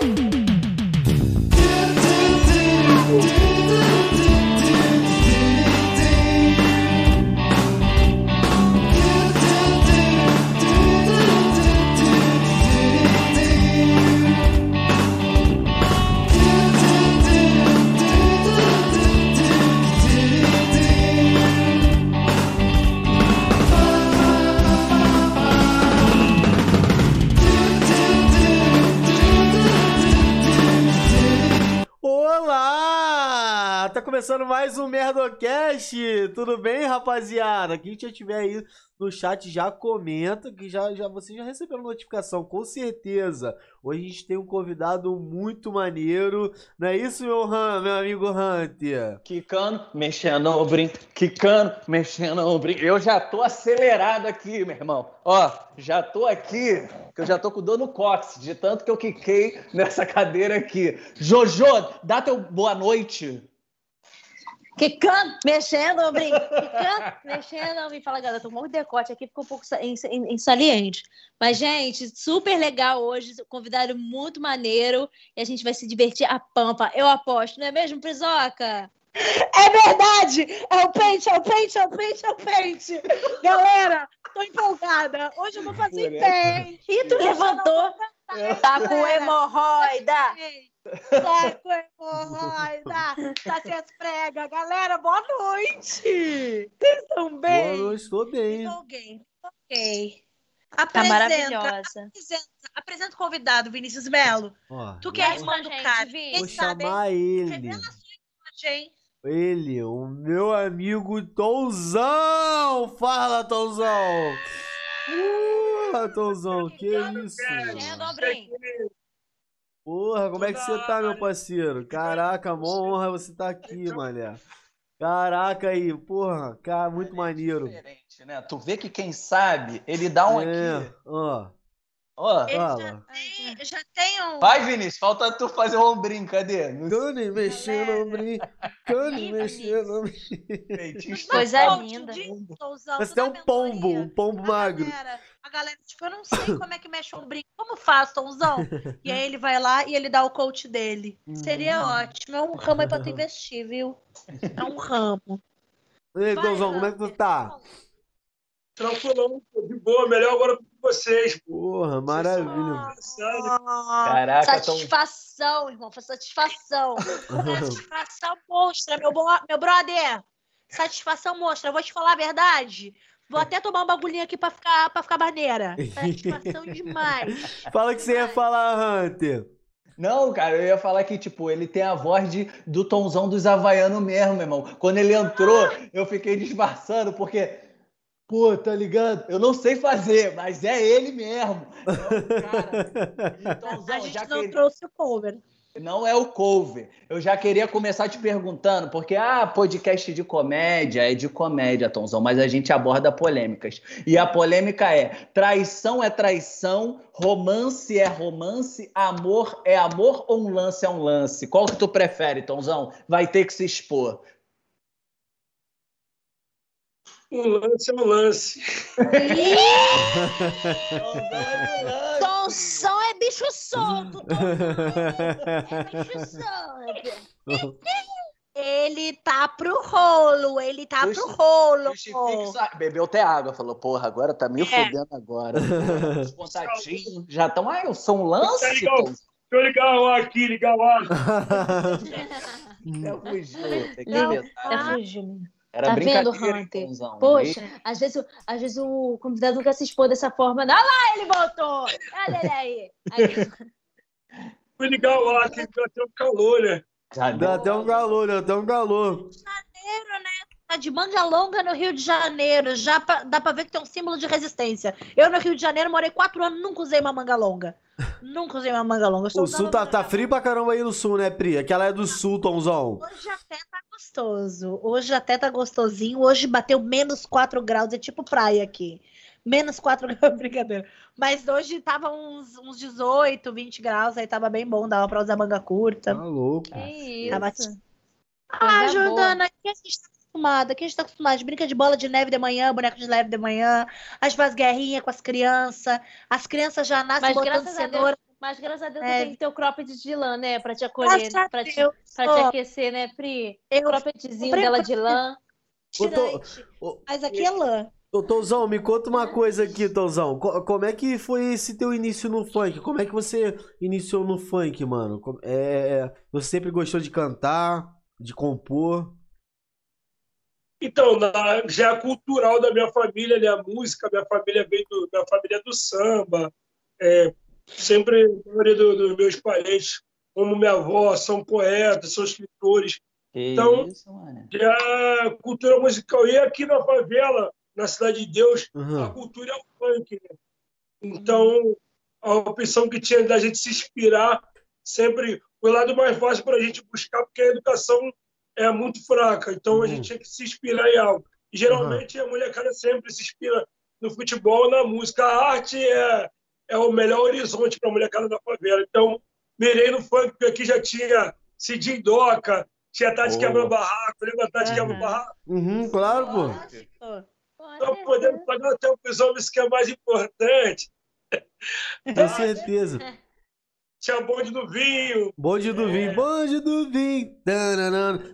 [0.00, 0.35] Bye.
[34.76, 35.96] Mais um Merdocast!
[36.34, 37.78] Tudo bem, rapaziada?
[37.78, 38.62] Quem já tiver aí
[39.00, 43.56] no chat já comenta que já, já vocês já notificação, com certeza.
[43.82, 46.52] Hoje a gente tem um convidado muito maneiro.
[46.78, 49.18] Não é isso, meu, Han, meu amigo Hunter?
[49.24, 52.80] Quicando, mexendo o brinco, quicando, mexendo o brinco.
[52.80, 55.10] Eu já tô acelerado aqui, meu irmão.
[55.24, 58.90] Ó, já tô aqui, que eu já tô com dor no cóccix, de tanto que
[58.90, 60.98] eu quiquei nessa cadeira aqui.
[61.14, 61.64] Jojo,
[62.02, 63.42] dá teu boa noite.
[64.76, 69.46] Quicando, mexendo, brinco, quicando, mexendo, me fala, galera, tô com um decote aqui, ficou um
[69.46, 69.64] pouco
[70.28, 71.02] insaliente.
[71.40, 76.38] Mas, gente, super legal hoje, convidado muito maneiro, e a gente vai se divertir a
[76.38, 78.90] pampa, eu aposto, não é mesmo, Prisoca?
[79.14, 80.46] É verdade!
[80.70, 83.02] É o pente, é o pente, é o pente, é o pente!
[83.42, 86.84] Galera, tô empolgada, hoje eu vou fazer pente!
[86.86, 87.94] E tu levantou,
[88.60, 90.34] tá com hemorroida!
[91.10, 92.84] Tá com hemorroida,
[93.44, 94.50] tá sem as pregas.
[94.50, 96.70] Galera, boa noite!
[96.78, 97.64] Vocês estão bem?
[97.76, 98.64] Boa noite, estou bem.
[98.64, 100.24] Estou bem, ok.
[100.70, 102.06] Tá Apresenta, maravilhosa.
[102.06, 104.54] apresenta, apresenta o convidado, Vinícius Melo.
[104.70, 106.06] Ó, Tu que é a irmã do cara.
[106.06, 106.90] Quem vou sabe, hein?
[106.90, 107.50] chamar ele.
[107.50, 108.00] Revela a sua
[108.62, 108.92] imagem, hein?
[109.24, 112.96] Ele, o meu amigo Tonzão!
[112.96, 114.36] Fala, Tonzão!
[115.08, 117.36] Uh, Tonzão, que isso?
[117.42, 118.56] Mexendo, brinco.
[119.86, 121.86] Porra, como é que você tá, meu parceiro?
[121.86, 124.34] Caraca, mó honra você tá aqui, mané.
[124.98, 127.68] Caraca aí, porra, cara, muito maneiro.
[127.68, 128.42] Diferente, né?
[128.42, 130.94] Tu vê que quem sabe, ele dá um É, aqui.
[131.06, 131.50] ó,
[132.18, 134.40] Ó, Ele já tem, já tem um.
[134.40, 136.72] vai, Vinícius, falta tu fazer o ombrinho, cadê?
[136.72, 138.40] No Cane mexendo, ombrinho.
[138.86, 140.66] Cane mexendo, ombrinho.
[140.66, 142.14] peitinho Coisa linda.
[142.14, 144.86] tu tem um pombo, um pombo A magro.
[144.86, 147.46] galera, a galera, tipo, eu não sei como é que mexe o brinco.
[147.56, 148.58] Como faz, Tomzão?
[149.04, 151.18] E aí ele vai lá e ele dá o coach dele.
[151.34, 151.88] Seria Hum.
[152.02, 152.36] ótimo.
[152.36, 153.96] É um ramo aí pra tu investir, viu?
[154.56, 155.20] É um ramo.
[156.18, 157.58] E aí, Vai, Tonzão, como é que tu tá?
[158.74, 161.38] Tranquilão, de boa, melhor agora com vocês.
[161.46, 162.46] Porra, maravilha.
[162.50, 163.64] Engraçado.
[164.04, 164.76] Caraca, tão...
[164.76, 165.90] Satisfação, irmão.
[165.92, 166.94] Foi satisfação.
[166.98, 170.22] Satisfação monstra, meu, bo- meu brother.
[170.68, 171.68] Satisfação monstra.
[171.68, 172.94] Eu vou te falar a verdade.
[173.28, 175.76] Vou até tomar um bagulhinho aqui pra ficar, pra ficar maneira.
[175.92, 177.64] Satisfação demais.
[177.72, 179.46] Fala o que você ia falar, Hunter.
[179.98, 183.46] Não, cara, eu ia falar que, tipo, ele tem a voz de, do tonzão dos
[183.46, 184.76] havaianos mesmo, meu irmão.
[184.78, 187.58] Quando ele entrou, eu fiquei disfarçando, porque,
[188.28, 189.24] pô, tá ligado?
[189.28, 191.66] Eu não sei fazer, mas é ele mesmo.
[193.40, 194.48] Então, cara, A gente já não que...
[194.48, 195.38] trouxe o cover.
[195.80, 196.88] Não é o cover.
[197.08, 202.20] Eu já queria começar te perguntando, porque, ah, podcast de comédia é de comédia, Tonzão,
[202.20, 203.82] mas a gente aborda polêmicas.
[204.06, 210.52] E a polêmica é: traição é traição, romance é romance, amor é amor ou um
[210.52, 211.46] lance é um lance?
[211.46, 212.92] Qual que tu prefere, Tonzão?
[213.08, 214.22] Vai ter que se expor.
[217.30, 218.62] Um lance é um lance.
[222.20, 224.22] Tonção é bicho solto.
[225.70, 226.18] É bicho
[227.46, 227.78] solto.
[228.54, 231.92] Ele tá pro rolo, ele tá pro rolo.
[232.78, 234.64] Bebeu até água, falou, porra, agora tá me É.
[234.64, 235.58] fudendo agora.
[236.22, 238.96] Os contatinhos já estão, ah, eu sou um lance, Legal.
[238.96, 239.14] Tonzão.
[239.48, 241.02] Deixa eu ligar o ar aqui, ligar o ar.
[243.94, 244.50] Tem que evitar.
[244.64, 245.46] Até fugiu, menino.
[245.76, 246.86] Era Tá vendo, Hunter?
[246.86, 247.18] Tonzão.
[247.18, 250.62] Poxa, às vezes, o- às vezes o convidado nunca se expor dessa forma.
[250.62, 251.82] Olha lá, ele voltou!
[252.26, 252.90] Olha ele aí!
[253.12, 253.18] aí.
[254.80, 256.82] Ligar o ar aqui, pra ter um calor, né?
[257.14, 259.30] Já Dá até um calor, dá até um calor.
[259.32, 260.30] Janeiro, né?
[260.66, 262.74] Tá de manga longa no Rio de Janeiro.
[262.74, 264.94] Já pra- dá pra ver que tem um símbolo de resistência.
[265.16, 267.76] Eu no Rio de Janeiro morei quatro anos, nunca usei uma manga longa.
[268.20, 269.28] Nunca usei uma manga longa.
[269.34, 271.56] O sul tá, tá frio pra caramba aí no sul, né, Pri?
[271.56, 272.98] Aquela é do sul, Tomzão.
[273.02, 274.80] Hoje até tá gostoso.
[274.82, 276.20] Hoje até tá gostosinho.
[276.20, 277.92] Hoje bateu menos 4 graus.
[277.92, 279.00] É tipo praia aqui.
[279.44, 280.86] Menos 4 graus, brincadeira.
[281.16, 284.18] Mas hoje tava uns, uns 18, 20 graus.
[284.18, 284.86] Aí tava bem bom.
[284.86, 286.14] Dava pra usar manga curta.
[286.14, 286.68] Tá louco.
[286.70, 286.78] Que
[287.28, 287.30] isso?
[287.30, 287.52] Tava-
[288.50, 288.88] Ah.
[288.88, 290.72] Jordana, aqui a gente tá acostumada.
[290.72, 291.32] Aqui a gente tá acostumado.
[291.32, 293.86] A gente brinca de bola de neve de manhã, boneco de neve de manhã.
[294.20, 295.98] A gente faz guerrinha com as crianças.
[296.28, 299.08] As crianças já nascem Mas botando graças a cenoura Mas graças a Deus É.
[299.08, 300.58] eu tenho que ter o cropped de lã, né?
[300.58, 301.74] Pra te acolher, a pra te,
[302.14, 303.58] pra te aquecer, né, Pri?
[303.70, 305.36] eu Croppedzinho comprei dela de lã.
[305.98, 307.88] Tô- mas aqui é lã.
[308.12, 310.38] Ô, Tozão, me conta uma coisa aqui, Tozão.
[310.38, 312.80] Co- como é que foi esse teu início no funk?
[312.80, 315.20] Como é que você iniciou no funk, mano?
[315.42, 319.12] É, você sempre gostou de cantar, de compor?
[320.80, 323.48] Então, na- já é cultural da minha família, né?
[323.48, 326.52] A música, minha família veio do, minha família é do samba.
[327.00, 327.32] É,
[327.66, 330.02] sempre a maioria do- dos meus parentes,
[330.34, 333.00] como minha avó, são poetas, são escritores.
[333.32, 334.04] Que Então- isso.
[334.52, 336.26] Já cultura musical.
[336.26, 339.12] E aqui na favela, na Cidade de Deus, a Aham.
[339.14, 340.20] cultura é o funk.
[340.22, 340.36] Né?
[341.02, 341.76] Então,
[342.22, 344.42] a opção que tinha da gente se inspirar
[344.84, 347.98] sempre foi o lado mais fácil para a gente buscar, porque a educação
[348.56, 349.52] é muito fraca.
[349.52, 349.86] Então, a Uhum.
[349.86, 351.24] gente tinha que se inspirar em algo.
[351.52, 353.66] E, geralmente, a molecada sempre se inspira
[354.00, 355.24] no futebol, na música.
[355.24, 356.30] A arte é,
[356.68, 358.82] é o melhor horizonte para a molecada da favela.
[358.82, 359.20] Então,
[359.58, 363.40] mirei no funk, porque aqui já tinha Cidinho Doca, tinha Tati Boa.
[363.40, 364.80] Quebra Barraco, lembra Tati Aham.
[364.80, 365.36] Quebra Barraco?
[365.46, 366.48] Uhum, claro, pô.
[367.76, 370.90] Então, podemos pagar até para os homens que é mais importante.
[372.14, 372.98] Com certeza.
[374.06, 375.34] Tinha bonde do vinho.
[375.36, 377.36] Bonde do vinho, bonde do vinho.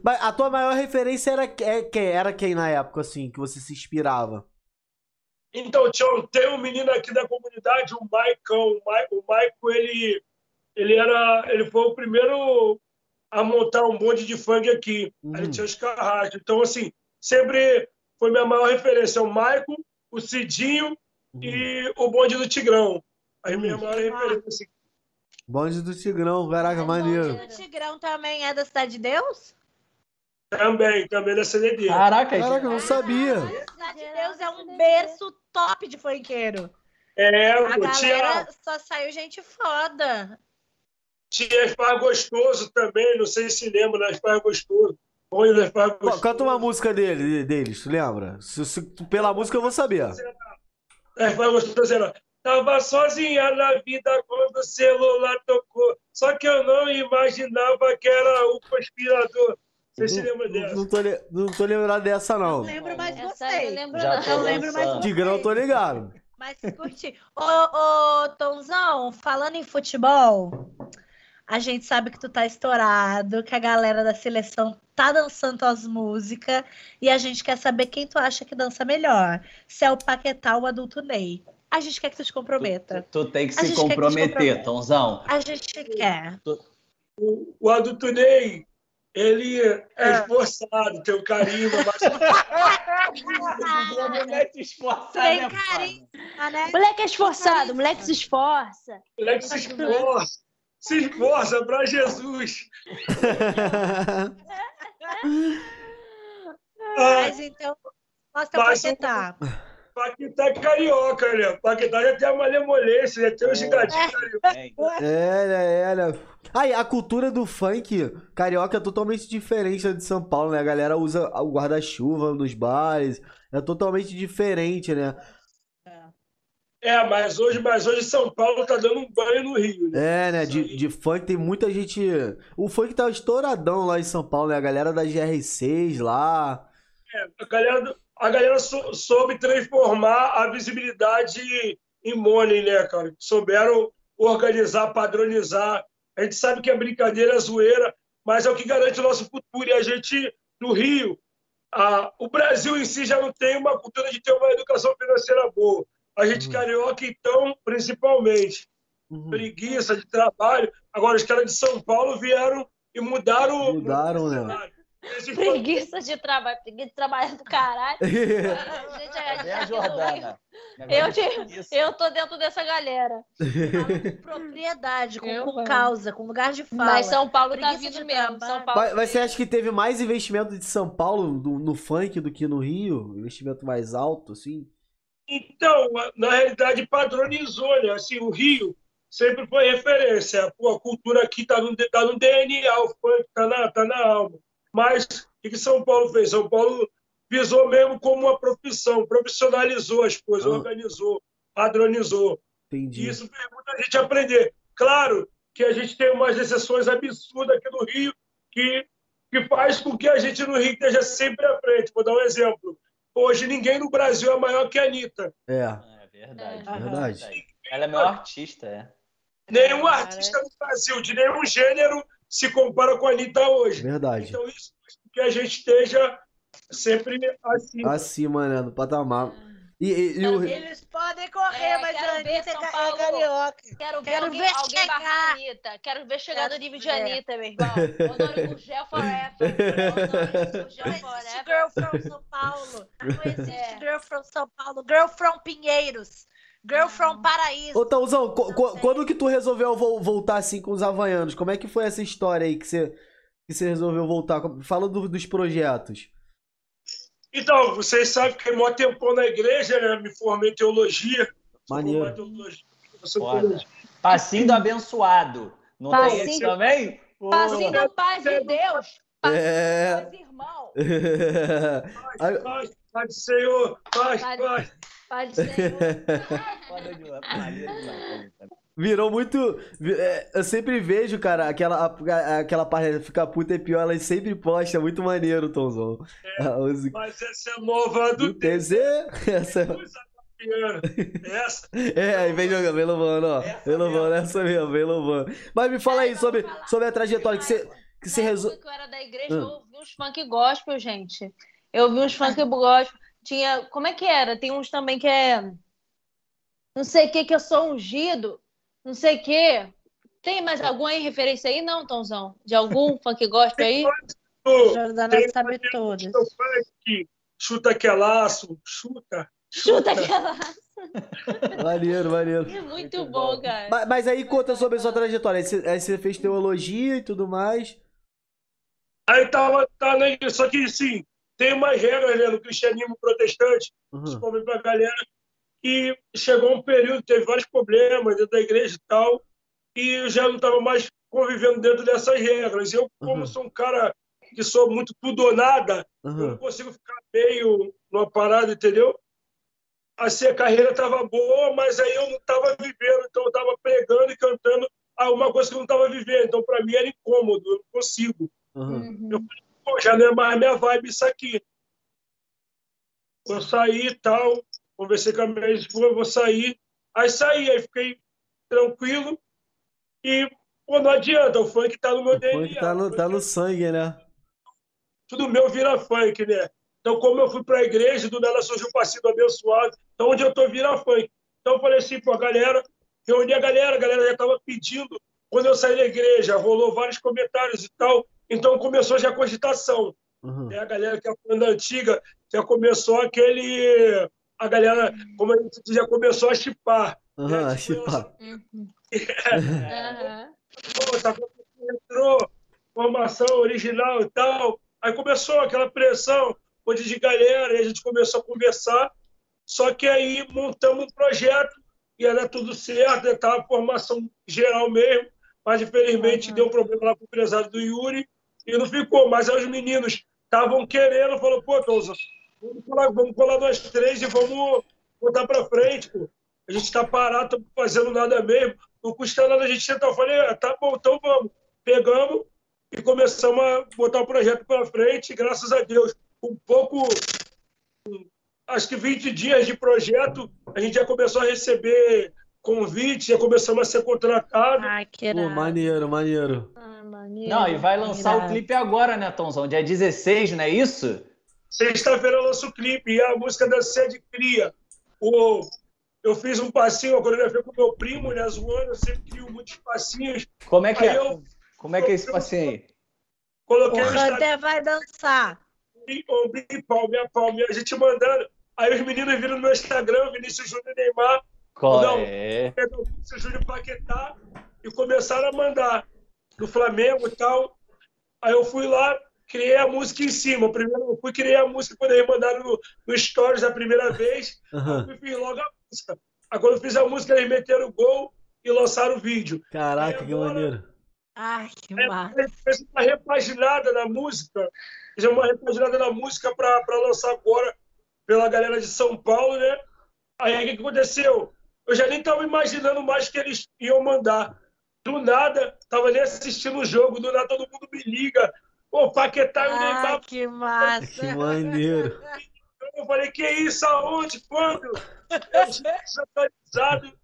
[0.04, 2.08] Mas a tua maior referência era, é, quem?
[2.08, 4.46] era quem na época, assim, que você se inspirava?
[5.54, 8.72] Então, tinha, tem um menino aqui da comunidade, o Maicão.
[8.72, 10.22] O Maico, o Maico, ele,
[10.76, 12.78] ele, era, ele foi o primeiro
[13.30, 15.10] a montar um bonde de funk aqui.
[15.22, 15.36] Uhum.
[15.36, 16.38] Aí tinha os carrascos.
[16.38, 19.22] Então, assim, sempre foi minha maior referência.
[19.22, 20.94] O Maico, o Cidinho
[21.40, 23.02] e o bonde do Tigrão.
[23.42, 24.68] Aí minha maior referência.
[25.46, 27.34] Bonde do Tigrão, caraca, maneiro.
[27.34, 29.54] bonde O Tigrão também é da Cidade de Deus?
[30.50, 31.86] Também, também da CDD.
[31.88, 33.34] Caraca, Caraca, eu não sabia.
[33.36, 36.70] A Cidade de Deus é um berço top de funkeiro.
[37.16, 40.38] É, A pô, tinha, galera só saiu gente foda.
[41.30, 44.14] tinha Spar Gostoso também, não sei se lembra, né?
[44.14, 44.98] Spar Gostoso.
[45.30, 46.22] Bonde da Spar Pô, Gostoso.
[46.22, 48.38] Canta uma música dele, deles, tu lembra?
[48.40, 50.10] Se, se- pela música eu vou saber.
[51.18, 55.96] É, foi gostoso, ela tava sozinha na vida quando o celular tocou.
[56.12, 59.56] Só que eu não imaginava que era o conspirador.
[59.94, 60.74] Você se lembra Não, dessa?
[60.74, 60.96] não, tô,
[61.30, 62.60] não tô lembrado dessa, Não não.
[62.62, 63.74] lembro mais Essa eu vocês.
[63.74, 64.26] lembro Já não.
[64.38, 65.00] Não lembro mais.
[65.00, 66.12] Tigrão, eu tô ligado.
[66.38, 67.14] Mas curti.
[67.36, 70.70] Ô, ô, Tonzão, falando em futebol,
[71.46, 75.86] a gente sabe que tu tá estourado, que a galera da seleção tá dançando as
[75.86, 76.64] músicas,
[77.00, 79.40] e a gente quer saber quem tu acha que dança melhor.
[79.68, 81.44] Se é o Paquetá ou o Adulto Ney.
[81.72, 83.00] A gente quer que tu te comprometa.
[83.10, 84.62] Tu, tu tem que se que comprometer, comprometa.
[84.62, 85.24] Tonzão.
[85.26, 86.38] A gente quer.
[87.18, 88.66] O, o adulto Ney,
[89.14, 89.58] ele
[89.96, 92.02] é esforçado, tem um carisma, mas
[94.26, 96.70] Moleque esforçado, Tem é carinho, né?
[96.72, 99.00] Moleque é esforçado, moleque se esforça.
[99.16, 100.40] o moleque se esforça.
[100.78, 102.68] Se esforça para Jesus.
[106.98, 107.74] Ah, Mas então,
[108.34, 108.88] mostra o Mas o-
[109.94, 110.44] Paquetá.
[110.44, 111.58] Paquetá é carioca, né?
[111.62, 114.10] Paquetá já tem a malemolência, já tem o gigadinho
[114.40, 114.74] carioca.
[114.76, 115.06] foda.
[115.06, 116.32] É, é, é.
[116.54, 120.58] Aí, a cultura do funk carioca é totalmente diferente da de São Paulo, né?
[120.58, 123.20] A galera usa o guarda-chuva nos bares.
[123.52, 125.14] É totalmente diferente, né?
[126.84, 130.28] É, mas hoje, mas hoje São Paulo tá dando um banho no Rio, né?
[130.28, 130.46] É, né?
[130.46, 132.00] De, de funk tem muita gente.
[132.56, 134.56] O funk tá estouradão lá em São Paulo, né?
[134.56, 136.68] A galera da GR6 lá.
[137.40, 141.40] A galera, do- a galera sou- soube transformar a visibilidade
[142.04, 143.14] em money, né, cara?
[143.18, 145.84] Souberam organizar, padronizar.
[146.16, 149.24] A gente sabe que é brincadeira, é zoeira, mas é o que garante o nosso
[149.24, 149.68] futuro.
[149.68, 151.18] E a gente, no Rio,
[151.74, 155.50] a- o Brasil em si já não tem uma cultura de ter uma educação financeira
[155.50, 155.84] boa.
[156.18, 156.52] A gente Uhum.
[156.52, 158.68] carioca, então, principalmente.
[159.10, 159.30] Uhum.
[159.30, 160.70] Preguiça de trabalho.
[160.92, 163.74] Agora, os caras de São Paulo vieram e mudaram.
[163.74, 164.70] Mudaram, né?
[165.34, 167.98] Preguiça de trabalho, preguiça de trabalhar do caralho.
[168.02, 170.40] Gente, a- Cadê a aqui no Jordana?
[170.88, 173.22] Eu, te- eu tô dentro dessa galera.
[174.22, 176.84] Com propriedade, com, Eu com causa, com lugar de fala.
[176.84, 178.38] Mas São Paulo tá Preguiça vindo de mesmo.
[178.38, 178.52] trabalho.
[178.52, 178.80] São Paulo.
[178.80, 182.30] Mas, mas você acha que teve mais investimento de São Paulo do- no funk do
[182.30, 183.14] que no Rio?
[183.16, 184.68] Investimento mais alto, assim?
[185.28, 187.90] Então, na realidade, padronizou, né?
[187.92, 188.76] Assim, o Rio
[189.10, 190.52] sempre foi referência.
[190.56, 193.98] Pô, a cultura aqui está no, tá no DNA, o funk está na, tá na
[194.06, 194.38] alma.
[194.72, 196.30] Mas o que, São Paulo fez?
[196.30, 196.88] São Paulo
[197.30, 200.56] visou mesmo como uma profissão, profissionalizou as coisas, Ah.
[200.56, 201.22] organizou,
[201.54, 202.40] padronizou.
[202.72, 203.08] E Entendi.
[203.08, 204.54] isso fez muita gente aprender.
[204.74, 208.14] Claro que a gente tem umas exceções absurdas aqui no Rio
[208.50, 208.86] que,
[209.30, 211.92] que faz com que a gente no Rio esteja sempre à frente.
[211.94, 212.78] Vou dar um exemplo.
[213.14, 215.34] Hoje ninguém no Brasil é maior que a Anitta.
[215.46, 216.68] É, É verdade.
[216.68, 216.78] É.
[216.78, 217.46] verdade.
[217.70, 218.92] Ela é meu artista, é.
[219.50, 222.02] Nenhum artista no Brasil, de nenhum gênero,
[222.32, 223.82] se compara com a Anitta hoje.
[223.82, 224.28] Verdade.
[224.30, 224.72] Então, isso
[225.12, 226.18] que a gente esteja
[226.70, 227.86] sempre assim.
[227.86, 228.62] Acima, né?
[228.62, 229.32] Do patamar.
[229.78, 230.42] E, e- e o.
[230.44, 232.96] Eles podem correr, É, mas a Anitta é é Paulo.
[232.96, 233.56] carioca.
[233.76, 235.32] Quero ver Quero alguém, ver alguém chegar.
[235.32, 235.78] Anitta.
[235.82, 236.88] Quero ver chegar no Quero nível de.
[236.90, 237.68] Anitta, meu irmão.
[238.14, 239.36] Honório Gurgel forever.
[239.92, 241.44] Honório Gurgel Não existe forever.
[241.44, 242.88] Girl from São Paulo.
[243.02, 243.78] Não existe É.
[243.80, 244.84] Girl from São Paulo.
[244.88, 246.26] Girl from Pinheiros.
[246.68, 247.76] Girl from Paraíso.
[247.78, 248.80] Ô, Tãozão, co- co- sei.
[248.80, 251.34] quando que tu resolveu vol- voltar assim com os havaianos?
[251.34, 252.90] Como é que foi essa história aí que você,
[253.48, 254.40] que você resolveu voltar?
[254.62, 256.08] Fala do- dos projetos.
[257.34, 260.00] Então, vocês sabem que mó tempão na igreja, né?
[260.02, 261.28] Me formei em teologia.
[261.68, 262.14] Maneiro.
[262.14, 262.64] teologia.
[264.00, 265.52] Passinho do abençoado.
[265.80, 267.00] Não tem Passinho- esse também?
[267.30, 268.86] Passinho do paz de Deus.
[269.24, 270.00] É.
[270.10, 270.70] Meus irmãos.
[272.20, 274.40] Aí- Paz, paz do Senhor, paz, Paz.
[274.40, 274.72] paz.
[278.76, 279.60] Virou muito.
[279.98, 281.94] é, Eu sempre vejo, cara, aquela,
[282.38, 285.98] aquela parte ficar puta é pior, ela sempre posta, muito maneiro, Tomzão.
[286.58, 286.98] Música.
[286.98, 288.72] Mas essa é nova do Do TZ.
[289.28, 289.76] Essa.
[291.24, 291.68] Essa.
[291.94, 293.40] É, aí vem jogando, vem louvando, ó.
[293.64, 295.32] Vem louvando, essa mesmo, vem louvando.
[295.54, 297.68] Mas me fala aí sobre, sobre a trajetória que você,
[298.00, 299.38] que você que eu era da igreja, Ah.
[299.38, 301.32] eu ouvi uns funk gospel, gente.
[301.72, 302.98] Eu ouvi uns funk gospel.
[303.24, 303.66] Tinha.
[303.66, 304.38] Como é que era?
[304.38, 305.40] Tem uns também que é.
[306.74, 308.40] Não sei o que, que eu sou ungido.
[308.84, 309.72] Não sei o que.
[310.22, 312.34] Tem mais alguma aí referência aí, não, Tomzão?
[312.44, 313.84] De algum funk gospel aí?
[314.44, 316.12] O- Jordana sabe todas.
[317.38, 319.28] chuta que é laço, chuta.
[319.50, 320.36] Chuta aquela.
[321.62, 322.50] Maneiro, maneiro.
[322.50, 323.42] É muito, Muito bom, bom.
[323.42, 323.68] cara.
[323.70, 325.38] Mas, mas aí conta sobre a sua trajetória.
[325.38, 327.78] Aí você, aí você fez teologia e tudo mais.
[329.08, 331.04] Aí tava, tá na igreja, só que sim,
[331.42, 334.02] tem umas regras né, no cristianismo protestante, Uhum.
[334.02, 334.94] principalmente pra galera,
[335.60, 339.20] que chegou um período, teve vários problemas dentro da igreja e tal,
[339.76, 342.72] e eu já não estava mais convivendo dentro dessas regras.
[342.72, 343.26] Eu, como Uhum.
[343.26, 343.92] sou um cara
[344.36, 346.36] que sou muito tudo ou nada, eu não Uhum.
[346.38, 348.96] consigo ficar meio numa parada, entendeu?
[349.96, 354.12] Assim, a carreira estava boa, mas aí eu não estava vivendo, então eu estava pregando
[354.12, 356.24] e cantando alguma coisa que eu não estava vivendo.
[356.24, 358.30] Então, para mim, era incômodo, eu não consigo.
[358.54, 359.08] Uhum.
[359.10, 359.26] Uhum.
[359.64, 361.40] Pô, já não é mais minha vibe isso aqui.
[363.26, 364.44] Vou sair e tal,
[364.76, 366.58] conversei com a minha esposa, vou sair.
[366.94, 368.00] Aí saí, aí fiquei
[368.48, 369.18] tranquilo
[370.04, 370.28] e,
[370.66, 372.48] pô, não adianta, o funk tá no meu O DNA.
[372.48, 373.96] funk tá no, tá no sangue, né?
[375.12, 376.48] tudo meu vira funk, né?
[376.80, 379.76] Então, como eu fui para a igreja, do nada surgiu um passinho abençoado.
[379.94, 381.10] Então, onde eu tô vira funk.
[381.40, 382.62] Então, eu falei assim, pô, a galera,
[383.06, 384.98] reuni a galera, a galera já estava pedindo.
[385.30, 388.06] Quando eu saí da igreja, rolou vários comentários e tal.
[388.32, 389.94] Então, começou já a cogitação.
[390.22, 390.50] Uhum.
[390.50, 392.00] É a galera que é fã da antiga,
[392.32, 394.08] já começou aquele.
[394.38, 396.98] A galera, como a gente diz, já começou a chipar.
[397.18, 398.12] Uhum, É, tipo, chipar.
[398.20, 398.68] Uhum.
[398.92, 400.28] É.
[400.74, 401.14] Pô, tá
[401.70, 402.30] entrou,
[402.74, 404.60] formação original e tal.
[404.82, 406.36] Aí começou aquela pressão,
[406.66, 408.90] onde de galera, e a gente começou a conversar.
[409.46, 411.54] Só que aí montamos um projeto
[411.98, 415.08] e era tudo certo, estava a formação geral mesmo,
[415.44, 416.34] mas infelizmente Uhum.
[416.34, 418.06] deu um problema lá com o empresário do Yuri
[418.46, 419.08] e não ficou.
[419.08, 421.92] Mas aí os meninos estavam querendo, falou, pô, Tousa,
[422.40, 424.64] vamos colar, vamos colar nós três e vamos
[425.00, 426.08] botar para frente, pô.
[426.48, 429.86] A gente está parado, estamos fazendo nada mesmo, não custa nada a gente tentar.
[429.86, 431.30] Eu falei, ah, tá bom, então vamos.
[431.64, 432.24] Pegamos
[432.72, 436.82] e começamos a botar o projeto para frente, graças a Deus, um pouco,
[438.46, 443.68] acho que 20 dias de projeto, a gente já começou a receber convite, já começamos
[443.68, 444.66] a ser contratados.
[444.66, 446.52] Ai, que Pô, maneiro, maneiro.
[446.56, 447.30] Ah, maneiro.
[447.30, 448.32] Não, e vai lançar o Irado.
[448.32, 449.46] clipe agora, né, Tomzão?
[449.46, 451.02] Dia 16, não é isso?
[451.48, 454.52] Sexta-feira eu lanço o clipe, e a música da Sede Cria.
[455.00, 455.40] O,
[456.02, 459.56] eu fiz um passinho, a coreografia com meu primo, né, zoando, eu sempre crio muitos
[459.56, 460.26] passinhos.
[460.46, 460.98] Como é que Aí é?
[460.98, 461.22] eu
[461.58, 462.66] Como é que é esse passinho aí?
[463.44, 464.14] O coloquei Instagram.
[464.14, 465.40] Hunter vai dançar.
[466.08, 468.28] ombro e palminha, palminha, a gente mandando.
[468.56, 471.22] Aí os meninos viram no meu Instagram, Vinícius Júnior e Neymar,
[471.54, 471.98] Qual Não.
[472.00, 472.52] é?
[473.14, 474.16] o Júnior Paquetá
[474.64, 475.86] e começaram a mandar
[476.38, 477.56] do Flamengo e tal.
[478.22, 480.50] Aí eu fui lá, criei a música em cima.
[480.50, 484.40] Primeiro eu fui criei a música quando eles mandaram no, no Stories da primeira vez.
[484.52, 484.90] Uhum.
[484.90, 485.98] Eu fiz logo a música.
[486.30, 488.12] Aí quando eu fiz a música, eles meteram o gol
[488.44, 489.42] e lançaram o vídeo.
[489.50, 490.72] Caraca, que agora- maneiro.
[491.14, 492.14] Ai, que Aí massa.
[492.18, 494.48] a gente fez uma repaginada na música,
[494.94, 497.54] fez uma repaginada na música para lançar agora
[498.06, 499.58] pela galera de São Paulo, né?
[500.18, 501.34] Aí o que, que aconteceu?
[501.66, 504.38] Eu já nem estava imaginando mais que eles iam mandar.
[504.84, 508.32] Do nada, tava nem assistindo o jogo, do nada todo mundo me liga.
[508.70, 510.00] Pô, Paquetá e o Ai, Neymar.
[510.00, 510.86] que massa.
[510.86, 512.02] Que maneiro.
[512.74, 513.64] Eu falei, que isso?
[513.66, 514.20] Aonde?
[514.26, 514.72] Quando?
[515.10, 517.01] Eu desatualizado.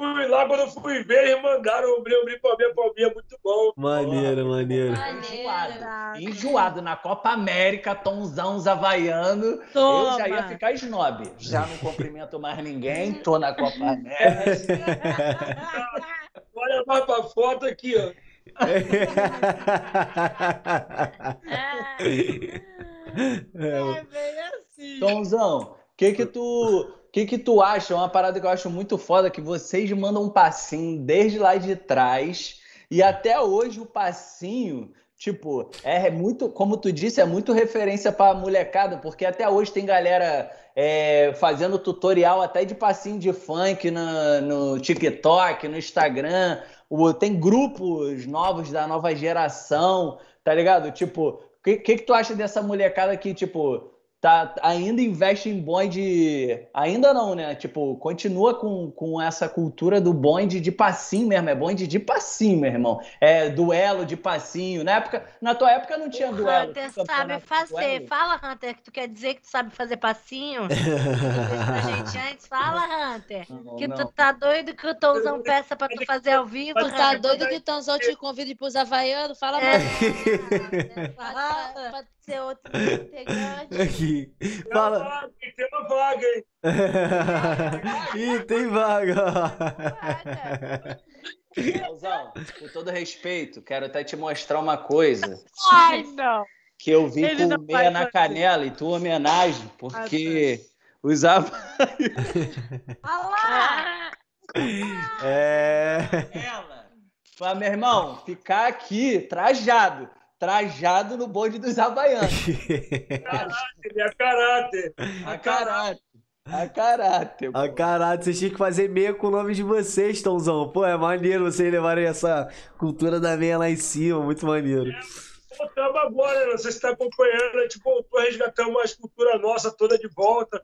[0.00, 3.72] Fui lá, quando eu fui ver, eles mandaram o Brim Brim Palminha Palminha, muito bom.
[3.76, 4.94] Maneiro, maneiro.
[4.94, 6.18] Enjoado.
[6.18, 6.80] Enjoado.
[6.82, 9.58] Na Copa América, Tonzão Havaiano.
[9.72, 10.12] Toma.
[10.12, 11.30] Eu já ia ficar snob.
[11.38, 14.80] Já não cumprimento mais ninguém, tô na Copa América.
[16.56, 18.12] Olha mais pra foto aqui, ó.
[23.12, 25.00] É bem assim.
[25.00, 27.94] Tonzão, o que que tu, que que tu acha?
[27.94, 31.74] Uma parada que eu acho muito foda que vocês mandam um passinho desde lá de
[31.76, 38.10] trás e até hoje o passinho, tipo, é muito, como tu disse, é muito referência
[38.10, 43.90] pra molecada, porque até hoje tem galera é, fazendo tutorial até de passinho de funk
[43.90, 46.60] no, no TikTok, no Instagram.
[47.20, 50.90] Tem grupos novos da nova geração, tá ligado?
[50.90, 55.58] Tipo, o que, que, que tu acha dessa molecada que, tipo, tá, ainda investe em
[55.60, 56.66] bonde.
[56.74, 57.54] Ainda não, né?
[57.54, 61.48] Tipo, continua com, com essa cultura do bonde de passinho mesmo.
[61.48, 63.00] É bonde de passinho, meu irmão.
[63.20, 64.84] É duelo de passinho.
[64.84, 66.70] Na, época, na tua época não tinha O duelo.
[66.70, 67.72] Hunter sabe fazer.
[67.74, 68.06] duelo.
[68.08, 70.68] Fala, Hunter, que tu quer dizer que tu sabe fazer passinho?
[70.68, 72.46] Pra gente antes.
[72.46, 73.46] Fala, Hunter.
[73.48, 73.96] Não, Que não.
[73.96, 77.46] tu tá doido que o Tomzão peça pra tu fazer ao vivo, Tu tá doido
[77.48, 79.38] que o Tonzão te convida pros Havaianos?
[79.38, 79.78] Fala É.
[79.78, 81.14] mais.
[81.16, 82.04] Fala.
[82.30, 83.74] Ser outro integrante.
[83.82, 84.34] Aqui.
[84.38, 84.98] Tem uma Fala.
[84.98, 86.44] vaga, tem uma vaga, hein?
[88.16, 89.14] Ih, tem vaga.
[91.56, 96.44] Leozão, com todo respeito, quero até te mostrar uma coisa Ai, não.
[96.78, 98.12] que eu vi Ele com meia na fazer.
[98.12, 100.60] canela em tua homenagem, porque
[101.02, 101.50] usava
[103.04, 104.10] Olha lá.
[105.24, 106.06] É.
[106.34, 107.54] ela.
[107.56, 110.08] Meu irmão, ficar aqui trajado,
[110.40, 112.48] trajado no bonde dos havaianos.
[112.48, 114.94] Ele é caráter.
[115.26, 116.02] A caráter.
[116.46, 117.50] A caráter.
[117.52, 120.72] A caralho, vocês tinham que fazer meia com o nome de vocês, Tomzão.
[120.72, 124.90] Pô, é maneiro vocês levarem essa cultura da meia lá em cima, muito maneiro.
[125.56, 126.52] Voltamos agora, né?
[126.52, 130.60] Você está acompanhando, a gente voltou, resgatamos a escultura nossa toda de volta.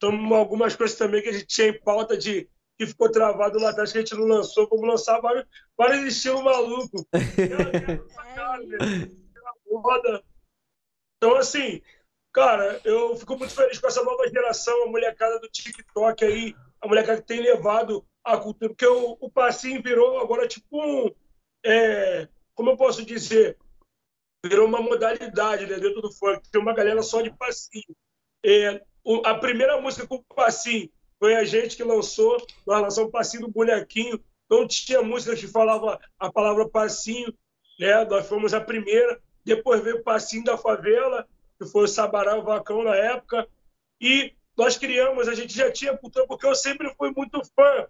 [0.00, 2.48] Tomamos algumas coisas também que a gente tinha em pauta de
[2.80, 5.44] que ficou travado lá atrás, que a gente não lançou, vamos lançar vários,
[5.76, 7.04] vários estilos malucos.
[11.18, 11.82] Então, assim,
[12.32, 16.88] cara, eu fico muito feliz com essa nova geração, a molecada do TikTok aí, a
[16.88, 21.10] molecada que tem levado a cultura, porque o, o passinho virou agora tipo um.
[21.62, 23.58] é, como eu posso dizer?
[24.46, 26.48] Virou uma modalidade né, dentro do funk.
[26.50, 27.94] Tem uma galera só de passinho.
[28.42, 30.90] É, o- a primeira música com passinho
[31.20, 34.18] foi a gente que lançou, nós lançamos passinho do bonequinho.
[34.50, 37.32] Não tinha música que falava a palavra passinho,
[37.78, 38.04] né?
[38.06, 39.20] Nós fomos a primeira.
[39.44, 41.28] Depois veio o passinho da favela,
[41.58, 43.46] que foi o Sabará o Vacão na época.
[44.00, 47.86] E nós criamos, a gente já tinha cultura, porque eu sempre fui muito fã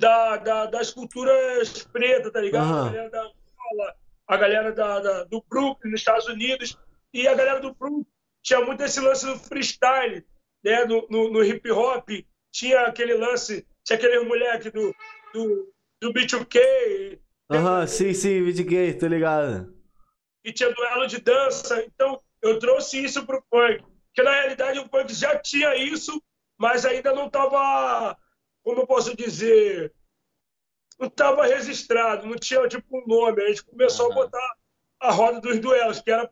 [0.00, 2.64] da, da- das culturas pretas, tá ligado?
[2.64, 2.86] Aham.
[2.88, 3.32] A galera, da,
[4.28, 6.78] a galera da- da- do Brooklyn, nos Estados Unidos.
[7.12, 8.06] E a galera do Brooklyn
[8.42, 10.24] tinha muito esse lance do freestyle,
[10.64, 10.84] né?
[10.84, 12.08] No, no, no hip hop.
[12.52, 14.94] Tinha aquele lance, tinha aquele moleque do,
[15.32, 17.18] do, do B2K,
[17.50, 19.72] Aham, sim, sim, vídeo gay, tô ligado.
[20.42, 21.82] e tinha duelo de dança.
[21.84, 23.84] Então, eu trouxe isso pro funk.
[24.06, 26.22] Porque, na realidade, o funk já tinha isso,
[26.58, 28.16] mas ainda não estava,
[28.62, 29.92] como eu posso dizer,
[30.98, 33.42] não estava registrado, não tinha, tipo, um nome.
[33.42, 34.54] A gente começou a botar
[35.00, 36.30] a roda dos duelos, que era...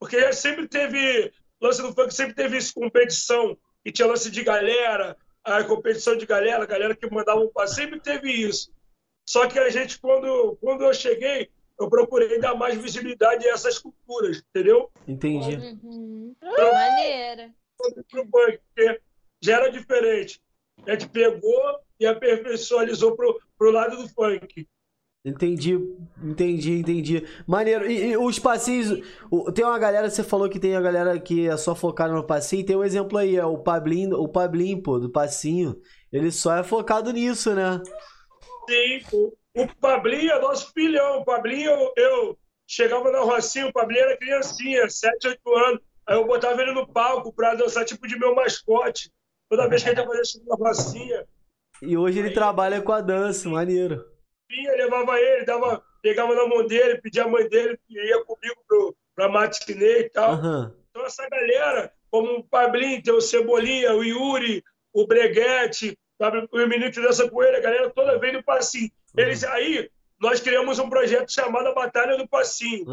[0.00, 5.16] Porque sempre teve, lance do funk sempre teve isso, competição, e tinha lance de galera,
[5.44, 8.72] a competição de galera, galera que mandava um passo, sempre teve isso.
[9.28, 13.78] Só que a gente, quando, quando eu cheguei, eu procurei dar mais visibilidade a essas
[13.78, 14.90] culturas, entendeu?
[15.06, 15.56] Entendi.
[15.56, 16.34] Uhum.
[16.42, 17.54] Maneira.
[18.10, 19.00] Pro funk, porque
[19.40, 20.42] já era diferente.
[20.86, 24.66] A gente pegou e aperfeiçoalizou pro, pro lado do funk.
[25.24, 25.74] Entendi,
[26.22, 27.26] entendi, entendi.
[27.46, 27.90] Maneiro.
[27.90, 29.02] E, e os passinhos.
[29.30, 32.24] o- tem uma galera, você falou que tem a galera que é só focada no
[32.26, 32.64] passinho.
[32.64, 35.76] Tem um exemplo aí, é o Pablinho, o Pablinho, pô, do passinho.
[36.12, 37.80] Ele só é focado nisso, né?
[38.68, 41.18] Sim, o, o Pablinho é nosso filhão.
[41.20, 45.80] O Pablinho, eu, eu chegava na Rocinha, o Pablinho era criancinha, 7, 8 anos.
[46.06, 49.10] Aí eu botava ele no palco pra dançar tipo de meu mascote.
[49.50, 51.24] Toda vez que ele ia fazer show na Rocinha,
[51.82, 54.02] E hoje ele trabalha com a dança, maneiro.
[54.48, 58.56] Vinha, levava ele, dava, pegava na mão dele, pedia a mãe dele, que ia comigo
[58.66, 60.32] pro, pra matinê e tal.
[60.32, 60.74] Aham.
[60.90, 66.56] Então, essa galera, como o Pablinho, tem o Cebolinha, o Yuri, o Breguete, sabe, o
[66.66, 68.90] menino que dança com ele, a galera toda veio do Passinho.
[69.16, 69.88] Eles aí,
[70.20, 72.84] nós criamos um projeto chamado Batalha do Passinho.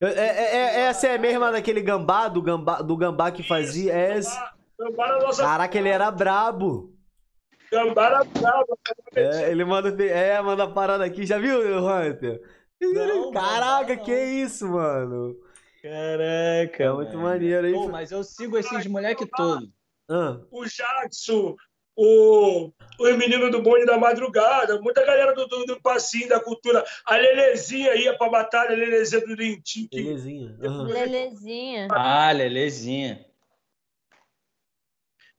[0.00, 3.42] Eu- É, é- é- essa é a mesma daquele gambá, do gambá, do gambá que
[3.42, 3.92] fazia?
[3.92, 4.38] É esse.
[4.78, 6.94] Gambá nossa Caraca, ele era brabo.
[7.70, 8.66] Gambara brava.
[9.14, 11.26] É, ele manda, é, manda parada aqui.
[11.26, 12.40] Já viu, Hunter?
[12.80, 14.04] Não, Caraca, não.
[14.04, 15.36] que isso, mano?
[15.82, 16.84] Caraca.
[16.84, 17.22] É muito mano.
[17.22, 17.74] maneiro, hein?
[17.74, 19.68] Pô, mas eu sigo esses moleque todos.
[20.08, 21.56] Ah, O Jackson,
[21.96, 26.84] o, os meninos do bonde da madrugada, muita galera do, do, do passinho da cultura.
[27.04, 29.88] A Lelezinha ia pra batalha, a Lelezinha do Lintinho.
[29.90, 30.56] que belezinha.
[30.62, 30.84] Aham.
[30.84, 31.88] Lelezinha.
[31.90, 33.25] Ah, Lelezinha.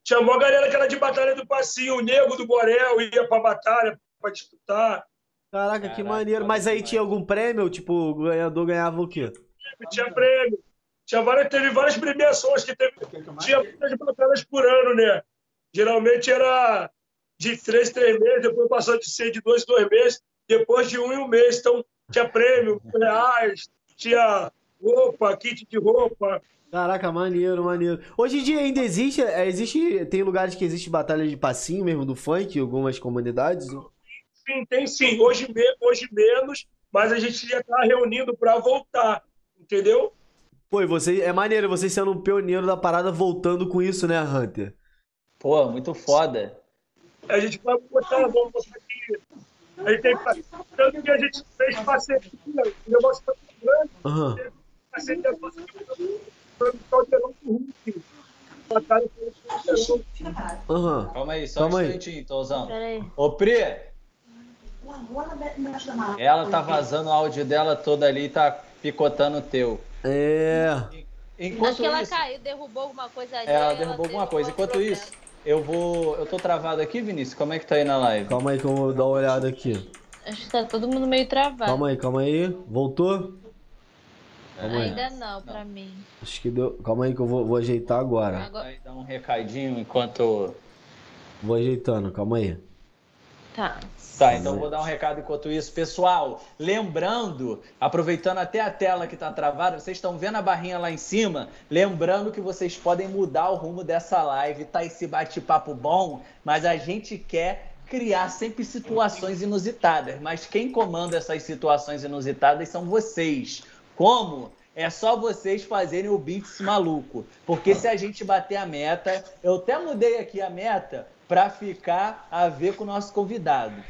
[0.08, 3.41] Tinha uma galera que era de batalha do passinho, o Nego do Borel ia pra
[3.41, 5.06] batalha pra disputar.
[5.52, 6.39] Caraca, que Caraca, maneiro.
[6.39, 7.70] foda Mas aí tinha algum prêmio?
[7.70, 9.34] Tipo, o ganhador ganhava o quê?
[9.91, 10.63] Tinha prêmio.
[11.06, 12.93] Tinha várias, teve várias premiações que teve.
[13.41, 15.22] Tinha muitas batalhas por ano, né?
[15.76, 16.89] Geralmente era
[17.38, 21.12] de três, três meses, depois passou de ser de dois, dois meses, depois de um
[21.12, 21.60] em um mês.
[21.60, 26.42] Então, tinha prêmio, reais, tinha roupa, kit de roupa.
[26.72, 28.02] Caraca, maneiro, maneiro.
[28.18, 32.06] Hoje em dia ainda existe, é, existe, tem lugares que existe batalha de passinho mesmo
[32.06, 33.68] do funk, algumas comunidades.
[34.46, 35.20] Sim, tem sim.
[35.20, 39.24] Hoje, me- hoje menos, mas a gente já está reunindo para voltar,
[39.60, 40.13] entendeu?
[40.70, 44.22] Pô, e você, é maneiro você sendo um pioneiro da parada voltando com isso, né,
[44.22, 44.76] Hunter?
[45.40, 46.60] Pô, muito foda.
[47.30, 49.22] A gente vai botar, vamos botar aqui.
[49.86, 50.44] A gente tem que
[50.76, 54.36] Tanto que a gente fez parceria, o negócio foi grande, Aham.
[57.45, 58.01] Hulk.
[58.69, 61.10] Batalha foi o Aham.
[61.13, 61.88] Calma aí, só Calma um aí.
[61.88, 62.67] instantinho, Tozão.
[63.15, 63.53] Ô, Pri,
[66.17, 69.79] ela tá vazando o áudio dela todo ali e tá picotando o teu.
[70.03, 70.83] É.
[71.39, 73.49] Enquanto Acho que ela isso, caiu, derrubou alguma coisa ali.
[73.49, 74.49] É, ela derrubou alguma coisa.
[74.49, 74.93] Enquanto problema.
[74.93, 75.12] isso,
[75.45, 76.15] eu vou.
[76.15, 77.38] Eu tô travado aqui, Vinícius.
[77.38, 78.27] Como é que tá aí na live?
[78.27, 79.89] Calma aí que eu vou dar uma olhada aqui.
[80.25, 81.65] Acho que tá todo mundo meio travado.
[81.65, 82.47] Calma aí, calma aí.
[82.67, 83.33] Voltou?
[84.60, 84.89] Calma aí.
[84.89, 85.91] Ainda não, pra mim.
[86.22, 86.72] Acho que deu.
[86.84, 88.46] Calma aí que eu vou, vou ajeitar agora.
[88.46, 88.65] Agora...
[88.65, 90.54] Vai dar um recadinho enquanto.
[91.41, 92.58] Vou ajeitando, calma aí.
[93.56, 93.80] Tá.
[94.17, 95.72] Tá, então eu vou dar um recado enquanto isso.
[95.72, 100.89] Pessoal, lembrando, aproveitando até a tela que tá travada, vocês estão vendo a barrinha lá
[100.89, 101.50] em cima?
[101.70, 106.76] Lembrando que vocês podem mudar o rumo dessa live, tá esse bate-papo bom, mas a
[106.78, 110.20] gente quer criar sempre situações inusitadas.
[110.20, 113.63] Mas quem comanda essas situações inusitadas são vocês.
[113.97, 114.51] Como?
[114.75, 117.25] É só vocês fazerem o Beats maluco.
[117.47, 122.27] Porque se a gente bater a meta, eu até mudei aqui a meta para ficar
[122.31, 123.83] a ver com o nosso convidado.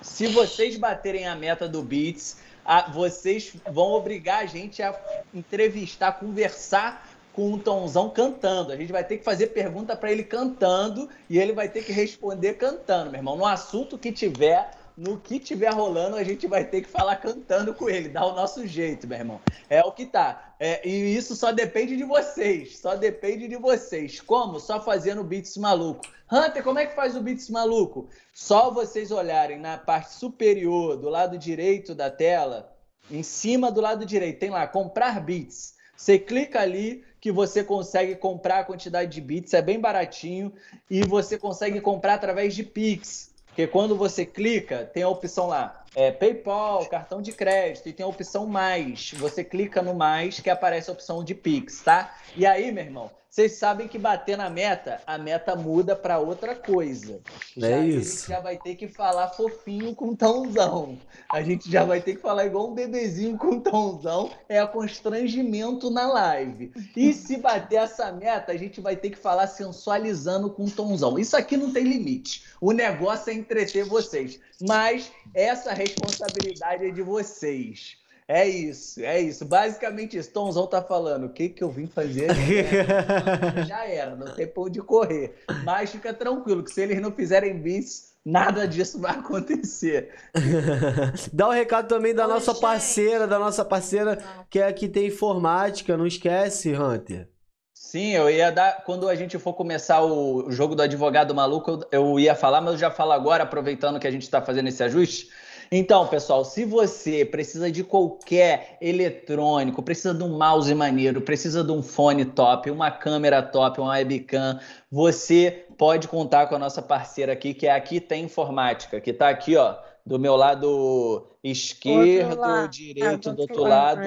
[0.00, 4.98] Se vocês baterem a meta do Beats, a- vocês vão obrigar a gente a
[5.34, 8.72] entrevistar, conversar com o Tonzão cantando.
[8.72, 11.92] A gente vai ter que fazer pergunta para ele cantando e ele vai ter que
[11.92, 13.36] responder cantando, meu irmão.
[13.36, 17.74] No assunto que tiver, no que tiver rolando, a gente vai ter que falar cantando
[17.74, 19.40] com ele, dar o nosso jeito, meu irmão.
[19.68, 20.54] É o que tá.
[20.60, 22.78] É, e isso só depende de vocês.
[22.78, 24.20] Só depende de vocês.
[24.20, 24.60] Como?
[24.60, 26.06] Só fazendo beats maluco.
[26.30, 28.08] Hunter, como é que faz o beats maluco?
[28.32, 32.72] Só vocês olharem na parte superior do lado direito da tela,
[33.10, 35.74] em cima do lado direito, tem lá comprar beats.
[35.96, 40.52] Você clica ali que você consegue comprar a quantidade de bits, é bem baratinho
[40.90, 43.33] e você consegue comprar através de Pix.
[43.54, 48.04] Porque quando você clica, tem a opção lá, é PayPal, cartão de crédito, e tem
[48.04, 49.12] a opção mais.
[49.16, 52.14] Você clica no mais que aparece a opção de Pix, tá?
[52.36, 56.54] E aí, meu irmão, vocês sabem que bater na meta, a meta muda para outra
[56.54, 57.20] coisa.
[57.56, 58.18] É Já- A isso.
[58.20, 60.96] gente já vai ter que falar fofinho com tãozão.
[61.28, 64.30] A gente já vai ter que falar igual um bebezinho com tãozão.
[64.48, 66.72] É constrangimento na live.
[66.96, 71.18] E se bater essa meta, a gente vai ter que falar sensualizando com tãozão.
[71.18, 72.44] Isso aqui não tem limite.
[72.60, 74.38] O negócio é entreter vocês.
[74.60, 77.96] Mas essa responsabilidade é de vocês.
[78.26, 79.44] É isso, é isso.
[79.44, 80.32] Basicamente isso.
[80.32, 81.26] Tomzão tá falando.
[81.26, 82.28] O que que eu vim fazer?
[83.66, 85.34] Já era, não tem pra onde correr.
[85.62, 90.14] Mas fica tranquilo, que se eles não fizerem bis, nada disso vai acontecer.
[91.32, 92.62] Dá o recado também da Oi, nossa gente.
[92.62, 94.18] parceira, da nossa parceira
[94.48, 97.28] que é a que tem informática, não esquece, Hunter.
[97.74, 98.84] Sim, eu ia dar.
[98.84, 102.72] Quando a gente for começar o jogo do advogado maluco, eu, eu ia falar, mas
[102.72, 105.28] eu já falo agora, aproveitando que a gente está fazendo esse ajuste.
[105.70, 111.72] Então, pessoal, se você precisa de qualquer eletrônico, precisa de um mouse maneiro, precisa de
[111.72, 114.58] um fone top, uma câmera top, uma webcam,
[114.90, 119.28] você pode contar com a nossa parceira aqui, que é Aqui Tem Informática, que está
[119.28, 122.68] aqui, ó, do meu lado esquerdo, lado.
[122.68, 124.02] direito, Ah, do outro lado.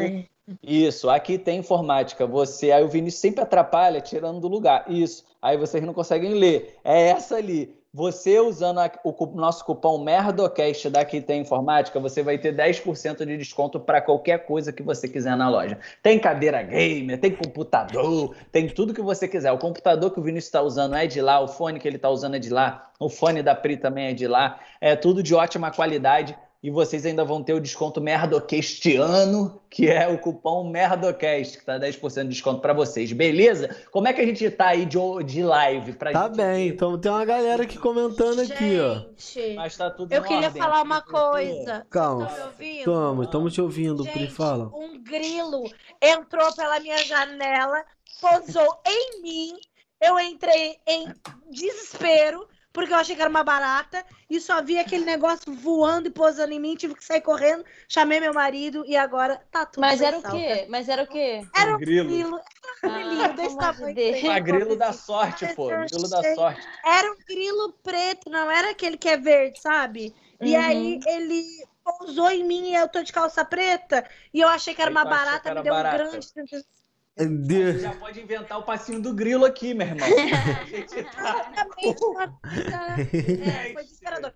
[0.63, 2.25] Isso, aqui tem informática.
[2.25, 4.85] Você, aí o Vinícius sempre atrapalha tirando do lugar.
[4.89, 5.25] Isso.
[5.41, 6.77] Aí vocês não conseguem ler.
[6.83, 7.76] É essa ali.
[7.97, 13.25] Você usando a, o cu- nosso cupom MERDOCAST daqui tem informática, você vai ter 10%
[13.25, 15.79] de desconto para qualquer coisa que você quiser na loja.
[16.03, 19.51] Tem cadeira gamer, tem computador, tem tudo que você quiser.
[19.51, 22.07] O computador que o Vinícius está usando é de lá, o fone que ele está
[22.07, 24.59] usando é de lá, o fone da Pri também é de lá.
[24.79, 26.37] É tudo de ótima qualidade.
[26.67, 31.79] E vocês ainda vão ter o desconto Merdocastiano, que é o cupom Merdocast, que tá
[31.79, 33.73] 10% de desconto para vocês, beleza?
[33.89, 35.93] Como é que a gente tá aí de, de live?
[35.93, 39.05] Pra Tá gente bem, então tem uma galera aqui comentando aqui, ó.
[39.15, 40.61] Gente, Mas tá tudo eu queria ordem.
[40.61, 41.87] falar uma coisa.
[41.89, 42.29] Calma.
[42.29, 42.83] Me ouvindo?
[42.83, 44.69] Tamo, estamos te ouvindo, Pri, Gente, fala.
[44.75, 45.63] um grilo
[46.01, 47.81] entrou pela minha janela,
[48.19, 49.53] pousou em mim.
[50.01, 51.07] Eu entrei em
[51.49, 52.45] desespero,
[52.77, 56.53] porque eu achei que era uma barata, e só vi aquele negócio voando e pousando
[56.53, 60.17] em mim, tive que sair correndo, chamei meu marido e agora tá tudo Mas era
[60.19, 60.23] o legal.
[60.23, 60.67] quê?
[60.69, 61.47] Mas era o quê?
[61.55, 61.95] Era um grilo.
[61.95, 62.85] grilo, era um
[63.19, 63.95] Ah, desse de bem
[64.29, 65.75] Ah, grilo da sorte, pô.
[65.79, 66.67] Mas Grilo da sorte.
[66.83, 70.15] Era um grilo preto, não era aquele que é verde, sabe?
[70.41, 70.55] E Uhum.
[70.55, 71.43] aí ele
[71.83, 74.91] pousou em mim e eu tô de calça preta e eu achei que era Aí
[74.91, 75.85] uma barata, era me deu barata.
[75.85, 76.27] um grande.
[77.25, 80.07] De- Já pode inventar o passinho do grilo aqui, meu irmão.
[83.41, 84.33] É, foi desesperador.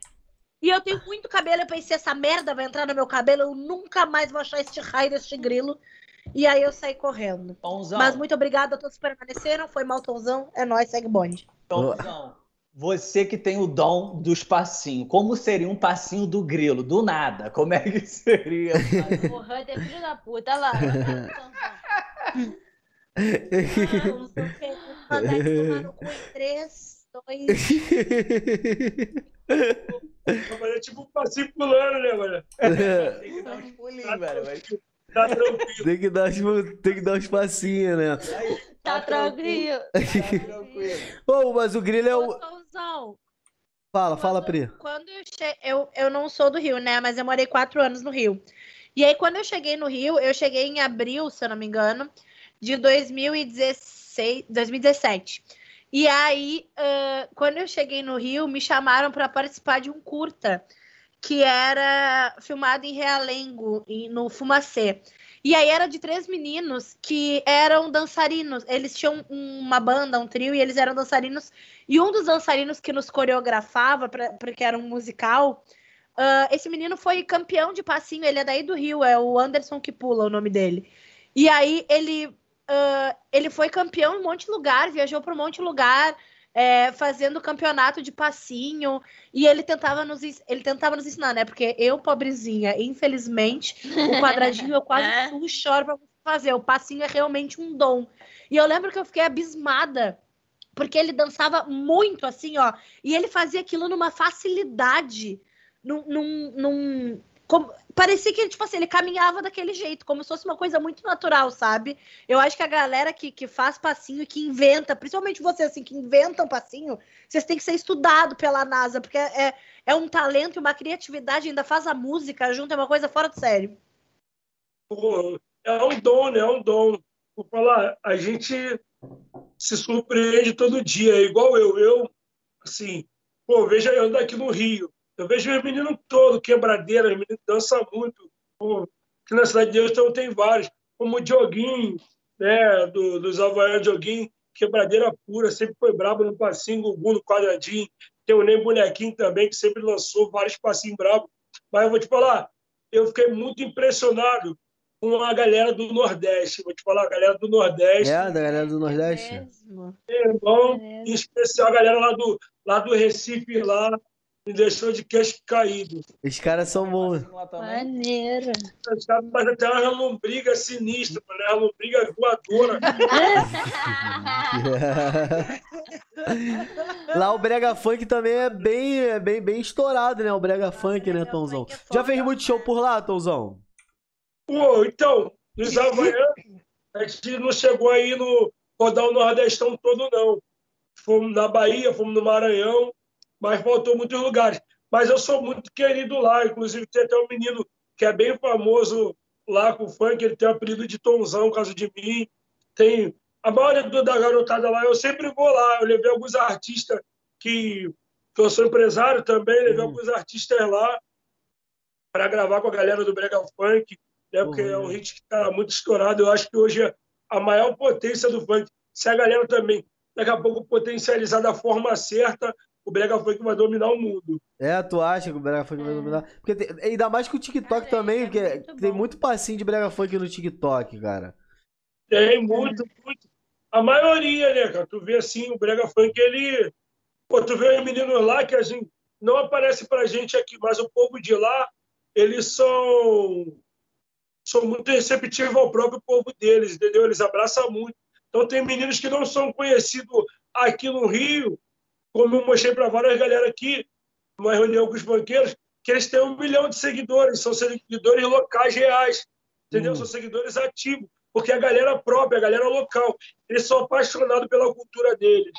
[0.61, 3.55] E eu tenho muito cabelo, eu pensei, essa merda vai entrar no meu cabelo, eu
[3.55, 5.77] nunca mais vou achar este raio deste grilo.
[6.35, 7.55] E aí eu saí correndo.
[7.55, 11.47] Tonzão, Mas muito obrigada a todos que permaneceram, foi mal Tonzão, é nóis, segue bonde.
[11.67, 12.35] Tonzão,
[12.73, 16.83] você que tem o dom dos passinhos, como seria um passinho do grilo?
[16.83, 18.73] Do nada, como é que seria?
[19.31, 20.71] O Hunter é filho da puta, olha lá.
[23.17, 24.71] Não, não sei
[25.09, 27.45] mandar tomar no cu em 3, 2,
[30.59, 32.43] Mas é tipo um passinho pulando, né, mano?
[33.19, 34.43] Tem que dar uns pulinhos, velho.
[34.45, 34.63] mas-
[35.13, 35.83] Tá tranquilo.
[35.83, 38.15] tem, que dar, uns- tem que dar uns passinhos, né?
[38.81, 39.81] Tá tranquilo.
[39.91, 39.99] Tá
[40.45, 40.99] tranquilo.
[41.27, 42.39] Ô, mas o grilo é o.
[43.91, 44.67] Fala, fala, Pri.
[44.79, 45.57] quando eu, che...
[45.65, 47.01] eu eu não sou do Rio, né?
[47.01, 48.41] Mas eu morei quatro anos no Rio.
[48.95, 51.65] E aí, quando eu cheguei no Rio, eu cheguei em abril, se eu não me
[51.65, 52.09] engano,
[52.61, 55.43] de 2016, 2017.
[55.91, 60.63] E aí, ãh, quando eu cheguei no Rio, me chamaram para participar de um curta
[61.21, 65.01] que era filmado em Realengo, em- no Fumacê.
[65.43, 68.63] E aí era de três meninos que eram dançarinos.
[68.67, 71.51] Eles tinham uma banda, um trio, e eles eram dançarinos.
[71.87, 75.63] E um dos dançarinos que nos coreografava, pra- porque era um musical,
[76.17, 78.25] ah, esse menino foi campeão de passinho.
[78.25, 80.91] Ele é daí do Rio, é o Anderson que pula o nome dele.
[81.35, 82.35] E aí ele,
[82.67, 86.15] ah, ele foi campeão em um monte de lugar, viajou para um monte de lugar,
[86.53, 89.01] é, fazendo campeonato de passinho.
[89.33, 91.45] E ele tentava nos, ele tentava nos ensinar, né?
[91.45, 95.07] Porque eu, pobrezinha, infelizmente, o quadradinho eu quase
[95.43, 95.47] É.
[95.47, 96.53] choro pra fazer.
[96.53, 98.05] O passinho é realmente um dom.
[98.49, 100.19] E eu lembro que eu fiquei abismada.
[100.73, 102.71] Porque ele dançava muito assim, ó.
[103.03, 105.41] E ele fazia aquilo numa facilidade.
[105.83, 106.03] Num.
[106.07, 110.55] num, num- como- parecia que tipo assim, ele caminhava daquele jeito, como se fosse uma
[110.55, 111.97] coisa muito natural, sabe?
[112.25, 115.93] Eu acho que a galera que, que faz passinho, que inventa, principalmente você, assim, que
[115.93, 119.53] inventam passinho, vocês têm que ser estudado pela NASA, porque é,
[119.85, 123.27] é um talento e uma criatividade, ainda faz a música junto, é uma coisa fora
[123.27, 123.77] de sério.
[125.65, 126.39] É um dom, né?
[126.39, 126.97] É um dom.
[127.35, 128.79] Vou falar, a gente
[129.57, 131.77] se surpreende todo dia, é igual eu.
[131.77, 132.09] Eu,
[132.61, 133.05] assim,
[133.45, 134.89] pô, veja eu ando aqui no Rio.
[135.21, 138.27] Eu vejo os meninos todos, quebradeira, os meninos dançam muito.
[138.59, 141.95] Aqui na Cidade de Deus então, tem vários, como o Dioguinho,
[142.39, 147.87] né, do, dos Havaianos Dioguinho, quebradeira pura, sempre foi brabo no passinho, Gugu no quadradinho.
[148.25, 151.29] Tem o Ney Bonequinho também, que sempre lançou vários passinhos bravos.
[151.71, 152.49] Mas eu vou te falar,
[152.91, 154.57] eu fiquei muito impressionado
[154.99, 156.63] com a galera do Nordeste.
[156.63, 159.33] Vou te falar, a galera do Nordeste, É, da galera do Nordeste?
[159.33, 159.97] Mesmo.
[160.09, 161.03] irmão, É.
[161.03, 163.91] em especial a galera lá do, lá do Recife, lá,
[164.45, 166.01] me deixou de queixo caído.
[166.23, 167.23] Os caras são bons.
[167.51, 168.51] Maneiro.
[168.95, 171.45] Os caras fazem até uma lombriga sinistra, né?
[171.49, 172.79] uma lombriga voadora.
[177.15, 180.33] Lá o Brega Funk também é bem, é bem, bem estourado, né?
[180.33, 181.31] O Brega Funk, né, Brega?
[181.31, 183.59] Funk é Já fez muito show por lá, Tomzão?
[184.47, 186.33] Pô, então, nos Havaianos,
[186.95, 190.41] a gente não chegou aí no rodar o Nordestão todo, não.
[190.97, 192.91] Fomos na Bahia, fomos no Maranhão,
[193.41, 194.61] mas faltou muitos lugares.
[194.91, 197.65] Mas eu sou muito querido lá, inclusive tem até um menino
[197.97, 199.15] que é bem famoso
[199.49, 202.27] lá com o funk, ele tem o apelido de Tonzão, por causa de mim.
[202.75, 205.79] Tem a maioria do- da garotada lá, eu sempre vou lá.
[205.81, 206.99] Eu levei alguns artistas
[207.39, 207.89] que,
[208.35, 209.89] que eu sou empresário também, levei Uhum.
[209.89, 210.99] alguns artistas lá
[212.13, 213.97] para gravar com a galera do Brega Funk,
[214.33, 214.43] né?
[214.43, 214.87] Porque é um Uhum.
[214.89, 216.23] hit que está muito estourado.
[216.23, 216.93] Eu acho que hoje é
[217.29, 218.69] a maior potência do funk.
[218.93, 222.53] Se a galera também, daqui a pouco, potencializar da forma certa,
[222.85, 224.41] o Brega Funk vai dominar o mundo.
[224.59, 225.95] É, tu acha que o Brega Funk vai É.
[225.95, 226.21] dominar?
[226.41, 228.97] Porque tem- ainda mais que o TikTok Cara, também, é porque muito tem bom.
[228.97, 231.35] muito passinho de Brega Funk no TikTok, cara.
[232.09, 233.29] Tem muito, muito.
[233.71, 234.85] A maioria, né, cara?
[234.87, 236.73] Tu vê assim, o Brega Funk, ele.
[237.29, 238.89] Pô, tu vê os meninos lá que a gente
[239.21, 241.69] não aparece pra gente aqui, mas o povo de lá,
[242.15, 243.57] eles são.
[244.45, 247.05] São muito receptivos ao próprio povo deles, entendeu?
[247.05, 247.95] Eles abraçam muito.
[248.29, 251.59] Então, tem meninos que não são conhecidos aqui no Rio,
[252.13, 253.85] como eu mostrei para várias galera aqui,
[254.37, 258.75] numa reunião com os banqueiros, que eles têm um milhão de seguidores, são seguidores locais
[258.75, 259.25] reais,
[259.67, 259.93] entendeu?
[259.93, 259.95] Hum.
[259.95, 263.15] São seguidores ativos, porque a galera própria, a galera local,
[263.49, 265.53] eles são apaixonados pela cultura deles.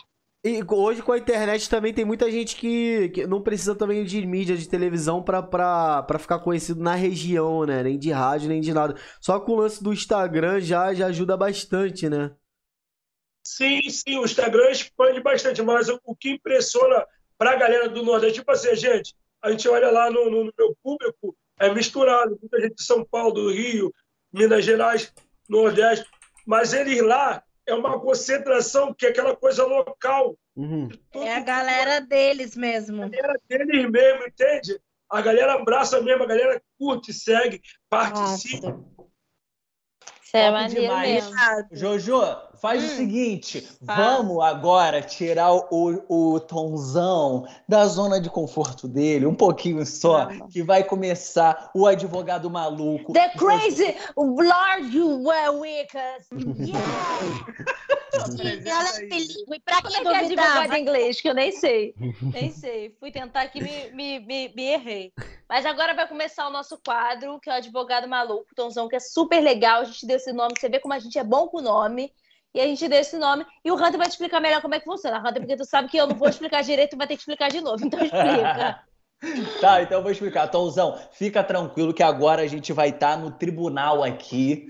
[0.45, 4.27] E hoje com a internet também tem muita gente que, que não precisa também de
[4.27, 7.81] mídia, de televisão pra, pra, pra ficar conhecido na região, né?
[7.85, 8.97] Nem de rádio, nem de nada.
[9.21, 12.33] Só com o lance do Instagram já, já ajuda bastante, né?
[13.63, 17.07] Sim, sim, o Instagram expande bastante, mas o, que impressiona
[17.39, 20.53] para a galera do Nordeste, tipo assim, gente, a gente olha lá no, no- no
[20.59, 23.93] meu público, é misturado, muita gente de São Paulo, do Rio,
[24.33, 25.13] Minas Gerais,
[25.49, 26.05] Nordeste,
[26.47, 30.37] mas eles lá é uma concentração que é aquela coisa local.
[30.57, 30.89] Uhum.
[31.15, 33.05] É a galera deles mesmo.
[33.05, 34.81] a galera deles mesmo, entende?
[35.09, 38.71] A galera abraça mesmo, a galera curte, segue, participa.
[38.71, 38.93] Nossa.
[40.25, 41.25] Isso é maneiro demais.
[41.27, 41.37] mesmo.
[41.73, 42.21] Jojo,
[42.63, 42.97] faz o Hum.
[42.97, 44.17] seguinte: Fala.
[44.19, 50.63] vamos agora tirar o, o Tonzão da zona de conforto dele, um pouquinho só, que
[50.63, 53.13] vai começar o advogado maluco.
[53.13, 54.97] The crazy Lord
[55.61, 56.29] Wickers.
[58.13, 61.21] Ela é bilíngue, pra que é que é advogado em inglês?
[61.21, 61.95] Que eu nem sei.
[62.33, 62.95] Nem sei.
[63.01, 65.13] Fui tentar aqui me, me, me, me errei.
[65.49, 69.01] Mas agora vai começar o nosso quadro, que é o Advogado Maluco, Tonzão, que é
[69.01, 69.81] super legal.
[69.81, 72.13] A gente deu esse nome, você vê como a gente é bom com o nome.
[72.55, 73.47] E a gente deu esse nome.
[73.65, 75.19] E o Hunter vai te explicar melhor como é que funciona.
[75.19, 77.61] Hunter, porque tu sabe que eu não vou explicar direito, vai ter que explicar de
[77.61, 77.85] novo.
[77.85, 78.81] Então explica.
[79.61, 80.49] Tá, então eu vou explicar.
[80.49, 84.67] Tonzão, fica tranquilo que agora a gente vai estar no tribunal aqui,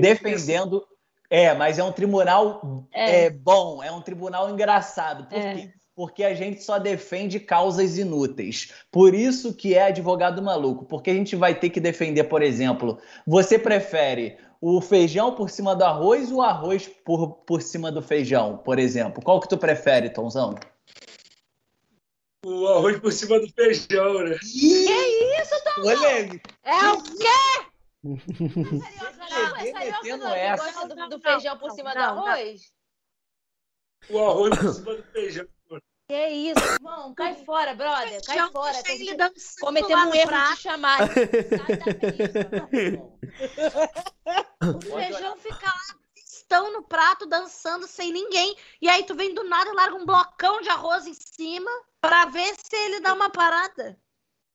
[0.00, 0.82] defendendo.
[1.28, 3.24] É, mas é um tribunal É.
[3.24, 5.26] é, bom, é um tribunal engraçado.
[5.28, 5.54] Por É.
[5.54, 5.70] quê?
[5.94, 8.72] Porque a gente só defende causas inúteis.
[8.90, 10.86] Por isso que é advogado maluco.
[10.86, 15.74] Porque a gente vai ter que defender, por exemplo, você prefere o feijão por cima
[15.74, 19.20] do arroz ou o arroz por, por cima do feijão, por exemplo?
[19.20, 20.54] Qual que tu prefere, Tonzão?
[22.46, 24.38] O arroz por cima do feijão, né?
[24.40, 26.04] Isso, Tonzão!
[26.62, 27.72] É o quê?
[29.32, 30.64] Não, é metendo não, que essa.
[30.64, 32.26] gosta do, do Não, feijão por não, cima não, do não.
[32.26, 32.72] arroz?
[34.10, 35.46] O arroz por cima do feijão.
[36.12, 37.14] Que isso, irmão?
[37.14, 38.22] Cai fora, brother.
[38.26, 38.76] Cai Feijão, fora.
[39.58, 40.54] Cometemos um erro prato.
[40.56, 40.98] de chamar.
[41.08, 41.16] Sai
[44.76, 48.54] O feijão fica lá estão no prato dançando sem ninguém.
[48.78, 52.26] E aí tu vem do nada e larga um blocão de arroz em cima pra
[52.26, 53.98] ver se ele dá uma parada.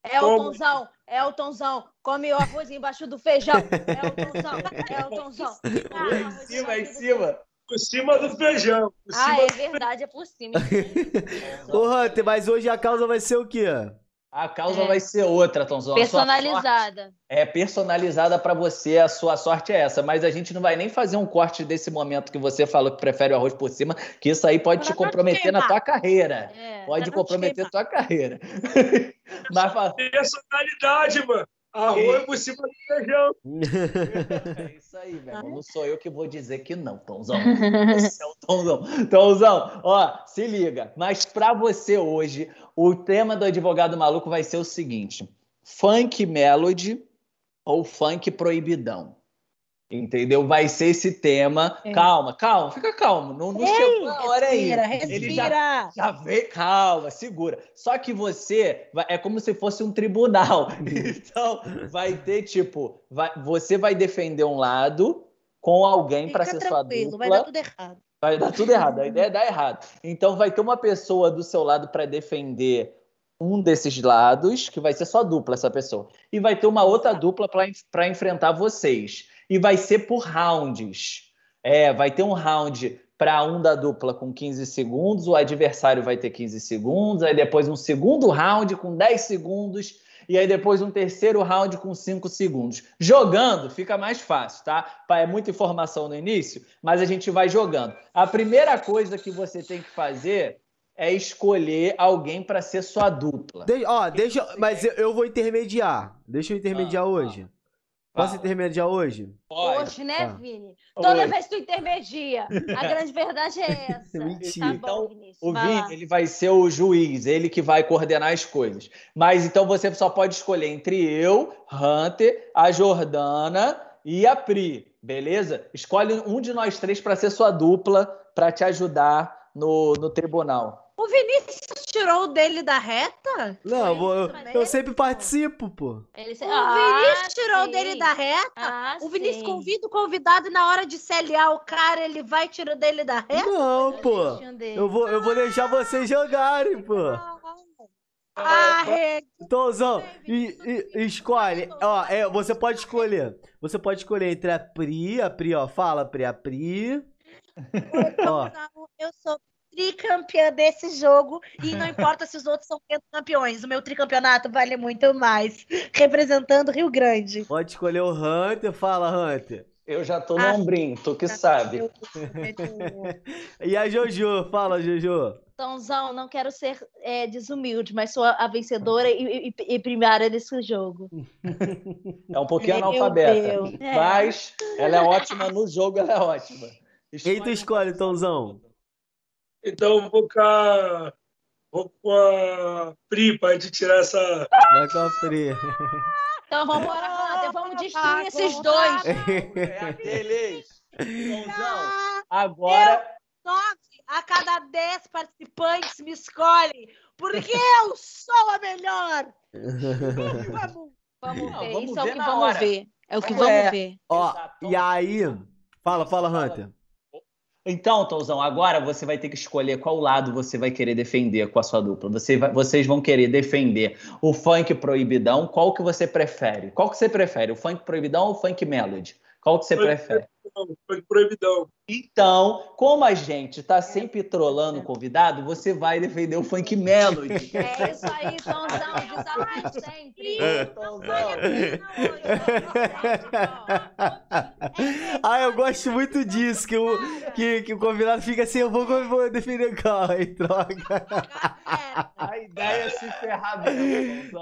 [0.03, 0.37] É o?
[0.37, 1.89] Tonzão, é o Tonzão.
[2.03, 3.55] Come o arroz embaixo do feijão.
[3.55, 5.57] É o Tonzão, é o Tonzão.
[5.91, 7.46] Ah, Em cima, em cima.
[7.67, 8.91] Por cima do feijão.
[9.05, 10.53] Por Ah, cima é verdade, é por cima.
[11.71, 13.65] Ô, Hunter, mas hoje a causa vai ser o quê?
[14.31, 14.87] A causa É.
[14.87, 15.95] vai ser outra, Tonzão.
[15.95, 17.13] A sorte Personalizada.
[17.29, 20.03] É personalizada pra você, a sua sorte é essa.
[20.03, 22.99] Mas a gente não vai nem fazer um corte desse momento que você falou que
[23.01, 25.81] prefere o arroz por cima, que isso aí pode te Pra te comprometer na tua
[25.81, 26.51] carreira.
[26.55, 26.85] É.
[26.85, 27.71] Pode comprometer queimar.
[27.71, 28.39] tua carreira.
[29.51, 31.47] Mas personalidade, mano.
[31.77, 33.35] Arroz por cima do feijão.
[34.57, 35.49] é isso aí, velho.
[35.49, 37.37] Não sou eu que vou dizer que não, Tomzão.
[37.95, 38.83] Esse é o Tomzão.
[39.07, 40.91] Tomzão, ó, se liga.
[40.97, 45.29] Mas pra você hoje, o tema do advogado maluco vai ser o seguinte:
[45.63, 47.03] funk melody
[47.63, 49.16] ou funk proibidão?
[49.89, 50.45] Entendeu?
[50.45, 51.77] Vai ser esse tema.
[51.85, 51.91] É.
[51.93, 53.33] Calma, calma, fica calmo.
[53.33, 54.69] Não, não chegou a hora aí.
[54.69, 55.89] Respira, Ele já respira.
[55.95, 57.57] já vê, calma, segura.
[57.73, 60.67] Só que você vai- é como se fosse um tribunal.
[61.17, 65.23] Então, vai ter tipo, vai- você vai defender um lado
[65.61, 67.17] com alguém para ser sua dupla.
[67.17, 67.97] vai dar tudo errado.
[68.19, 69.87] Vai dar tudo errado, a ideia é dar errado.
[70.03, 72.93] Então vai ter uma pessoa do seu lado para defender
[73.39, 76.07] um desses lados, que vai ser só dupla essa pessoa.
[76.33, 79.27] E vai ter uma outra dupla para enfrentar vocês.
[79.49, 81.23] E vai ser por rounds.
[81.63, 86.15] É, vai ter um round para um da dupla com 15 segundos, o adversário vai
[86.17, 89.95] ter 15 segundos, aí depois um segundo round com 10 segundos,
[90.29, 92.83] e aí depois um terceiro round com 5 segundos.
[92.99, 94.85] Jogando fica mais fácil, tá?
[95.09, 97.95] É muita informação no início, mas a gente vai jogando.
[98.13, 100.57] A primeira coisa que você tem que fazer
[100.95, 103.65] é escolher alguém para ser sua dupla.
[103.65, 104.45] De- ó, deixa.
[104.57, 106.15] Mas eu, eu vou intermediar.
[106.27, 107.47] Deixa eu intermediar Ah, hoje.
[108.17, 109.29] Posso intermediar hoje?
[109.47, 109.83] Pode.
[109.83, 110.33] Hoje, né, Tá.
[110.33, 110.75] Vini?
[110.95, 111.27] Toda Oi.
[111.27, 112.47] vez que tu intermedia.
[112.75, 114.17] A grande verdade é essa.
[114.25, 114.65] Mentira.
[114.67, 115.37] Tá Então, bom, Vinícius.
[115.41, 115.61] O lá.
[115.65, 118.89] Vini, ele vai ser o juiz, ele que vai coordenar as coisas.
[119.15, 125.65] Mas então você só pode escolher entre eu, Hunter, a Jordana e a Pri, beleza?
[125.73, 130.86] Escolhe um de nós três para ser sua dupla, para te ajudar no, no tribunal.
[130.97, 133.59] O Vinícius tirou o dele da reta?
[133.63, 136.03] Não, eu, eu- sempre participo, pô.
[136.15, 137.71] Ele se- O Ah, Vinícius tirou o sim.
[137.71, 138.51] dele da reta?
[138.55, 139.43] Ah, o Vinícius sim.
[139.45, 143.03] convida o convidado e na hora de CLA o cara, ele vai tirar o dele
[143.03, 143.45] da reta?
[143.45, 144.23] Não, pô.
[144.59, 146.95] Eu vou, eu vou deixar vocês jogarem, pô.
[148.39, 149.21] Ah, é.
[149.49, 150.55] Tomzão, e,
[150.95, 151.69] e- escolhe.
[151.81, 153.35] Ó, é, você pode escolher.
[153.61, 157.03] Você pode escolher entre a Pri, a Pri, ó, fala, Pri, a Pri.
[158.27, 159.39] Ó, Não, eu sou
[159.77, 162.81] tricampeã desse jogo e não importa se os outros são
[163.13, 163.63] campeões.
[163.63, 165.65] O meu tricampeonato vale muito mais.
[165.93, 167.45] Representando Rio Grande.
[167.45, 169.65] pode escolher o Hunter, fala, Hunter.
[169.85, 170.51] Eu já tô no Ah.
[170.53, 171.77] ombrinho, tu que sabe.
[171.77, 171.91] Eu-
[173.61, 175.35] E a Jojo, fala, Jojo.
[175.55, 180.61] Tonzão, não quero ser é, desumilde, mas sou a, vencedora e, e, e primária desse
[180.61, 181.09] jogo.
[182.29, 183.41] É um pouquinho Meu analfabeta.
[183.41, 183.71] Deus.
[183.95, 186.67] Mas ela é ótima no jogo, ela é ótima.
[187.23, 188.59] Quem tu escolhe, Tomzão?
[189.67, 191.13] Então eu vou com a,
[191.71, 194.47] vou com a Pri para gente tirar essa.
[194.73, 195.49] Vai com a Pri.
[196.45, 199.05] Então vamos embora, vamos destruir esses dois.
[199.05, 200.81] É aqueles.
[200.99, 203.05] Joãozão, Ah, agora
[203.45, 206.87] Nove a cada dez participantes me escolhem,
[207.17, 207.51] porque
[207.83, 209.25] eu sou a melhor.
[210.53, 210.91] Vamos.
[211.19, 212.59] Vamos Não, ver, vamos isso é o ver que vamos hora.
[212.59, 212.87] ver.
[213.09, 213.71] É o que Vamos vamos ver.
[213.71, 213.95] ver.
[214.09, 215.21] Ó, e aí.
[215.83, 216.69] Fala, fala, Hunter.
[217.69, 221.59] Então, Tozão, agora você vai ter que escolher qual lado você vai querer defender com
[221.59, 222.09] a sua dupla.
[222.09, 225.45] Você vai- vocês vão querer defender o funk proibidão.
[225.47, 226.71] Qual que você prefere?
[226.71, 227.51] Qual que você prefere?
[227.51, 229.17] O funk proibidão ou o funk melody?
[229.47, 230.25] Qual que você prefere?
[230.85, 231.69] Foi proibidão.
[231.87, 237.55] Então, como a gente tá sempre trolando o convidado, você vai defender o funk melody.
[237.55, 240.37] É isso aí, Tonzão, desafio sempre.
[245.23, 246.97] ah, eu gosto muito disso, que o,
[247.31, 251.07] que, que o convidado fica assim, eu vou, eu vou defender o carro, aí troca.
[252.17, 254.41] A ideia é se ferrar mesmo,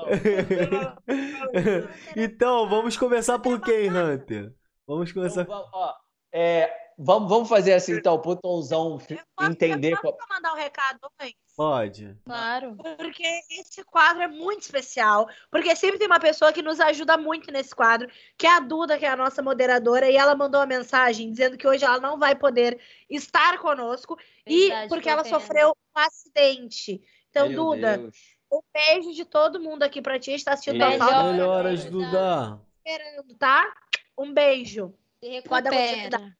[2.17, 4.51] então, vamos começar por quem, Hunter?
[4.87, 5.43] Vamos Então, começar.
[5.45, 5.93] vamos, ó,
[6.31, 9.93] é, vamos, vamos fazer assim, então, pro Tonzão fi- Posso- entender.
[9.93, 11.35] eu qual- Posso mandar um recado antes?
[11.57, 12.17] Pode.
[12.25, 12.75] Claro.
[12.97, 15.25] Porque esse quadro é muito especial.
[15.49, 18.97] Porque sempre tem uma pessoa que nos ajuda muito nesse quadro, que é a Duda,
[18.97, 22.19] que é a nossa moderadora, e ela mandou uma mensagem dizendo que hoje ela não
[22.19, 22.77] vai poder
[23.09, 25.33] estar conosco e Verdade, porque tô ela vendo.
[25.33, 27.01] sofreu um acidente.
[27.29, 28.17] Então, Meu Duda, Deus.
[28.51, 30.31] um beijo de todo mundo aqui pra ti.
[30.31, 30.77] Está assistindo.
[30.85, 32.05] Melhoras, Duda.
[32.05, 32.61] Duda.
[32.85, 33.73] esperando, tá?
[34.17, 34.93] Um beijo.
[35.19, 36.35] Se recupera.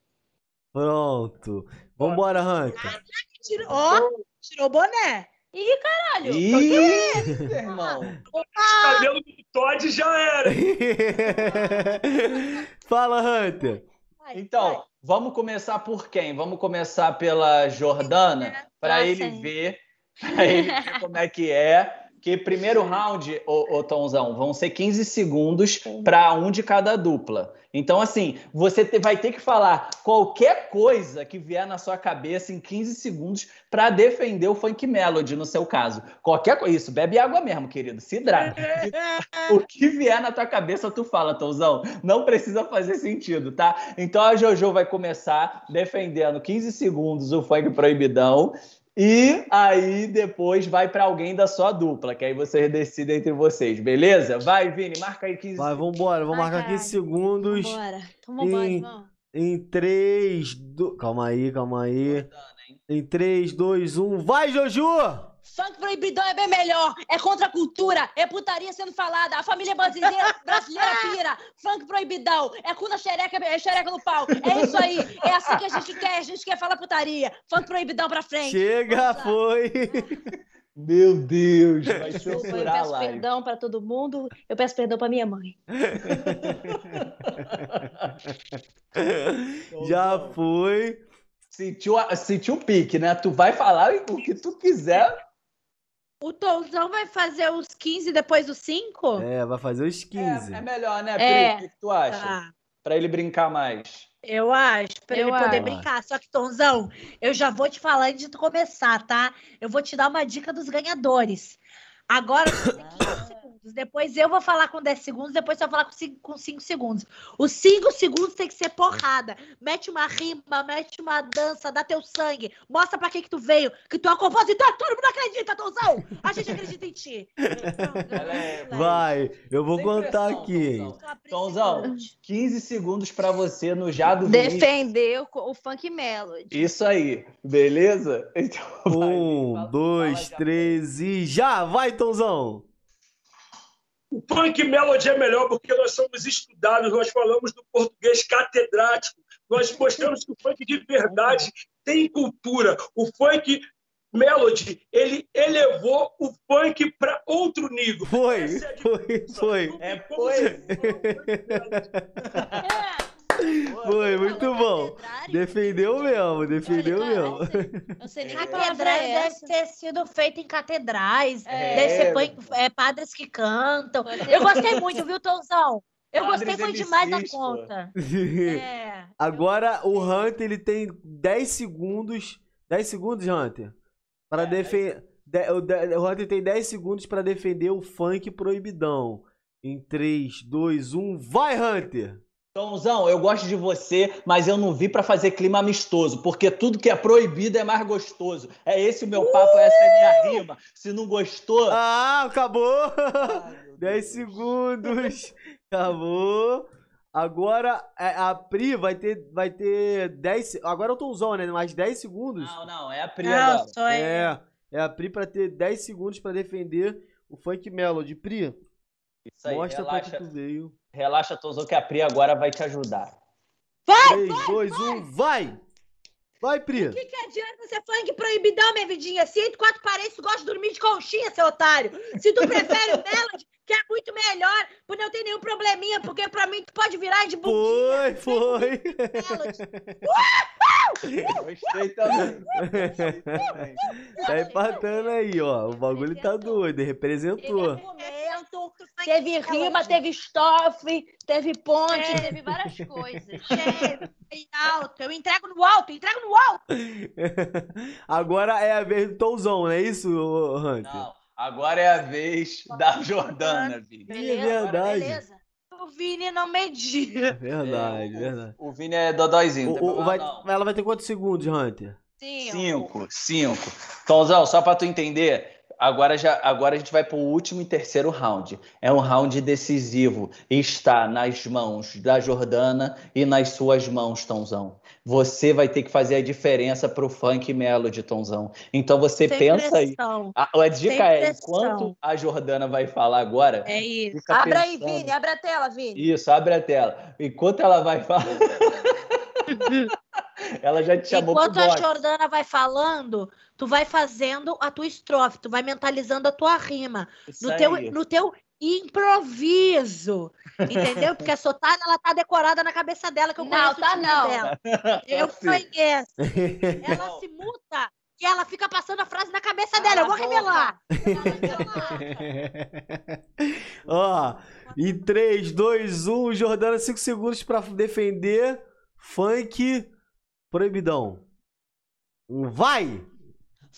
[0.72, 1.66] Pronto.
[1.96, 3.02] Vambora, Hunter.
[3.42, 4.10] Tirou, ó,
[4.40, 5.28] tirou o boné.
[5.54, 6.34] Ih, caralho.
[6.34, 6.52] Ih,
[7.50, 8.00] irmão.
[8.82, 10.50] Cabelo do Todd já era.
[12.86, 13.84] Fala, Hunter.
[14.34, 16.36] Então, vamos começar por quem?
[16.36, 19.78] Vamos começar pela Jordana, para ele ver,
[20.20, 22.05] para ele ver como é que é.
[22.26, 27.54] Que primeiro round, ô, ô Tomzão, vão ser 15 segundos para um de cada dupla.
[27.72, 32.52] Então, assim, você te- vai ter que falar qualquer coisa que vier na sua cabeça
[32.52, 36.02] em 15 segundos para defender o funk melody, no seu caso.
[36.20, 36.74] Qualquer coisa.
[36.74, 38.00] Isso, bebe água mesmo, querido.
[38.00, 38.60] Se hidrata.
[39.50, 41.82] o que vier na tua cabeça, tu fala, Tomzão.
[42.02, 43.76] Não precisa fazer sentido, tá?
[43.96, 48.52] Então a Jojo vai começar defendendo 15 segundos o funk proibidão.
[48.98, 53.78] E aí depois vai para alguém da sua dupla, que aí vocês decidem entre vocês,
[53.78, 54.38] beleza?
[54.38, 56.24] Vai, Vini, marca aí 15 Vai, vambora.
[56.24, 56.78] Vamos Vai, marcar caralho.
[56.78, 57.70] 15 segundos.
[57.70, 58.00] Vambora.
[58.18, 58.74] Então vambora, Ih.
[58.76, 59.04] irmão.
[59.34, 60.96] Em 3, 2...
[60.98, 62.26] Calma aí, calma aí.
[62.88, 64.18] Em 3, 2, 1.
[64.20, 65.35] Vai, Jojo!
[65.54, 66.94] Funk proibidão é bem melhor.
[67.08, 68.08] É contra a cultura.
[68.16, 69.36] É putaria sendo falada.
[69.38, 71.38] A família brasileira, brasileira pira.
[71.56, 72.50] Funk proibidão.
[72.64, 74.26] É cu na xereca, é xereca no pau.
[74.28, 74.98] É isso aí.
[75.22, 76.18] É assim que a gente quer.
[76.18, 77.32] A gente quer falar putaria.
[77.48, 78.50] Funk proibidão pra frente.
[78.50, 79.14] Chega, lá.
[79.14, 79.72] foi.
[80.78, 83.12] Meu Deus, vai Desculpa, eu censurar a peço live.
[83.12, 84.28] perdão pra todo mundo.
[84.46, 85.56] Eu peço perdão pra minha mãe.
[89.88, 90.98] Já foi.
[91.48, 93.14] Sentiu, sentiu o pique, né?
[93.14, 95.16] Tu vai falar o que tu quiser.
[96.20, 99.20] O Tonzão vai fazer os 15 depois dos 5?
[99.20, 100.54] É, vai fazer os 15.
[100.54, 101.24] É, é melhor, né, Pri?
[101.24, 101.54] É.
[101.54, 102.18] O que, que tu acha?
[102.20, 102.52] Tá.
[102.82, 104.06] Pra ele brincar mais.
[104.22, 105.62] Eu acho, pra Eu ele poder acho.
[105.62, 106.02] brincar.
[106.02, 106.88] Só que, Tonzão,
[107.20, 109.34] eu já vou te falar antes de tu começar, tá?
[109.60, 111.58] Eu vou te dar uma dica dos ganhadores.
[112.08, 113.34] Agora você tem 15
[113.66, 113.72] segundos.
[113.72, 116.60] Depois eu vou falar com 10 segundos, depois você vai falar com 5, com 5
[116.60, 117.04] segundos.
[117.38, 119.36] Os 5 segundos tem que ser porrada.
[119.60, 122.52] Mete uma rima, mete uma dança, dá teu sangue.
[122.68, 126.04] Mostra pra que que tu veio, que tu é um compositor, todo mundo acredita, Tonzão!
[126.22, 127.28] A gente acredita em ti.
[128.26, 130.78] É- Vai, eu vou Sem contar pressão, aqui?
[131.28, 131.82] Tonzão.
[131.82, 134.28] Tonzão, 15 segundos pra você no Jado.
[134.28, 136.48] Defender o, o funk melody.
[136.50, 138.30] Isso aí, beleza?
[138.36, 141.64] Então, vai, Um, fala- dois, fala três e já!
[141.64, 142.62] Vai, Tonzão!
[144.10, 149.76] O punk melody é melhor porque nós somos estudados, nós falamos do português catedrático, nós
[149.76, 151.52] mostramos que o funk de verdade
[151.84, 152.76] tem cultura.
[152.94, 153.60] O funk
[154.12, 158.06] melody, ele elevou o funk para outro nível.
[158.06, 159.78] Foi, é foi, foi.
[159.80, 160.04] É
[163.84, 164.96] Foi, muito bom.
[165.30, 167.38] Defendeu mesmo, defendeu mesmo.
[168.00, 169.46] Eu sei nem que palavra é deve essa.
[169.46, 171.44] ter sido feito em catedrais.
[171.46, 171.76] É.
[171.76, 174.04] Deve ser punk- é, padres que cantam.
[174.28, 175.82] Eu gostei muito, viu, Tonzão?
[176.12, 177.90] Eu gostei, foi demais da conta.
[177.96, 179.04] É.
[179.18, 182.40] Agora o Hunter ele tem 10 segundos.
[182.68, 183.72] 10 segundos, Hunter?
[184.30, 185.02] Para É, defender.
[185.54, 189.22] O de- o Hunter tem 10 segundos para defender o funk proibidão.
[189.62, 192.20] Em 3, 2, 1, vai, Hunter!
[192.60, 196.78] Tomzão, eu gosto de você, mas eu não vi pra fazer clima amistoso, porque tudo
[196.78, 198.48] que é proibido é mais gostoso.
[198.64, 200.58] É esse o meu papo, essa é a minha rima.
[200.74, 201.68] Se não gostou.
[201.70, 202.92] Ah, acabou!
[202.96, 204.06] Ai, meu 10 Deus.
[204.06, 205.34] segundos.
[205.70, 206.66] Acabou.
[207.12, 210.46] Agora é, a Pri vai ter, vai ter 10.
[210.46, 211.46] se- Agora eu tô usando, né?
[211.46, 212.44] Mais 10 segundos.
[212.56, 213.68] Não, não, é a Pri Não, agora.
[213.68, 213.88] sou eu.
[213.90, 214.40] É,
[214.72, 216.98] é a Pri pra ter 10 segundos pra defender
[217.28, 218.14] o Funk Melody.
[218.14, 218.54] Pri,
[219.36, 220.72] Isso aí, mostra pra que relaxa, tu veio.
[220.96, 223.12] Relaxa, Tomzão, que a Pri agora vai te ajudar.
[224.08, 225.60] 3, 2, 1, vai!
[226.40, 226.88] Vai, Pri!
[226.88, 229.26] O que, que adianta ser funk proibidão, minha vidinha?
[229.26, 231.90] Se entre quatro paredes, tu gosta de dormir de conchinha, seu otário.
[232.18, 236.28] Se tu prefere o Melody, que é muito melhor, por não ter nenhum probleminha, porque
[236.28, 238.16] pra mim tu pode virar de bundinha.
[238.16, 238.82] Foi, foi!
[239.30, 239.58] Melody.
[241.44, 242.44] Gostei também.
[242.58, 243.74] Gostei também.
[244.26, 245.68] Tá empatando aí, ó.
[245.70, 246.60] O bagulho tá Representou.
[246.60, 247.76] doido, representou.
[249.04, 252.20] Teve rima, teve estrofe, teve ponte, É.
[252.20, 253.22] teve várias coisas.
[254.30, 255.00] Bem alto.
[255.02, 256.64] Eu entrego no alto, eu entrego no alto.
[258.08, 260.08] Agora é a vez do Tomzão, não é isso,
[260.58, 260.92] Hunter?
[260.92, 264.04] Não, agora é a vez da Jordana, Vini.
[264.04, 264.42] Beleza?
[264.62, 265.00] verdade.
[265.00, 265.36] Beleza?
[265.80, 267.34] O Vini não media.
[267.34, 268.54] Verdade, É, o- verdade.
[268.58, 269.72] O Vini é dodóizinho.
[269.72, 271.96] O- tem o- vai- ela vai ter quantos segundos, Hunter?
[272.18, 272.50] Sim.
[272.50, 273.70] Cinco, cinco.
[274.06, 278.10] Tomzão, só pra tu entender, agora, já, agora a gente vai pro último e terceiro
[278.10, 278.58] round.
[278.80, 280.30] É um round decisivo.
[280.48, 284.76] Está nas mãos da Jordana e nas suas mãos, Tomzão.
[285.04, 288.50] Você vai ter que fazer a diferença pro funk melody, Tomzão.
[288.72, 289.94] Então você Sem pensa aí.
[289.94, 290.32] pressão.
[290.34, 291.54] A, a dica Sem é, pressão.
[291.54, 294.18] enquanto a Jordana vai falar agora, É isso.
[294.18, 294.98] fica Abre aí, pensando.
[294.98, 296.10] Vini, abre a tela, Vini.
[296.12, 297.14] Isso, abre a tela.
[297.20, 298.26] Enquanto ela vai falar.
[300.62, 301.76] ela já te chamou Enquanto pro a.
[301.76, 307.08] Jordana vai falando, tu vai fazendo a tua estrofe, tu vai mentalizando a tua rima.
[307.28, 307.90] Isso No teu, aí.
[307.90, 310.32] no teu improviso.
[310.60, 311.14] Entendeu?
[311.14, 313.90] Porque a Sotana, ela tá decorada na cabeça dela, que eu Não, conheço o tá
[313.90, 314.28] time não.
[314.28, 314.60] dela.
[315.06, 315.46] Eu Sim.
[315.46, 316.12] conheço.
[316.86, 317.20] Ela Não.
[317.20, 320.00] se muta e ela fica passando a frase na cabeça dela.
[320.00, 320.80] Eu vou a revelar.
[323.86, 324.38] Ó,
[324.76, 328.58] em 3, 2, 1, Jordana, 5 segundos pra defender
[328.96, 329.86] funk
[330.50, 331.24] proibidão.
[332.28, 333.04] Um, Vai!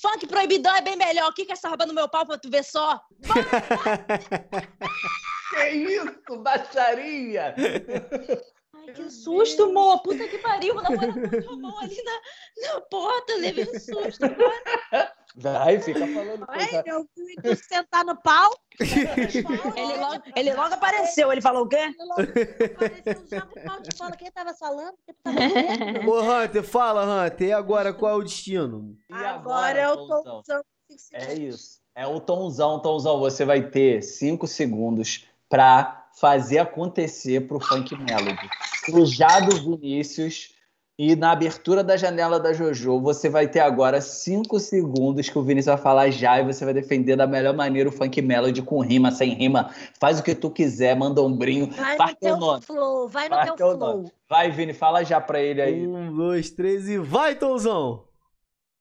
[0.00, 1.28] Funk proibidão é bem melhor.
[1.28, 3.00] O que que é essa roupa no meu pau pra tu ver só?
[5.50, 7.54] Que isso, baixaria!
[8.94, 10.02] Que susto, amor.
[10.02, 10.76] Puta que pariu.
[10.76, 13.32] O namorado botou a mão ali na, na porta.
[13.32, 14.20] Eu levei um susto.
[15.36, 16.82] Vai, fica falando Ai, coisa.
[16.84, 18.50] meu filho, tu sentar no pau.
[18.80, 21.30] Ele logo, ele logo apareceu.
[21.30, 21.94] Ele falou o quê?
[22.00, 24.16] Apareceu já com o pau de fala.
[24.16, 24.94] Quem tava falando?
[25.04, 26.08] Quem tava falando?
[26.08, 27.48] Ô, Hunter, fala, Hunter.
[27.48, 28.96] E agora, qual é o destino?
[29.08, 30.40] E Agora eu tô Tomzão?
[30.40, 30.64] usando
[31.12, 31.78] É isso.
[31.94, 33.20] É o Tomzão, Tomzão.
[33.20, 38.48] Você vai ter cinco segundos pra fazer acontecer pro Funk Melody.
[38.92, 40.54] O Jado Vinícius
[40.98, 45.42] e na abertura da janela da Jojo, você vai ter agora cinco segundos que o
[45.44, 48.80] Vinícius vai falar já e você vai defender da melhor maneira o Funk Melody com
[48.80, 49.70] rima, sem rima.
[50.00, 51.70] Faz o que tu quiser, manda um brinho.
[51.70, 52.62] Vai no teu teu nome.
[52.62, 53.96] flow, vai no teu teu flow.
[53.96, 54.12] nome.
[54.28, 55.86] Vai, Vini, fala já pra ele aí.
[55.86, 58.07] Um, dois, três e vai, Tomzão!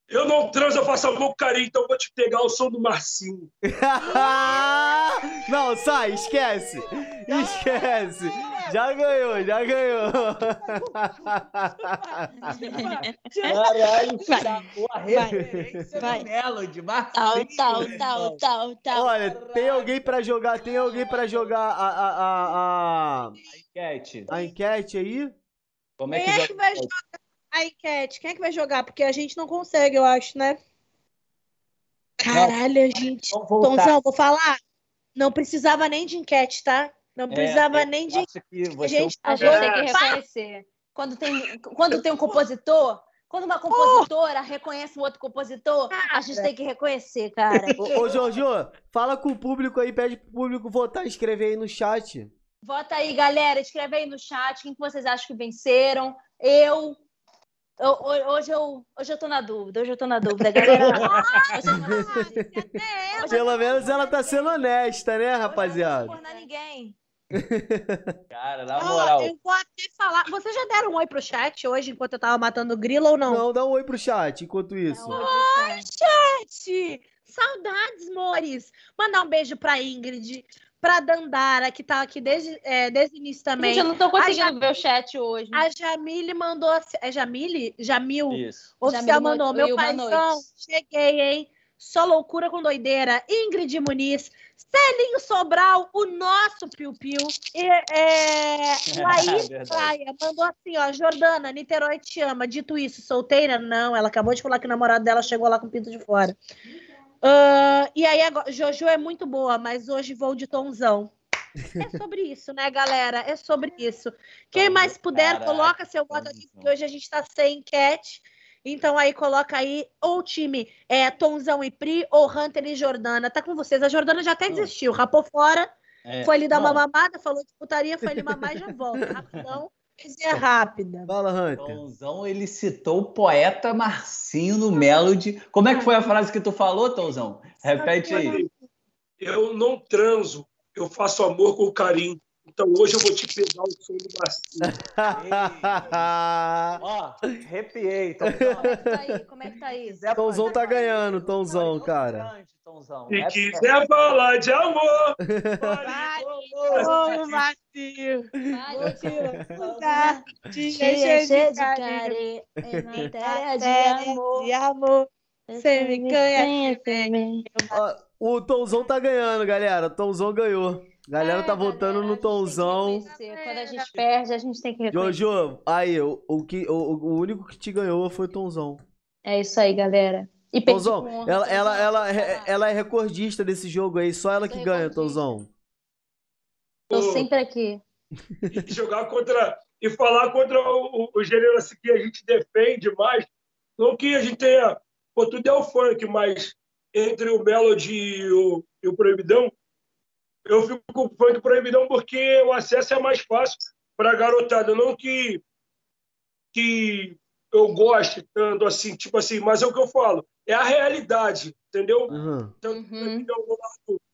[0.10, 2.70] Eu não transo, eu faço amor com carinho, então eu vou te pegar o som
[2.70, 3.49] do Marcinho.
[5.49, 6.82] Não, sai, esquece!
[7.28, 8.32] Esquece!
[8.72, 10.12] Já ganhou, já ganhou.
[13.41, 14.41] Caralho, Vai.
[14.41, 16.24] chamou a referência Vai.
[16.24, 19.05] Melody, Tal, Marcinho, tal, tal, tal, tal.
[19.05, 23.32] Olha, tem alguém pra jogar, tem alguém pra jogar a, a, a, a,
[23.70, 24.26] Enquete.
[24.30, 25.30] a enquete aí?
[25.97, 26.88] Como é que Quem é que vai jogar
[27.52, 28.20] a enquete?
[28.20, 28.84] Quem é que vai jogar?
[28.84, 30.58] Porque a gente não consegue, eu acho, né?
[32.18, 33.32] Caralho, gente.
[33.32, 33.70] Vamos voltar.
[33.84, 34.58] Tonzão, vou falar.
[35.16, 36.91] Não precisava nem de enquete, tá?
[37.16, 38.26] Não precisava É, nem de.
[38.76, 39.72] você gente A tá gente tem É.
[39.72, 40.68] que reconhecer.
[40.93, 46.41] Quando tem, quando tem um compositor, quando uma compositora reconhece um outro compositor, a gente
[46.41, 47.66] tem que reconhecer, cara.
[47.80, 48.39] Ô, ô Jorge,
[48.91, 52.32] fala com o público aí, pede pro público votar, escrever aí no chat.
[52.64, 53.60] Vota aí, galera.
[53.60, 56.16] Escreve aí no chat quem que vocês acham que venceram.
[56.39, 56.95] Eu.
[57.80, 59.82] Hoje, eu hoje eu tô na dúvida.
[59.82, 60.97] Hoje eu tô na dúvida, galera.
[61.55, 62.49] Hoje eu tô na dúvida.
[62.73, 66.05] Hoje eu Pelo menos ela tá sendo honesta, né, Hoje eu não rapaziada?
[66.07, 66.95] vou ninguém.
[68.30, 69.21] Cara, na moral.
[69.23, 70.23] eu vou até falar.
[70.30, 73.17] Vocês já deram um oi pro chat hoje enquanto eu tava matando o grilo ou
[73.17, 73.34] não?
[73.34, 75.05] Não, dá um oi pro chat enquanto isso.
[75.09, 75.84] Hoje
[76.39, 78.71] Gente, saudades, mores.
[78.97, 80.45] Mandar um beijo pra Ingrid,
[80.80, 83.73] pra Dandara, que tá aqui desde, é, desde o início também.
[83.73, 85.49] Gente, eu não tô conseguindo A ver o chat hoje.
[85.53, 86.69] A Jamile mandou.
[87.01, 87.75] É Jamile?
[87.80, 88.32] Jamil?
[88.34, 88.75] Isso.
[88.80, 89.53] Oficial Jamile mandou.
[89.53, 91.51] Meu paizão, cheguei, hein?
[91.78, 93.23] Só loucura com doideira.
[93.30, 97.19] Ingrid Muniz, Celinho Sobral, o nosso Piu Piu.
[97.53, 99.69] E, é, Laís.
[99.69, 100.91] Praia mandou assim, ó.
[100.91, 102.47] Jordana, Niterói te ama.
[102.47, 103.59] Dito isso, solteira?
[103.59, 105.99] Não, ela acabou de falar que o namorado dela chegou lá com o pinto de
[105.99, 106.36] fora.
[107.30, 111.11] Ah, e aí, agora, Jojo é muito boa, mas hoje vou de tonzão.
[111.75, 113.19] É sobre isso, né, galera?
[113.19, 114.13] É sobre isso.
[114.49, 118.21] Quem mais puder, Caraca, coloca seu voto aqui, porque hoje a gente tá sem enquete.
[118.63, 123.30] Então aí coloca aí ou time é, Tonzão e Pri ou Hunter e Jordana.
[123.30, 123.84] Tá com vocês.
[123.84, 124.55] A Jordana já até Não.
[124.55, 125.69] desistiu, rapou fora,
[126.05, 128.67] É, foi ali dar uma não, mamada, falou de putaria, foi ali mamar e já
[128.71, 129.13] volta.
[129.13, 129.69] Rapidão,
[130.22, 131.06] é rápida.
[131.08, 131.66] Fala, Hunter.
[131.66, 135.41] Tonzão, ele citou o poeta Marcinho no Melody.
[135.52, 137.41] Como é que foi a frase que tu falou, Tonzão?
[137.64, 138.50] Repete aí.
[139.20, 142.22] Eu não transo, eu faço amor com carinho.
[142.45, 144.74] Então hoje eu vou te pegar o som do Marcinho.
[146.82, 148.64] Ó, arrepiei, Como Tonzão.
[148.64, 149.20] é que tá aí?
[149.26, 149.88] Como é que tá aí?
[149.88, 152.45] quiser Tonzão tá mais ganhando, Tonzão, faz cara.
[153.10, 155.16] Se quiser falar de amor,
[155.62, 157.56] Vai, Vai,
[159.80, 162.41] tá, Tia, cheio cheia de carinho.
[162.55, 164.45] é matéria de amor.
[164.45, 165.09] de amor.
[165.47, 167.43] Você me ganha também.
[168.19, 169.88] O Tonzão tá ganhando, galera.
[169.88, 170.84] O Tonzão ganhou.
[171.07, 172.99] Galera tá É, votando galera, no reconhecer.
[173.43, 175.19] Quando a gente perde, a gente tem que reconhecer.
[175.19, 178.78] Jojo, aí, o, o, que, o, o único que te ganhou foi o Tonzão.
[179.23, 180.30] É isso aí, galera.
[180.51, 180.61] E
[181.09, 184.89] honra, ela, ela, ela, é- ela é recordista desse jogo aí, só ela que ganha,
[184.89, 185.47] recordista.
[186.88, 187.82] Tô sempre aqui.
[188.42, 192.90] e jogar contra e falar contra o, o, o gênero assim, que a gente defende
[192.96, 193.26] mais.
[193.78, 194.80] Não que a gente tenha.
[195.14, 196.56] Pô, tudo é o funk, mas
[196.94, 199.52] entre o Melody e o, e o Proibidão,
[200.46, 203.58] eu fico com o funk Proibidão porque o acesso é mais fácil
[203.96, 204.74] para a garotada.
[204.74, 205.42] Não que,
[206.54, 207.18] que
[207.54, 210.26] eu goste tanto assim, tipo assim, mas é o que eu falo.
[210.46, 212.08] É a realidade, entendeu?
[212.08, 212.54] Uhum.
[212.58, 213.26] Então, Uhum.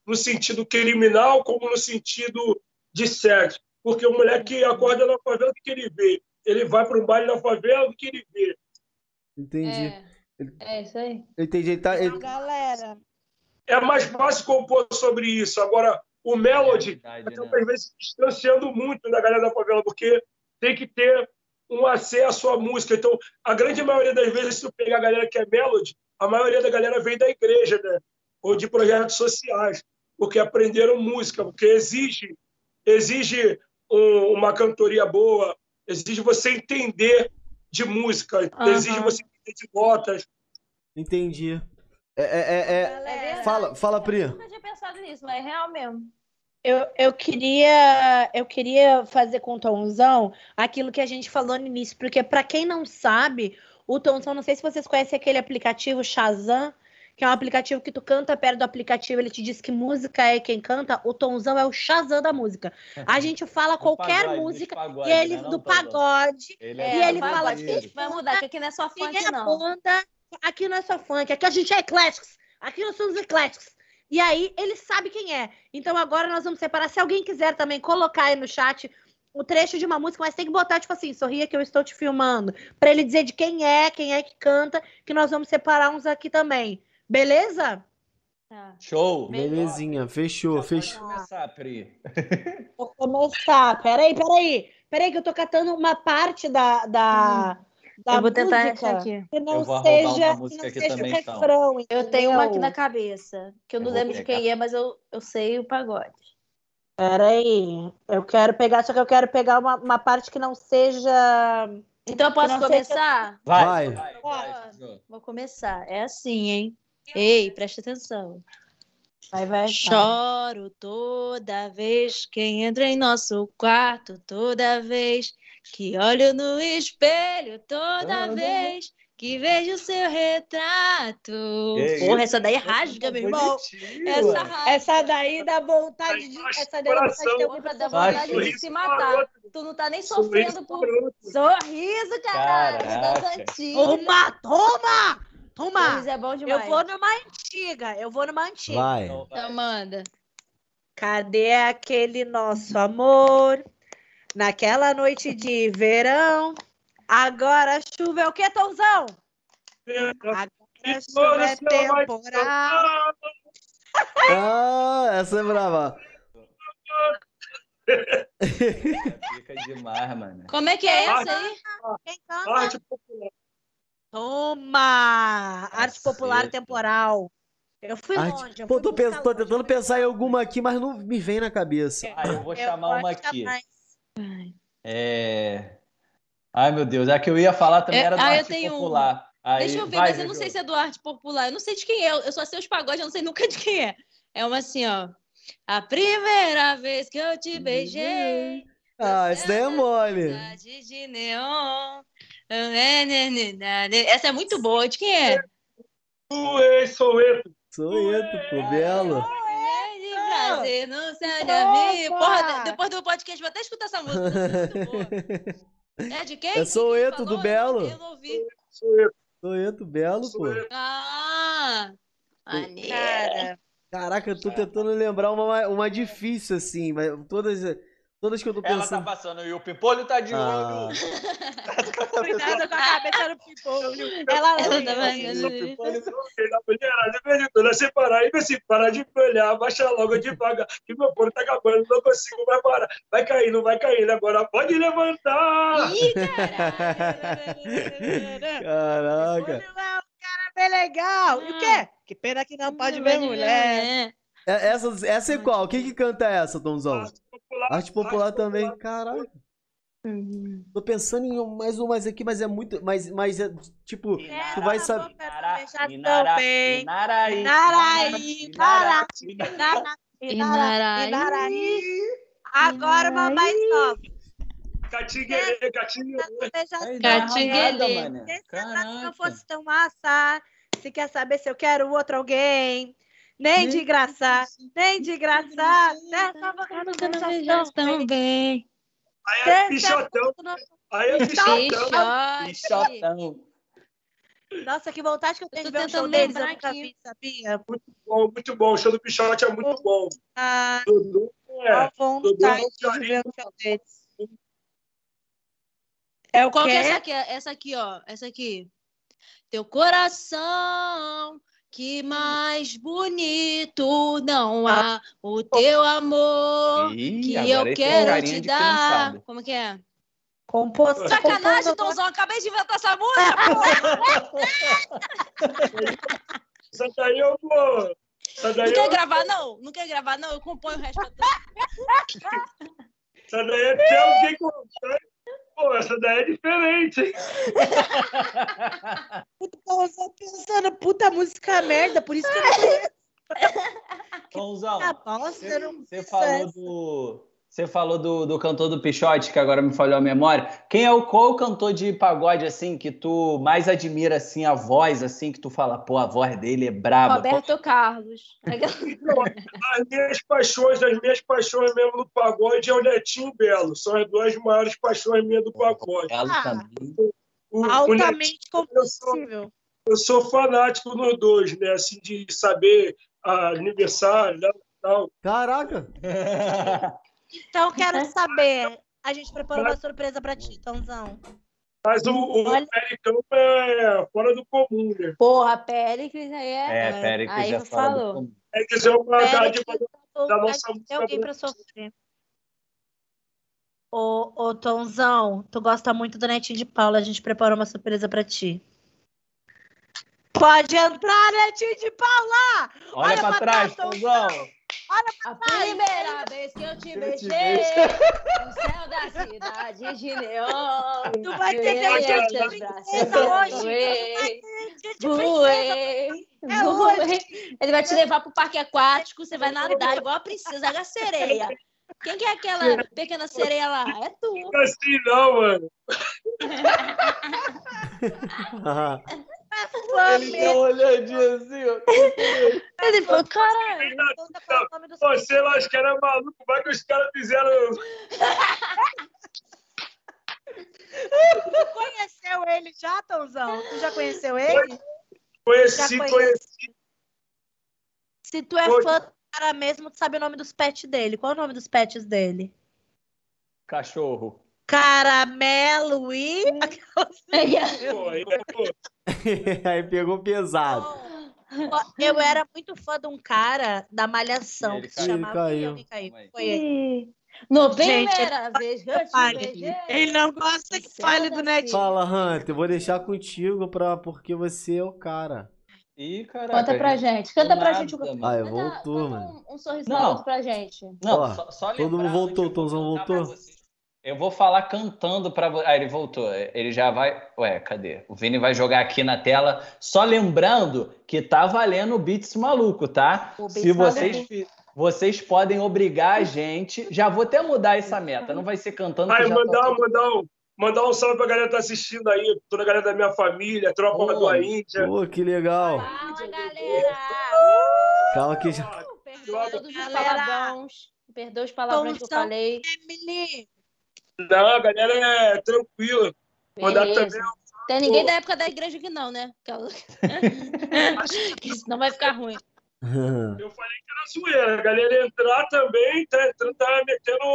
[0.05, 2.61] No sentido criminal como no sentido
[2.93, 3.59] de sexo.
[3.83, 6.21] Porque o moleque acorda na favela, o que ele vê?
[6.45, 8.57] Ele vai para um baile na favela, o que ele vê?
[9.37, 9.69] Entendi.
[9.69, 10.03] É,
[10.59, 11.23] é isso aí.
[11.37, 11.71] Entendi.
[11.71, 12.97] Ele tá, ele- Galera,
[13.65, 15.61] É mais fácil compor sobre isso.
[15.61, 17.31] Agora, o Melody Verdade, né?
[17.33, 20.21] acaba, às vezes, se distanciando muito da galera da favela, porque
[20.59, 21.29] tem que ter
[21.69, 22.95] um acesso à música.
[22.95, 26.27] Então, a grande maioria das vezes, se tu pegar a galera que é Melody, a
[26.27, 27.99] maioria da galera vem da igreja, né?
[28.41, 29.81] Ou de projetos sociais,
[30.17, 32.35] porque aprenderam música, porque exige,
[32.85, 33.59] exige
[33.91, 35.55] um- uma cantoria boa,
[35.87, 37.31] exige você entender
[37.71, 39.03] de música, exige Aham.
[39.03, 40.27] você entender de notas.
[40.95, 41.61] entendi.
[42.15, 43.43] É, é, é, é- É.
[43.43, 44.21] Fala, fala, Pri.
[44.21, 46.07] Eu nunca tinha pensado nisso, mas é real mesmo.
[46.63, 51.65] eu, eu queria eu queria fazer com o Tonzão aquilo que a gente falou no
[51.67, 53.57] início, porque para quem não sabe,
[53.87, 56.73] o Tonzão, não sei se vocês conhecem aquele aplicativo Shazam,
[57.15, 60.23] que é um aplicativo que tu canta perto do aplicativo, ele te diz que música
[60.23, 62.73] é quem canta, o Tonzão é o Shazam da música.
[63.05, 66.83] A gente fala qualquer pagode, música pagode, e ele né, não, do pagode, Ele E
[66.83, 67.91] é ele vai, fala vai, brasileiro.
[67.93, 69.45] Vai mudar, que aqui não é só quem funk, é a não.
[69.45, 70.03] banda,
[70.41, 73.73] aqui não é só funk, aqui a gente é ecléticos, aqui nós somos ecléticos.
[74.09, 75.49] E aí ele sabe quem é.
[75.73, 76.87] Então agora nós vamos separar.
[76.87, 78.91] Se alguém quiser também colocar aí no chat
[79.33, 81.83] o trecho de uma música, mas tem que botar, tipo assim, sorria que eu estou
[81.83, 82.53] te filmando.
[82.79, 86.05] Pra ele dizer de quem é, quem é que canta, que nós vamos separar uns
[86.05, 86.83] aqui também.
[87.09, 87.83] Beleza?
[88.49, 88.75] Tá.
[88.79, 89.29] Show.
[89.29, 90.99] Belezinha, fechou, Pode fechou.
[90.99, 91.99] começar, Pri.
[92.77, 93.81] Vou começar.
[93.81, 94.69] Peraí, peraí.
[94.89, 97.57] Peraí, que eu tô catando uma parte da, da,
[98.05, 99.25] da eu vou tentar música aqui.
[99.27, 101.39] que não vou seja, que não seja então.
[101.39, 101.77] refrão.
[101.89, 104.39] Eu tenho uma aqui na cabeça, que eu não Eu vou lembro de pegar.
[104.39, 106.13] quem é, mas eu, eu sei o pagode.
[106.95, 107.91] Peraí.
[108.07, 111.09] Eu quero pegar, só que eu quero pegar uma, uma parte que não seja.
[112.07, 113.39] Então eu posso não começar?
[113.43, 113.89] Vai.
[113.89, 114.21] Vai.
[114.21, 114.99] vai, vai, Jô.
[115.09, 115.89] Vou começar.
[115.89, 116.77] É assim, hein?
[117.15, 118.43] Ei, presta atenção.
[119.31, 119.59] Vai, vai.
[119.61, 119.67] vai.
[119.67, 125.33] Choro toda vez que entra em nosso quarto, toda vez
[125.73, 128.93] que olho no espelho, toda Toda vez
[129.23, 131.31] que vejo seu retrato.
[131.77, 132.23] Que Porra, isso?
[132.23, 133.57] essa daí rasga, meu irmão.
[134.05, 134.71] Essa rasga.
[134.71, 136.37] Essa daí dá vontade de.
[136.49, 139.29] Essa daí dá vontade Vai, vontade de se matar.
[139.51, 140.85] Tu não tá nem sofrendo por
[141.21, 142.77] sorriso, caralho.
[142.79, 143.41] Das Caraca.
[143.41, 143.85] antigas.
[143.85, 145.32] Toma, toma!
[145.55, 145.91] Toma!
[145.91, 146.63] Sorriso é bom demais.
[146.63, 148.79] Eu vou numa antiga, eu vou numa antiga.
[148.79, 149.05] Vai.
[149.05, 149.51] Então vai.
[149.51, 150.03] Manda.
[150.95, 153.63] Cadê aquele nosso amor?
[154.35, 156.55] Naquela noite de verão.
[157.07, 159.05] Agora a chuva é o que, Tomzão?
[159.87, 160.49] Agora
[160.85, 163.15] a chuva é temporal.
[164.31, 165.95] Ah, essa é brava.
[169.35, 170.47] Fica demais, mano.
[170.47, 171.57] Como é que é essa aí?
[172.05, 172.79] Quem canta?
[174.13, 175.69] Toma!
[175.71, 177.31] Arte popular temporal.
[177.81, 178.61] Eu fui Arte- longe.
[178.61, 179.43] eu Pô, fui tô, pens- tô longe.
[179.43, 182.07] tentando pensar em alguma aqui, mas não me vem na cabeça.
[182.15, 183.43] Ah, eu vou Eu chamar uma aqui.
[183.43, 183.63] mais.
[184.83, 185.79] É...
[186.53, 187.09] Ai, meu Deus.
[187.09, 189.29] A que eu ia falar também É, era do ah, arte popular.
[189.43, 191.47] Aí, Deixa eu ver, vai, mas eu não sei se é do arte popular.
[191.47, 192.11] Eu não sei de quem é.
[192.11, 193.95] Eu só sei os pagodes, eu não sei nunca de quem é.
[194.35, 195.09] É uma assim, ó.
[195.65, 198.63] A primeira vez que eu te beijei.
[198.99, 200.33] Ah, esse daí é mole.
[200.55, 202.03] De neon.
[204.07, 204.87] Essa é muito boa.
[204.87, 205.43] De quem é?
[206.29, 207.51] Tu és Soweto.
[207.71, 209.21] Sou eu, pô, belo.
[209.99, 214.39] De prazer, não se olha Porra, de- depois do podcast, vou até escutar essa música.
[215.59, 215.73] é.
[216.21, 216.57] É de quem?
[216.57, 217.27] É Soweto, falou?
[217.27, 217.81] do Eu Belo.
[217.81, 218.43] Eu não ouvi.
[218.71, 220.45] Sou eu, belo, pô.
[220.71, 221.93] Ah!
[222.47, 222.89] Maneiro.
[222.89, 223.59] Cara,
[223.91, 227.61] Caraca, eu tô tentando lembrar uma, uma difícil, assim, mas todas,
[228.23, 229.03] todas que eu tô Ela tá pensando.
[229.03, 230.95] passando e o Pimpolho tá de Ah, olho.
[232.23, 234.25] cuidado com a cabeça do pimpolho.
[234.29, 234.95] Ela Ela lembra.
[234.95, 235.49] tá O vendo?
[235.51, 236.11] Pimpolho tá-
[236.49, 240.95] Da mulherada, em quando, sem parar, e se parar de olhar, baixa logo devagar, que
[240.97, 242.87] meu corpo tá acabando, não consigo mais parar.
[243.11, 245.91] Vai cair, não vai cair, agora pode levantar.
[245.93, 246.13] Ih.
[248.63, 249.51] Caraca.
[249.51, 251.41] É um cara bem legal.
[251.41, 251.89] E o quê?
[252.05, 254.13] Que pena que não pode ver mulher.
[254.47, 255.67] É- Essa, essa é qual?
[255.67, 256.93] Quem que canta essa, Tomzão?
[257.01, 258.77] Arte popular, Arte popular arte também.
[258.77, 259.31] Caraca.
[260.73, 262.83] Tô pensando em mais umas aqui, mas é muito.
[262.83, 263.49] Mas, mas é
[263.85, 264.17] tipo,
[264.53, 265.15] tu vai saber.
[265.15, 266.81] Inara, Inara, também.
[266.81, 271.07] Inaraí, Inaraí, Inara, Inara- Inaraí.
[271.07, 271.91] Inaraí.
[272.53, 273.55] Agora mais
[276.99, 277.59] dá uma Catinguelê.
[277.69, 278.25] rasgada, mano.
[278.27, 279.13] Se não Caraca.
[279.13, 280.41] fosse tão massa,
[280.81, 282.95] se quer saber se eu quero outro alguém,
[283.43, 288.69] nem de graça, nem de graça, dessa boca não vejo tão bem.
[289.25, 290.33] Aí é pichotão,
[290.91, 292.45] aí é pichotão.
[292.45, 293.45] Pichotão.
[294.65, 296.53] Nossa, que vontade que eu tenho tô de ver um show tentando deles, eu lembrar
[296.53, 296.81] nunca aqui.
[296.83, 297.61] vi, sabia?
[298.05, 300.07] Bom, muito bom, o show do pichote é muito bom.
[300.35, 304.03] Ah, Dudu, é, a vontade Dudu, de ver um show deles.
[306.31, 307.11] É o Qual que é essa aqui?
[307.11, 308.01] Essa aqui, ó.
[308.07, 308.69] Essa aqui.
[309.49, 311.39] Teu coração,
[311.73, 315.01] que mais bonito não há.
[315.23, 319.19] O teu amor, Ih, que eu tem quero te dar.
[319.21, 319.79] Como que é?
[320.45, 321.09] Composto.
[321.09, 322.05] Sacanagem, Tomzão.
[322.05, 323.35] Acabei de inventar essa música,
[324.29, 324.37] pô.
[326.73, 327.95] Essa daí eu vou.
[328.55, 329.59] Daí, Não quer gravar, não?
[329.59, 330.31] Não quer gravar, não?
[330.31, 330.99] Eu componho o resto
[333.25, 334.99] essa daí é alguém contar.
[335.55, 337.13] Pô, essa daí é diferente, hein?
[339.39, 342.89] Eu tô pensando, puta música merda, por isso que eu não conheço.
[344.81, 344.93] Ah,
[345.59, 347.27] não você conheço falou do.
[347.53, 350.49] Você falou do, do cantor do Pichote, que agora me falhou a memória.
[350.67, 354.55] Quem é o qual o cantor de pagode assim que tu mais admira assim a
[354.55, 357.17] voz assim que tu fala, pô, a voz dele é braba.
[357.17, 358.39] Roberto Carlos.
[359.77, 363.75] As minhas paixões, as minhas paixões mesmo no pagode é o Netinho e Belo.
[363.75, 366.11] São as duas maiores paixões minhas do pagode.
[366.11, 366.41] Ela Ah.
[366.41, 366.95] também.
[367.51, 369.51] O, Altamente compreensível.
[369.87, 371.73] eu sou fanático nos dois, né?
[371.73, 374.49] Assim, de saber ah, aniversário né,
[374.81, 375.11] tal.
[375.21, 375.87] Caraca.
[377.33, 378.79] Então, eu quero saber.
[379.03, 381.19] A gente preparou uma surpresa pra ti, Tomzão.
[381.85, 385.13] Mas o, o Olha- Pericão é fora do comum, né?
[385.17, 386.87] Porra, Péricles aí é.
[386.89, 388.13] É, Péricles aí é fora do falou.
[388.13, 388.35] comum.
[388.53, 391.93] É dizer uma Espera dádiva que da vai nossa música alguém pra sofrer.
[393.91, 396.97] Ô, ô, Tonzão, tu gosta muito do Netinho de Paula.
[396.97, 398.61] A gente preparou uma surpresa pra ti.
[400.31, 402.71] Pode entrar, Netinho de Paula!
[402.93, 403.75] Olha, Olha pra pra trás,
[405.23, 405.25] Tãozão.
[405.25, 407.87] A primeira vez que eu te Eu te beijei beijei.
[408.45, 411.01] no céu da cidade de Neon.
[411.23, 411.87] Tu vai ter que te
[412.47, 413.43] princesa abraçar.
[413.43, 414.41] hoje.
[415.01, 417.19] Voei, É voei.
[417.61, 421.47] Ele vai te levar pro parque aquático, você vai nadar igual a princesa da sereia.
[422.01, 423.85] Quem que é aquela pequena sereia lá?
[424.03, 424.33] É tu.
[424.51, 425.71] Não é assim, não, mano.
[430.15, 431.81] Ele deu uma olhadinha assim, ó.
[432.83, 433.95] Ele falou, caralho.
[434.15, 437.09] Tonza, qual o nome do Pô, sei lá, os caras malucos, vai que os caras
[437.13, 437.71] fizeram.
[440.93, 443.61] Tu conheceu ele já, Tonzão?
[443.69, 444.79] Tu já conheceu ele?
[445.45, 446.75] Conheci, Já conheci.
[448.23, 448.83] Se tu é Oi.
[448.83, 451.17] fã do cara mesmo, tu sabe o nome dos pets dele.
[451.17, 452.53] Qual é o nome dos pets dele?
[453.67, 454.42] Cachorro.
[454.67, 456.43] Caramelo e.
[459.65, 460.85] Aí, pegou pesado.
[461.99, 465.19] Eu era muito fã de um cara da Malhação Ele que se caiu.
[465.19, 465.53] chamava.
[465.53, 466.13] Ele caiu.
[466.31, 467.09] Foi ele.
[467.49, 468.95] No Gente, primeira vez eu.
[469.89, 471.71] Ele não gosta que fale do da Netinho.
[471.71, 475.51] Fala, Hunter, eu vou deixar contigo pra, porque você é o cara.
[475.97, 476.59] Ih, caraca.
[476.59, 477.33] Conta pra gente.
[477.35, 477.95] Canta pra gente.
[477.95, 478.03] o-.
[478.03, 479.43] Ah, Canta- voltou, mano.
[479.47, 480.23] Um, um sorriso Não.
[480.23, 480.85] pra gente.
[481.03, 483.35] Não, Ó, só, só todo mundo voltou, eu vou Tonzão voltou?
[484.03, 485.65] Eu vou falar cantando pra você.
[485.65, 486.29] Ah, ele voltou.
[486.33, 487.25] Ele já vai.
[487.37, 488.03] Ué, cadê?
[488.09, 489.65] O Vini vai jogar aqui na tela.
[489.79, 493.33] Só lembrando que tá valendo o Beats maluco, tá?
[493.39, 494.51] O Beats Se vocês, maluco.
[494.75, 496.85] vocês podem obrigar a gente.
[496.91, 498.33] Já vou até mudar essa meta.
[498.33, 499.13] Não vai ser cantando.
[499.13, 500.27] Aí, já tá mandar, mandar, um,
[500.57, 503.73] mandar um salve pra galera que tá assistindo aí, toda a galera da minha família,
[503.73, 504.85] tropa Ô, do Índia.
[504.85, 505.79] Pô, que legal.
[505.79, 506.97] Fala, galera!
[508.13, 508.83] Calma que já.
[509.05, 510.73] Perdoa todos os palavrões.
[511.15, 512.61] Perdoa os palavrões que eu falei.
[512.83, 513.47] Emily,
[514.19, 516.13] Não, a galera é tranquila.
[516.59, 519.31] Mandar também um Tem ninguém da época da igreja aqui não, né?
[521.39, 522.37] Que Senão vai ficar ruim.
[523.39, 524.59] Eu falei que era zoeira.
[524.59, 527.25] A galera entrar também, tá, entrando, tá metendo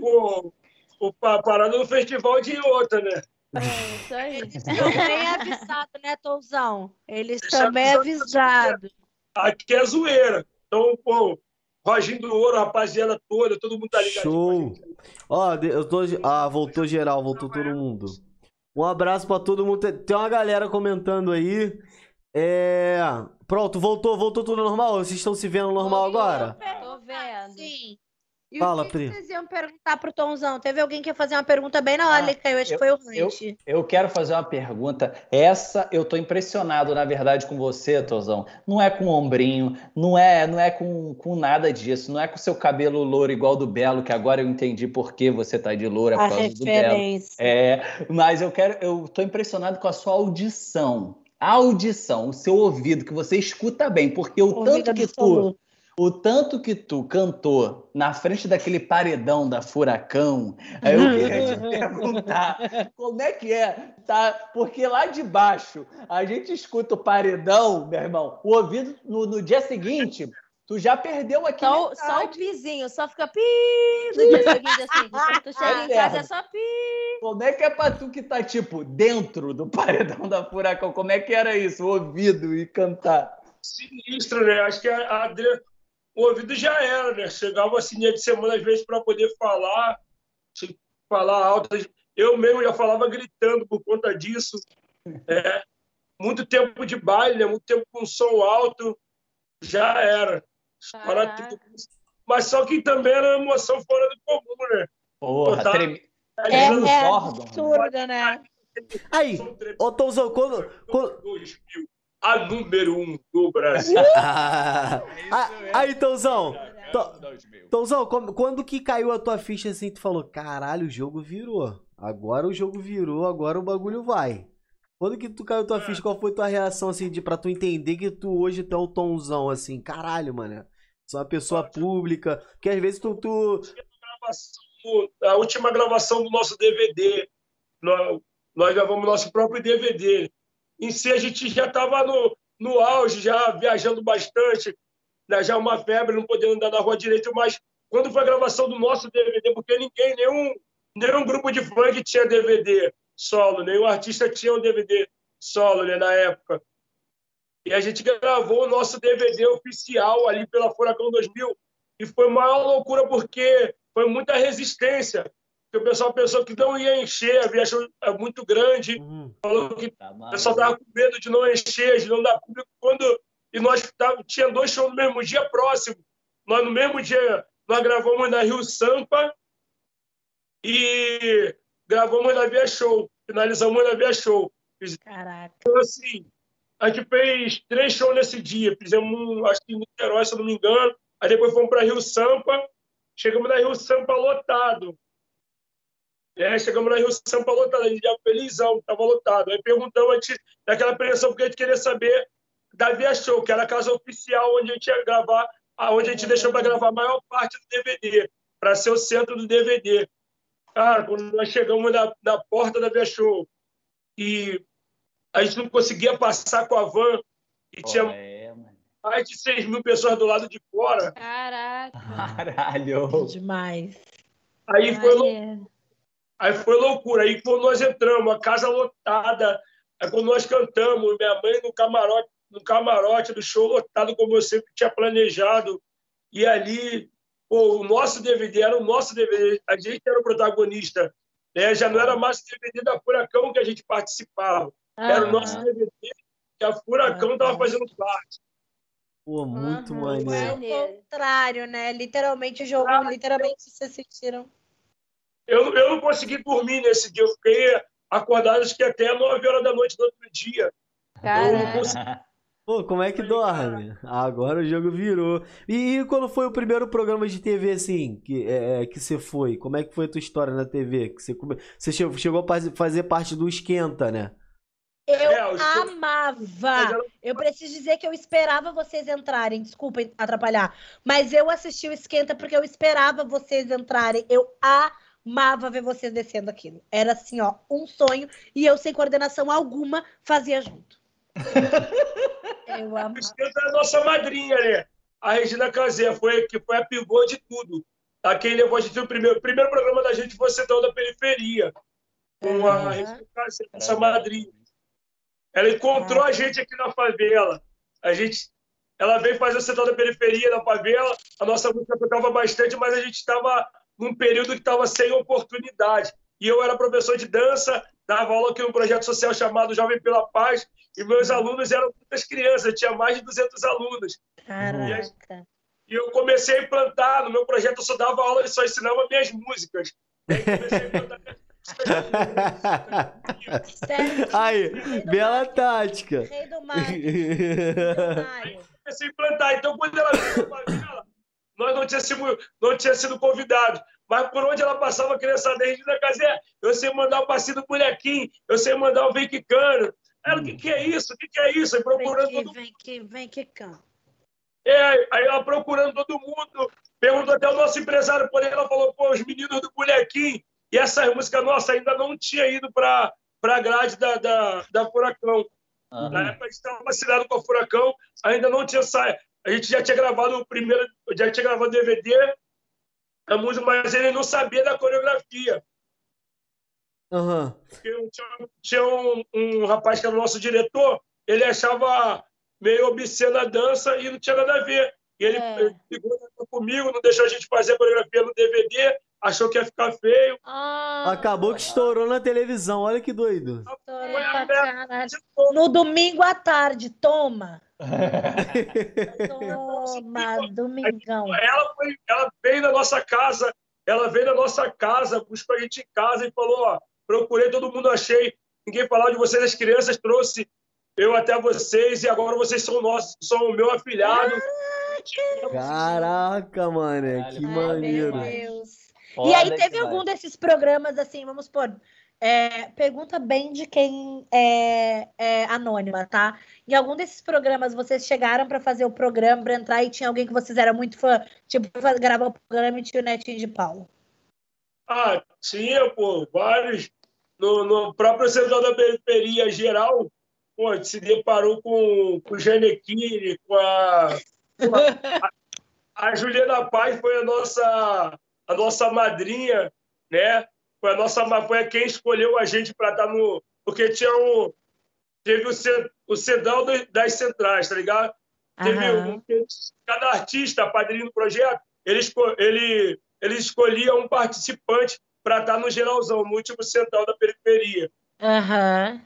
[0.00, 0.52] o,
[1.00, 3.22] o, a parada no festival de outra, né?
[3.56, 4.36] É isso aí.
[4.38, 6.90] eles também avisado, né, Tonzão?
[7.06, 8.74] Eles Deixa também avisado.
[8.74, 8.92] avisados.
[9.34, 10.46] Aqui é zoeira.
[10.66, 11.38] Então, pô,
[11.86, 14.22] Roginho do Ouro, a rapaziada toda, todo mundo tá ligado.
[14.22, 14.72] Show.
[15.28, 15.98] Ó, eu tô.
[16.22, 18.06] Ah, voltou geral, voltou todo mundo.
[18.74, 19.78] Um abraço pra todo mundo.
[19.80, 21.78] Tem- Tem uma galera comentando aí.
[22.34, 22.98] É.
[23.46, 24.94] Pronto, voltou, voltou tudo normal?
[24.94, 26.56] Vocês estão se vendo normal agora?
[26.82, 27.52] Tô vendo.
[27.54, 27.98] Sim.
[28.54, 29.08] E Fala, o que Pri.
[29.08, 30.60] que vocês iam perguntar pro Tonzão?
[30.60, 32.58] Teve alguém que ia fazer uma pergunta bem na hora, Ah, ele caiu.
[32.58, 33.56] Acho que eu- foi o eu- Ranch.
[33.66, 35.12] Eu quero fazer uma pergunta.
[35.32, 38.46] Essa eu tô impressionado, na verdade, com você, Tozão.
[38.64, 42.36] Não é com ombrinho, não é, não é com, com nada disso, não é com
[42.38, 45.88] seu cabelo louro igual do Belo, que agora eu entendi por que você tá de
[45.88, 46.88] loura A por causa do Belo.
[46.94, 47.34] referência.
[47.40, 51.16] É, mas eu quero, eu tô impressionado com a sua audição.
[51.40, 55.10] A audição, o seu ouvido, que você escuta bem, porque o Ouvido tanto que tu,
[55.20, 55.58] absoluto.
[55.98, 61.56] O tanto que tu cantou na frente daquele paredão da Furacão, aí eu queria te
[61.70, 64.32] perguntar como é que é, tá?
[64.52, 69.40] Porque lá de baixo a gente escuta o paredão, meu irmão, o ouvido no, no
[69.40, 70.28] dia seguinte,
[70.66, 71.64] tu já perdeu aqui.
[71.64, 73.40] Só, o- só o pizinho, só fica pi
[74.16, 75.10] no dia seguinte, assim.
[75.44, 76.58] Tu chega em casa é só pi.
[77.20, 80.92] Como é que é pra tu que tá, tipo, dentro do paredão da Furacão?
[80.92, 81.84] Como é que era isso?
[81.84, 83.32] O ouvido e cantar?
[83.62, 84.60] Sinistro, né?
[84.60, 85.28] Acho que a, a
[86.14, 87.28] o ouvido já era, né?
[87.28, 89.98] Chegava assim dia de semana, às vezes, para poder falar,
[91.08, 91.68] falar alto.
[92.16, 94.56] Eu mesmo já falava gritando por conta disso.
[95.28, 95.62] É,
[96.20, 97.46] muito tempo de baile, né?
[97.46, 98.98] muito tempo com som alto,
[99.62, 100.44] já era.
[100.92, 101.58] Caraca.
[102.26, 104.86] Mas só que também era uma emoção fora do comum, né?
[105.20, 105.72] Porra, Tá.
[105.72, 106.08] treme...
[106.38, 107.42] É, Tremendo é Sordon.
[107.42, 108.42] absurdo, né?
[109.12, 109.38] Aí,
[109.78, 110.68] ô Tãozão, quando.
[110.86, 111.22] quando...
[112.24, 113.98] 2000, a número um do Brasil.
[114.16, 116.54] Ah, ah, aí, Tãozão.
[116.92, 117.12] Tó-
[117.70, 121.80] Tãozão, como- quando que caiu a tua ficha assim, tu falou, caralho, o jogo virou.
[121.96, 124.46] Agora o jogo virou, agora o bagulho vai.
[124.98, 127.48] Quando que tu caiu a tua ficha, qual foi tua reação, assim, de, pra tu
[127.48, 129.80] entender que tu hoje tu é o Tonzão, assim?
[129.80, 130.64] Caralho, mano.
[131.06, 132.36] Sou uma pessoa pública.
[132.52, 133.14] Porque às vezes tu...
[133.16, 133.60] tu...
[135.22, 137.28] a última gravação do nosso DVD.
[137.82, 138.20] Nós,
[138.54, 140.30] nós gravamos nosso próprio DVD.
[140.84, 144.76] Em si, a gente já estava no, no auge, já viajando bastante,
[145.26, 147.58] né, já uma febre, não podendo andar na rua direito, mas
[147.88, 150.54] quando foi a gravação do nosso DVD, porque ninguém, nenhum,
[150.94, 155.08] nenhum grupo de funk tinha DVD solo, nenhum artista tinha um DVD
[155.40, 156.60] solo né, na época.
[157.64, 161.56] E a gente gravou o nosso DVD oficial ali pela Furacão 2000.
[161.98, 165.32] E foi uma loucura porque foi muita resistência.
[165.74, 168.96] Porque o pessoal pensou que não ia encher, a viagem é muito grande.
[168.96, 169.34] Uhum.
[169.42, 172.68] Falou que Tá o pessoal estava com medo de não encher, de não dar público.
[172.78, 173.20] Quando...
[173.52, 174.22] E nós tava...
[174.22, 175.96] tinha dois shows no mesmo dia próximo.
[176.46, 179.34] Nós, no mesmo dia, nós gravamos na Rio Sampa
[180.64, 181.56] e
[181.88, 183.10] gravamos na Via Show.
[183.28, 184.52] Finalizamos na Via Show.
[185.02, 185.56] Caraca.
[185.58, 186.24] Então, assim,
[186.78, 188.76] a gente fez três shows nesse dia.
[188.80, 190.94] Fizemos, um, acho que em Niterói, se eu não me engano.
[191.20, 192.64] Aí depois fomos para Rio Sampa.
[193.16, 194.96] Chegamos na Rio Sampa lotado.
[196.36, 197.84] É, chegamos na Rio Sampa lotado.
[197.84, 199.50] A gente já felizão, estava lotado.
[199.50, 202.28] Aí perguntamos, a gente, daquela apreensão, porque a gente queria saber
[202.74, 206.12] da Via Show, que era a casa oficial onde a gente ia gravar, onde a
[206.12, 208.28] gente deixou para gravar a maior parte do DVD,
[208.58, 210.08] para ser o centro do DVD.
[210.74, 213.48] Cara, quando nós chegamos na, na porta da Via Show
[214.18, 214.60] e
[215.32, 217.20] a gente não conseguia passar com a van
[217.72, 218.52] e Pô, tinha é,
[219.02, 221.12] mais de 6 mil pessoas do lado de fora.
[221.12, 221.98] Caraca.
[222.36, 223.26] Caralho.
[223.26, 223.96] Demais.
[224.66, 225.60] Aí foi.
[226.38, 227.22] Aí foi loucura.
[227.22, 229.60] Aí quando nós entramos, a casa lotada.
[230.00, 234.42] Aí quando nós cantamos, minha mãe no camarote, no camarote do show lotado, como eu
[234.42, 235.82] sempre tinha planejado.
[236.32, 237.10] E ali,
[237.48, 239.60] pô, o nosso DVD era o nosso DVD.
[239.66, 241.14] A gente era o protagonista.
[241.54, 241.74] Né?
[241.74, 244.72] Já não era mais o DVD da Furacão que a gente participava.
[244.96, 245.60] Era o nosso.
[245.62, 245.90] DVD
[246.58, 248.40] que a Furacão estava fazendo parte.
[249.24, 250.00] Pô, muito Aham.
[250.00, 250.64] maneiro.
[250.64, 251.92] É o contrário, né?
[251.92, 254.50] Literalmente o jogo, literalmente vocês sentiram.
[255.46, 257.22] Eu, eu não consegui dormir nesse dia.
[257.24, 257.80] Eu fiquei
[258.10, 260.64] acordado acho que até 9 horas da noite do outro dia.
[260.64, 261.78] Eu não Caraca.
[261.78, 262.04] consegui.
[262.66, 263.94] Pô, como é que dorme?
[264.04, 265.44] Agora o jogo virou.
[265.68, 269.58] E, e quando foi o primeiro programa de TV, assim, que, é, que você foi?
[269.58, 271.10] Como é que foi a tua história na TV?
[271.10, 274.34] Que você, come- você chegou, chegou a faz- fazer parte do Esquenta, né?
[275.06, 275.40] Eu É,
[275.82, 277.04] amava.
[277.22, 279.60] Eu preciso dizer que eu esperava vocês entrarem.
[279.62, 280.74] Desculpa atrapalhar.
[281.04, 284.24] Mas eu assisti o Esquenta porque eu esperava vocês entrarem.
[284.30, 285.03] Eu amava
[285.70, 286.82] ver vocês descendo aquilo.
[286.90, 288.28] Era assim, ó, um sonho.
[288.54, 291.00] E eu, sem coordenação alguma, fazia junto.
[292.78, 293.16] eu amo.
[293.18, 294.86] É a nossa madrinha, né?
[295.20, 297.84] A Regina Casé foi, que foi a pivô de tudo.
[298.20, 298.38] Tá?
[298.38, 301.72] Quem levou a gente no primeiro, o primeiro programa da gente foi Setão da Periferia.
[302.42, 302.90] Com a.
[302.90, 304.52] Regina Casé, nossa madrinha.
[305.54, 307.62] Ela encontrou a gente aqui na favela.
[308.02, 308.50] A gente,
[308.98, 311.16] ela veio fazer o Setão da Periferia na favela.
[311.40, 313.66] A nossa música tocava bastante, mas a gente estava
[313.98, 316.12] num período que estava sem oportunidade.
[316.40, 320.26] E eu era professor de dança, dava aula aqui num projeto social chamado Jovem pela
[320.28, 320.66] Paz,
[320.96, 324.18] e meus alunos eram muitas crianças, eu tinha mais de 200 alunos.
[324.46, 325.46] Caraca.
[325.86, 329.06] E eu comecei a implantar, no meu projeto eu só dava aula e só ensinava
[329.08, 329.92] minhas músicas.
[330.28, 331.44] E aí comecei a implantar minhas músicas.
[333.74, 336.24] Sério, Aí, Rei do bela tática.
[336.24, 336.60] Rei do.
[336.60, 338.60] Visionário.
[338.84, 339.54] comecei a implantar.
[339.54, 340.83] Então, quando ela veio pra favela,
[341.58, 343.80] nós não tínhamos sido, não tinha sido convidados.
[344.08, 347.56] Mas por onde ela passava, a criança desde da Casé, eu sei mandar o passinho
[347.56, 349.94] do bonequinho, eu sei mandar o vem quicando.
[350.24, 351.12] Ela, o que, que é isso?
[351.12, 351.76] O que, que é isso?
[351.76, 353.82] Aí Vem procurando que, todo vem que, vem que cão.
[354.66, 359.10] É, aí ela procurando todo mundo, perguntou até o nosso empresário, porém ela falou, pô,
[359.10, 360.42] os meninos do bonequinho,
[360.72, 365.44] e essa música nossa ainda não tinha ido para a grade da, da, da Furacão.
[365.92, 366.10] Aham.
[366.10, 367.94] Na época a gente estava assinado com a Furacão,
[368.24, 369.18] ainda não tinha saído.
[369.46, 370.86] A gente já tinha gravado o primeiro,
[371.16, 372.34] já tinha gravado o DVD,
[373.26, 375.62] a música, mas ele não sabia da coreografia.
[377.68, 382.24] Porque tinha, tinha um, um rapaz que era o nosso diretor, ele achava
[382.60, 384.94] meio obscena a dança e não tinha nada a ver.
[385.20, 385.60] E ele, É.
[385.90, 386.04] ele
[386.50, 390.38] comigo, não deixou a gente fazer a coreografia no DVD, achou que ia ficar feio.
[390.42, 393.62] Ah, Acabou que estourou na televisão, olha que doido.
[395.06, 395.52] estourou.
[395.52, 397.60] No domingo à tarde, toma.
[399.28, 401.34] Toma, domingão.
[401.34, 403.54] Ela, foi, ela veio na nossa casa,
[403.86, 407.72] ela veio na nossa casa, buscou a gente em casa e falou: ó, procurei todo
[407.72, 408.34] mundo, achei.
[408.66, 410.48] Ninguém falava de vocês, as crianças, trouxe
[410.96, 414.34] eu até vocês e agora vocês são nossos, são o meu afilhado.
[415.52, 418.16] Caraca, mano, que Ai, maneiro.
[418.16, 418.84] Meu Deus.
[419.14, 419.84] Foda E aí teve demais.
[419.84, 421.74] algum desses programas, assim, vamos supor,
[422.24, 426.40] é, pergunta bem de quem é, é anônima, tá?
[426.66, 430.26] Em algum desses programas, vocês chegaram para fazer o programa, para entrar e tinha alguém
[430.26, 431.68] que vocês eram muito fã, tipo,
[432.00, 433.86] gravar o programa e tinha o Netinho de Paulo.
[434.88, 436.90] Ah, tinha, pô, vários.
[437.38, 440.10] No, no próprio setor da periferia geral,
[440.56, 444.18] pô, a se deparou com, com o Janequine, com a,
[444.58, 445.30] com a,
[445.94, 449.70] a Juliana Paz foi a nossa, a nossa madrinha,
[450.10, 450.48] né?
[450.84, 453.42] Foi a nossa ma- foi quem escolheu a gente para estar no.
[453.64, 454.52] Porque tinha um.
[455.24, 455.50] teve o,
[456.08, 458.12] o Cedão do- das Centrais, tá ligado?
[458.62, 459.22] Teve um,
[459.86, 462.00] cada artista, padrinho do projeto, ele,
[462.36, 467.90] ele, ele escolhia um participante para estar no geralzão, no último central da periferia.
[468.20, 469.00] Aham.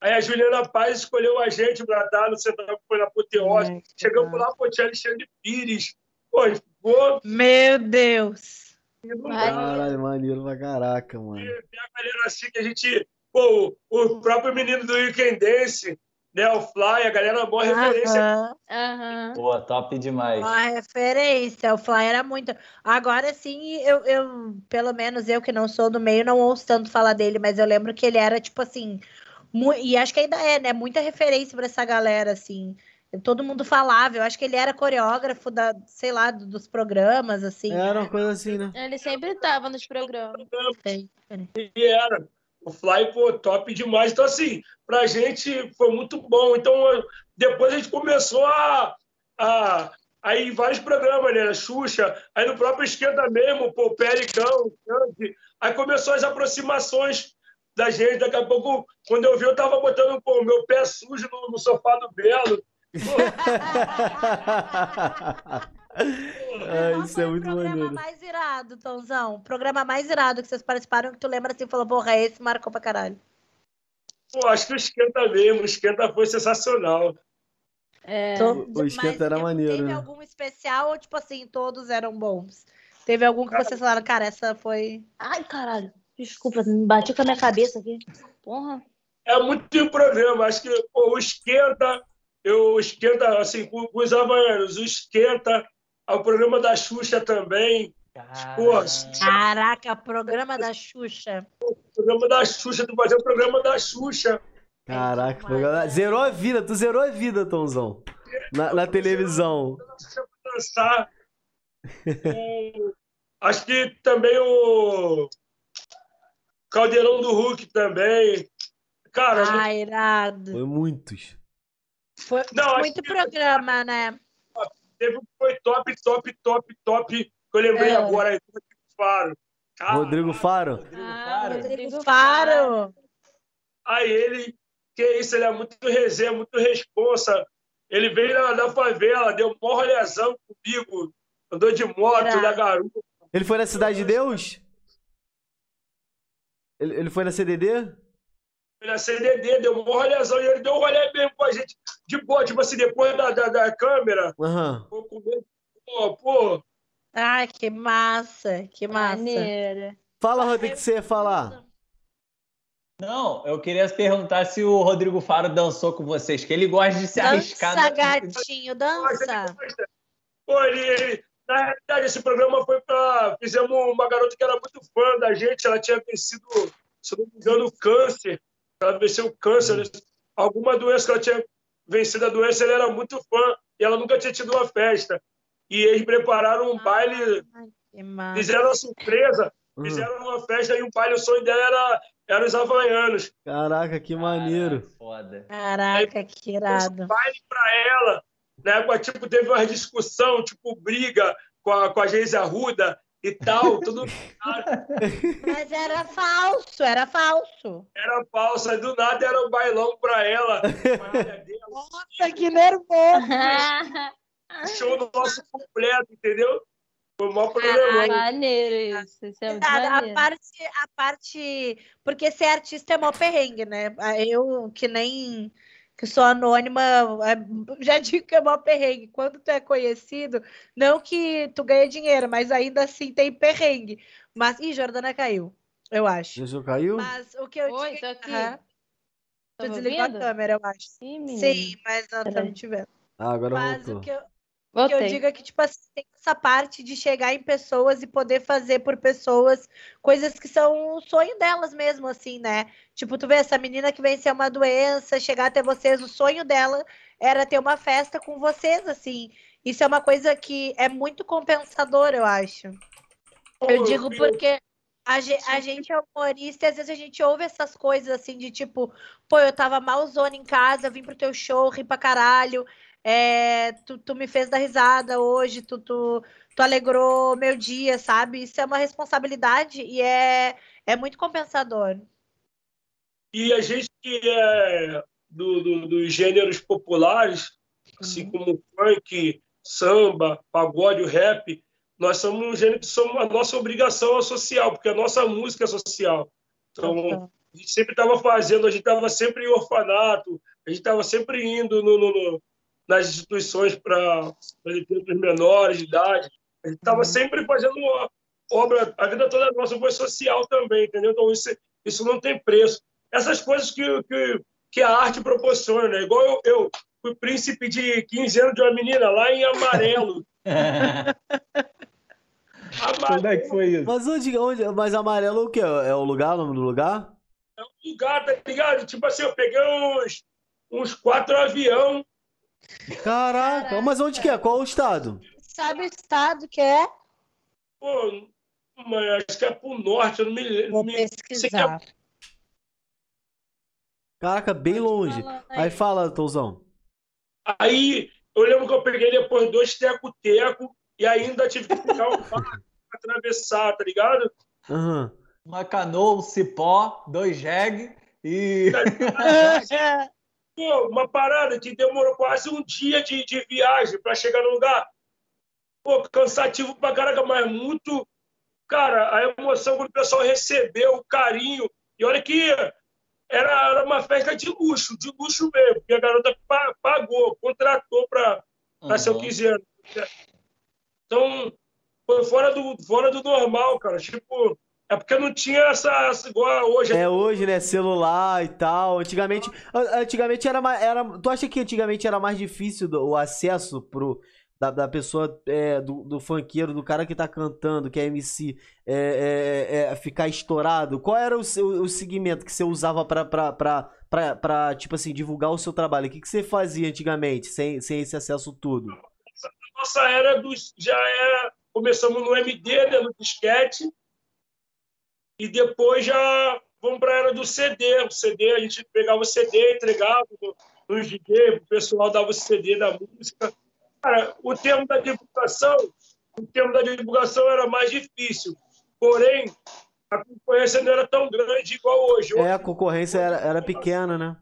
[0.00, 3.80] Aí a Juliana Paz escolheu a gente para estar no central que foi na Apoteose.
[3.96, 5.94] Chegamos lá, pô, tinha Alexandre Pires.
[6.32, 8.65] Pô, ficou Meu Deus.
[9.08, 11.40] Caralho, maneiro pra caraca, mano.
[11.40, 13.06] tem a galera assim que a gente.
[13.32, 15.98] Pô, o próprio menino do Weekend Dance,
[16.34, 16.48] né?
[16.52, 18.20] O Fly, a galera é boa referência.
[18.20, 18.56] Aham.
[18.70, 19.32] Aham.
[19.34, 20.38] Pô, top demais.
[20.38, 22.54] Uma referência, o Fly era muito.
[22.82, 26.90] Agora sim, eu, eu, pelo menos eu que não sou do meio, não ouço tanto
[26.90, 29.00] falar dele, mas eu lembro que ele era, tipo assim,
[29.52, 30.72] mu- e acho que ainda é, né?
[30.72, 32.74] Muita referência para essa galera, assim.
[33.20, 37.42] Todo mundo falava, eu acho que ele era coreógrafo da, sei lá, do- dos programas,
[37.44, 37.72] assim.
[37.72, 38.72] Era uma coisa assim, né?
[38.74, 40.46] Ele sempre tava nos programas.
[40.82, 41.08] Sei.
[41.76, 42.26] E era.
[42.64, 44.10] O Fly, pô, top demais.
[44.12, 46.56] Então, assim, pra gente foi muito bom.
[46.56, 46.74] Então,
[47.36, 48.96] depois a gente começou a,
[49.38, 49.92] a,
[50.22, 51.54] a ir em vários programas, né?
[51.54, 55.36] Xuxa, aí no próprio Esquenta mesmo, pô, Pericão, Xande.
[55.60, 57.34] Aí começou as aproximações
[57.76, 58.18] da gente.
[58.18, 61.50] Daqui a pouco, quando eu vi, eu tava botando pô, o meu pé sujo no,
[61.52, 62.60] no sofá do Belo.
[66.68, 67.94] Ah, isso é foi muito o programa maneiro.
[67.94, 69.34] mais irado, Tonzão?
[69.36, 72.70] O programa mais irado que vocês participaram, que tu lembra assim, falou, porra, esse marcou
[72.70, 73.18] pra caralho.
[74.32, 75.62] Pô, acho que o Esquenta mesmo.
[75.62, 77.14] O Esquenta foi sensacional.
[78.02, 78.34] É.
[78.34, 79.94] To- o esquenta era maneiro, Teve né?
[79.94, 82.64] algum especial ou, tipo assim, todos eram bons?
[83.04, 85.02] Teve algum que vocês falaram, cara, essa foi.
[85.18, 85.92] Ai, caralho.
[86.16, 87.98] Desculpa, me bati com a minha cabeça aqui.
[88.42, 88.80] Porra.
[89.24, 90.44] É muito em programa.
[90.46, 92.00] Acho que pô, o esquenta,
[92.46, 95.66] eu esquenta assim com, com os havaianos, o esquenta,
[96.08, 97.92] o programa da Xuxa também,
[99.20, 101.46] Caraca, programa da Xuxa.
[101.62, 104.40] o programa da Xuxa, tu fazer o programa da Xuxa.
[104.86, 108.02] Caraca, programa- zerou a vida, tu zerou a vida, Tomzão.
[108.54, 109.76] Na, na televisão.
[110.44, 111.10] dançar.
[113.40, 115.28] Acho que também o
[116.70, 118.48] Caldeirão do Hulk também.
[119.12, 120.52] Cara, Ah, irado.
[120.52, 121.36] Foi muitos.
[122.18, 124.18] Foi Não, muito programa, né?
[124.98, 127.96] teve um que foi top, top, top, top, que eu lembrei É.
[127.96, 128.60] agora, aí, do
[128.96, 129.36] Faro.
[129.82, 130.78] Rodrigo Faro.
[130.94, 132.94] Ah, Rodrigo Faro.
[133.84, 134.56] Aí ele,
[134.96, 137.46] que isso, ele é muito resenha, muito responsa.
[137.90, 141.14] Ele veio na, na favela, deu mó rolezão comigo,
[141.52, 143.00] andou de moto, da garupa.
[143.32, 144.58] Ele foi na Cidade de Deus?
[146.80, 147.94] Ele, ele foi na CDD?
[148.84, 152.20] Na CDD, deu mó rolezão, e ele deu um rolê mesmo com a gente, de
[152.24, 154.86] boa, tipo assim, depois da, da, da câmera, Aham.
[154.90, 155.44] pô, com medo,
[155.84, 156.62] pô, pô,
[157.14, 159.16] Ai, que massa, que massa.
[159.16, 159.96] Maneira.
[160.22, 161.64] Fala, Rodrigo, o que você ia falar?
[163.00, 167.06] Não, eu queria perguntar se o Rodrigo Faro dançou com vocês, que ele gosta de
[167.06, 167.74] se arriscar.
[167.74, 169.56] Dança, na- gatinho, dança.
[170.46, 173.36] Pô, ele, ele- na realidade, esse programa foi para.
[173.40, 176.44] Fizemos uma garota que era muito fã da gente, ela tinha vencido,
[177.02, 178.40] se não me engano, câncer.
[178.82, 179.82] Ela venceu o câncer,
[180.36, 181.44] alguma doença que ela tinha
[181.88, 185.20] vencido a doença, ele era muito fã e ela nunca tinha tido uma festa.
[185.70, 187.42] E eles prepararam um baile,
[188.34, 189.84] fizeram uma surpresa, Uhum.
[189.84, 193.30] fizeram uma festa e um baile, o sonho dela era, era os havaianos.
[193.44, 194.80] Caraca, que maneiro.
[194.80, 195.46] Caralho, Foda.
[195.50, 197.06] Caraca, que irado.
[197.06, 198.22] baile para ela.
[198.64, 203.32] Na época, tipo, teve uma discussão, tipo, briga com a, com a Geise Arruda e
[203.32, 203.80] tal.
[203.80, 204.04] Tudo
[205.46, 207.86] Mas era falso, era falso.
[207.94, 208.70] era falso.
[208.70, 210.62] Aí, do nada era um bailão para ela.
[211.68, 213.26] Nossa, que nervoso.
[214.76, 216.62] show no nosso completo, entendeu?
[217.18, 217.80] Foi o maior Caraca.
[217.80, 218.16] problema.
[218.16, 219.26] maneiro isso.
[219.26, 220.14] Isso é a maneiro.
[220.14, 221.78] parte, a parte.
[222.04, 223.94] Porque ser artista é mó perrengue, né?
[224.28, 225.50] Eu, que nem.
[225.96, 229.08] Que sou anônima, é, já digo que é mó perrengue.
[229.08, 230.42] Quando tu é conhecido,
[230.76, 233.98] não que tu ganha dinheiro, mas ainda assim tem perrengue.
[234.34, 234.58] Mas.
[234.60, 235.54] Ih, Jordana caiu,
[235.90, 236.34] eu acho.
[236.34, 236.96] Jesus caiu?
[236.98, 238.00] Mas o que eu Oi, digo.
[238.00, 238.30] tô aqui.
[238.30, 238.58] Tá
[239.58, 240.88] Tu me desligou a câmera, eu acho.
[241.00, 241.38] Menina.
[241.38, 242.88] Sim, mas não estamos te vendo.
[243.18, 244.00] Ah, agora Mas o voltou.
[244.02, 244.22] que eu,
[244.76, 245.08] O que eu Voltei.
[245.08, 248.80] digo é que, tipo assim, tem essa parte de chegar em pessoas e poder fazer
[248.80, 249.66] por pessoas
[250.02, 252.70] coisas que são o sonho delas mesmo, assim, né?
[252.94, 256.84] Tipo, tu vê essa menina que venceu uma doença, chegar até vocês, o sonho dela
[257.18, 259.30] era ter uma festa com vocês, assim.
[259.64, 262.70] Isso é uma coisa que é muito compensador, eu acho.
[263.62, 264.60] Eu digo porque
[265.06, 268.36] a, ge- a gente é humorista e às vezes a gente ouve essas coisas assim
[268.36, 268.92] de tipo,
[269.28, 272.66] pô, eu tava malzona em casa, vim pro teu show, ri pra caralho,
[273.08, 276.24] é, tu, tu me fez dar risada hoje, tu, tu,
[276.56, 278.42] tu alegrou meu dia, sabe?
[278.42, 282.00] Isso é uma responsabilidade e é, é muito compensador.
[283.32, 287.52] E a gente que é do, do, dos gêneros populares,
[288.00, 288.30] assim Uhum.
[288.32, 291.62] como funk, samba, pagode, rap,
[291.96, 295.62] nós somos um gênero que somos a nossa obrigação é social, porque a nossa música
[295.62, 296.28] é social.
[296.72, 301.04] Então, a gente sempre estava fazendo, a gente estava sempre em orfanato, a gente estava
[301.04, 302.42] sempre indo no, no- no-
[302.88, 304.32] nas instituições para
[304.64, 306.28] detentos menores de idade,
[306.64, 307.04] a gente estava Uhum.
[307.04, 308.10] sempre fazendo uma
[308.50, 311.10] obra, a vida toda nossa foi social também, entendeu?
[311.12, 312.80] Então, isso, isso não tem preço.
[313.12, 314.40] Essas coisas que, que,
[314.72, 316.02] que a arte proporciona, né?
[316.02, 316.70] igual eu, eu
[317.02, 320.24] fui príncipe de 15 anos de uma menina lá em Amarelo.
[323.06, 323.84] Como é que foi isso?
[323.84, 324.64] Mas onde, onde.
[324.68, 325.60] Mas amarelo o quê?
[325.60, 327.16] É o lugar, o nome do lugar?
[327.84, 328.84] lugar, tá ligado?
[328.84, 330.24] Tipo assim, eu peguei uns,
[330.70, 332.04] uns quatro avião.
[333.02, 333.02] Caraca,
[333.68, 333.82] Caraca.
[333.82, 334.36] mas onde que é?
[334.38, 335.20] Qual o estado?
[335.40, 336.86] Sabe o estado que é?
[337.80, 338.28] Pô,
[338.86, 340.72] mas acho que é pro norte, eu não me lembro.
[340.72, 341.80] Vou me- pesquisar.
[344.18, 345.22] Caraca, bem longe.
[345.22, 346.64] falar Aí fala, Touzão.
[347.58, 352.16] Aí eu lembro que eu peguei depois dois teco-teco e ainda tive que pegar um
[352.28, 354.30] barco pra atravessar, tá ligado?
[354.68, 355.12] Aham.
[355.44, 358.72] Uma canoa, um cipó, dois jegue e.
[360.56, 364.88] Pô, uma parada que demorou quase um dia de, de viagem para chegar no lugar.
[365.84, 368.08] Pô, cansativo pra caraca, mas muito.
[368.68, 371.70] Cara, a emoção quando o pessoal recebeu, o carinho.
[371.98, 372.74] E olha que era,
[373.28, 378.42] era uma festa de luxo, de luxo mesmo, porque a garota pa- pagou, contratou para
[378.98, 379.20] ser o Uhum.
[379.20, 379.62] 15 anos.
[381.06, 381.52] Então,
[382.06, 383.98] foi fora do, fora do normal, cara.
[383.98, 384.58] Tipo,
[384.88, 386.92] é porque não tinha essa, essa igual hoje.
[386.92, 387.58] É hoje, né?
[387.60, 388.98] Celular e tal.
[389.00, 390.82] Antigamente, an- antigamente era mais.
[390.82, 394.20] Era, tu acha que antigamente era mais difícil o acesso pro,
[394.60, 398.56] da, da pessoa, é, do, do funkeiro, do cara que tá cantando, que é MC,
[398.86, 401.00] é, é, é, ficar estourado?
[401.00, 404.94] Qual era o, seu, o segmento que você usava pra, pra, pra, pra, pra, tipo
[404.94, 406.06] assim, divulgar o seu trabalho?
[406.06, 408.86] O que, que você fazia antigamente, sem, sem esse acesso tudo?
[409.76, 413.84] nossa era dos já era começamos no MD né, no disquete
[415.38, 419.24] e depois já vamos para a era do CD o CD a gente pegava o
[419.24, 420.26] CD entregava
[420.88, 423.52] no, DJ o pessoal dava o CD da música.
[424.02, 425.76] Cara o termo da divulgação
[426.38, 428.54] o termo da divulgação era mais difícil.
[429.00, 429.50] Porém
[430.10, 432.38] a concorrência não era tão grande igual hoje.
[432.38, 434.36] É, a concorrência era, era pequena, né?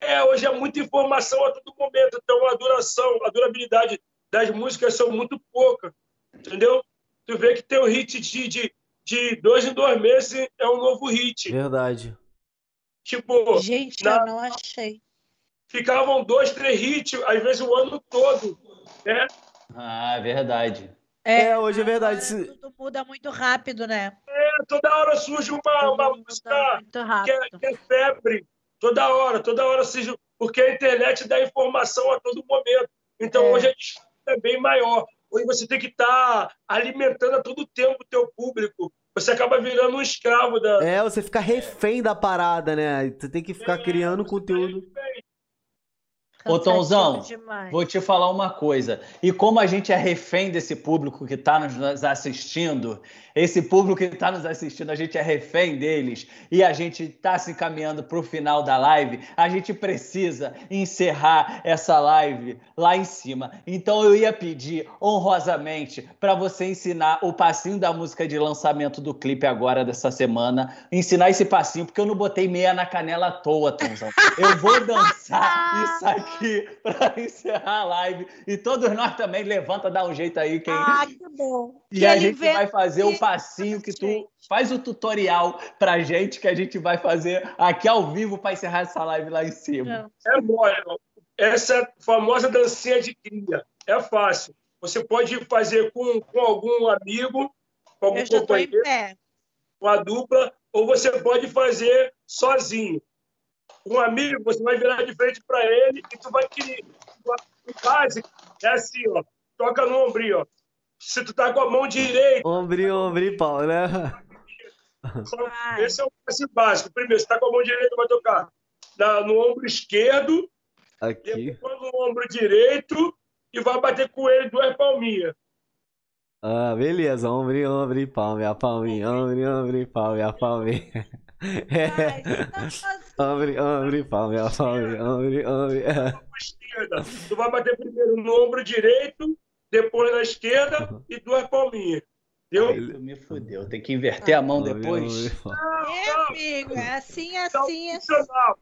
[0.00, 4.94] é, hoje é muita informação a todo momento, então a duração, a durabilidade das músicas
[4.94, 5.94] são muito pouca,
[6.34, 6.82] entendeu?
[7.26, 8.74] Tu vê que tem um hit de, de,
[9.08, 11.50] de dois em dois meses, é um novo hit.
[11.50, 12.14] Verdade.
[13.02, 15.00] Tipo, Gente, Na- eu não achei.
[15.66, 18.58] ficavam dois, três hits, às vezes o ano todo,
[19.06, 19.26] né?
[19.74, 20.94] Ah, é verdade.
[21.24, 22.20] É, hoje é verdade.
[22.44, 24.14] Tudo muda muito rápido, né?
[24.66, 26.82] Toda hora surge uma, uma música
[27.24, 28.46] que é, que é febre,
[28.78, 32.90] toda hora, toda hora surge, porque a internet dá informação a todo momento.
[33.18, 33.50] Então É.
[33.52, 35.06] hoje a disputa é bem maior.
[35.30, 38.92] Hoje você tem que estar alimentando a todo tempo o teu público.
[39.20, 40.82] Você acaba virando um escravo da.
[40.84, 43.10] É, você fica refém da parada, né?
[43.10, 44.84] Você tem que ficar criando conteúdo.
[46.44, 47.70] Ô, Tonzão, demais.
[47.70, 49.00] Vou te falar uma coisa.
[49.22, 53.00] E como a gente é refém desse público que está nos assistindo,
[53.34, 57.38] esse público que está nos assistindo, a gente é refém deles e a gente está
[57.38, 63.04] se encaminhando para o final da live, a gente precisa encerrar essa live lá em
[63.04, 63.50] cima.
[63.66, 69.12] Então eu ia pedir honrosamente para você ensinar o passinho da música de lançamento do
[69.12, 70.74] clipe agora dessa semana.
[70.90, 74.08] Ensinar esse passinho, porque eu não botei meia na canela à toa, Tonzão.
[74.36, 76.27] Eu vou dançar isso aqui
[76.82, 78.26] para encerrar a live.
[78.46, 80.72] E todos nós também levanta, dá um jeito aí quem.
[80.72, 81.80] Ah, que bom.
[81.90, 84.28] e que a gente vai fazer o que- passinho que tu gente.
[84.48, 88.80] faz o tutorial pra gente que a gente vai fazer aqui ao vivo para encerrar
[88.80, 90.10] essa live lá em cima.
[90.26, 90.74] É mole.
[91.36, 93.64] Essa famosa dancinha de cria.
[93.86, 94.54] É fácil.
[94.80, 97.52] Você pode fazer com, com algum amigo,
[97.98, 98.72] com algum companheiro,
[99.80, 103.00] com a dupla, ou você pode fazer sozinho.
[103.86, 106.84] Um amigo, você vai virar de frente para ele e tu vai querer.
[107.24, 108.28] O básico
[108.62, 109.22] é assim, ó.
[109.56, 110.46] Toca no ombrinho, ó.
[111.00, 113.84] Se tu tá com a mão direita, Ombrinho, ombrinho, pau, né?
[115.78, 116.92] Esse é o passe básico.
[116.92, 118.48] Primeiro, você tá com a mão direita, vai tocar
[118.98, 120.50] na- no ombro esquerdo,
[121.00, 121.50] Aqui.
[121.52, 123.16] depois no ombro direito
[123.52, 125.34] e vai bater com ele duas palminhas.
[126.42, 127.30] Ah, beleza.
[127.30, 129.10] Ombrinho, ombrinho, palma, a palminha.
[129.10, 131.08] Ombrinho, ombrinho, palma, a palminha.
[131.40, 132.22] É.
[132.50, 133.34] Vai, você tá fazendo.
[133.34, 135.04] Ombrinho, ombrinho, palma, a palminha.
[135.04, 135.84] Ombrinho, ombrinho.
[135.84, 137.04] Com a esquerda.
[137.28, 139.38] Tu vai bater primeiro no ombro direito,
[139.70, 142.02] depois na esquerda e duas palminhas.
[142.52, 143.68] Aí tu me fudeu.
[143.68, 145.04] Tem que inverter a mão depois.
[145.12, 145.88] ombrinho, palma.
[145.90, 148.06] É, amigo, é assim, Então, assim, assim.
[148.06, 148.58] funcional.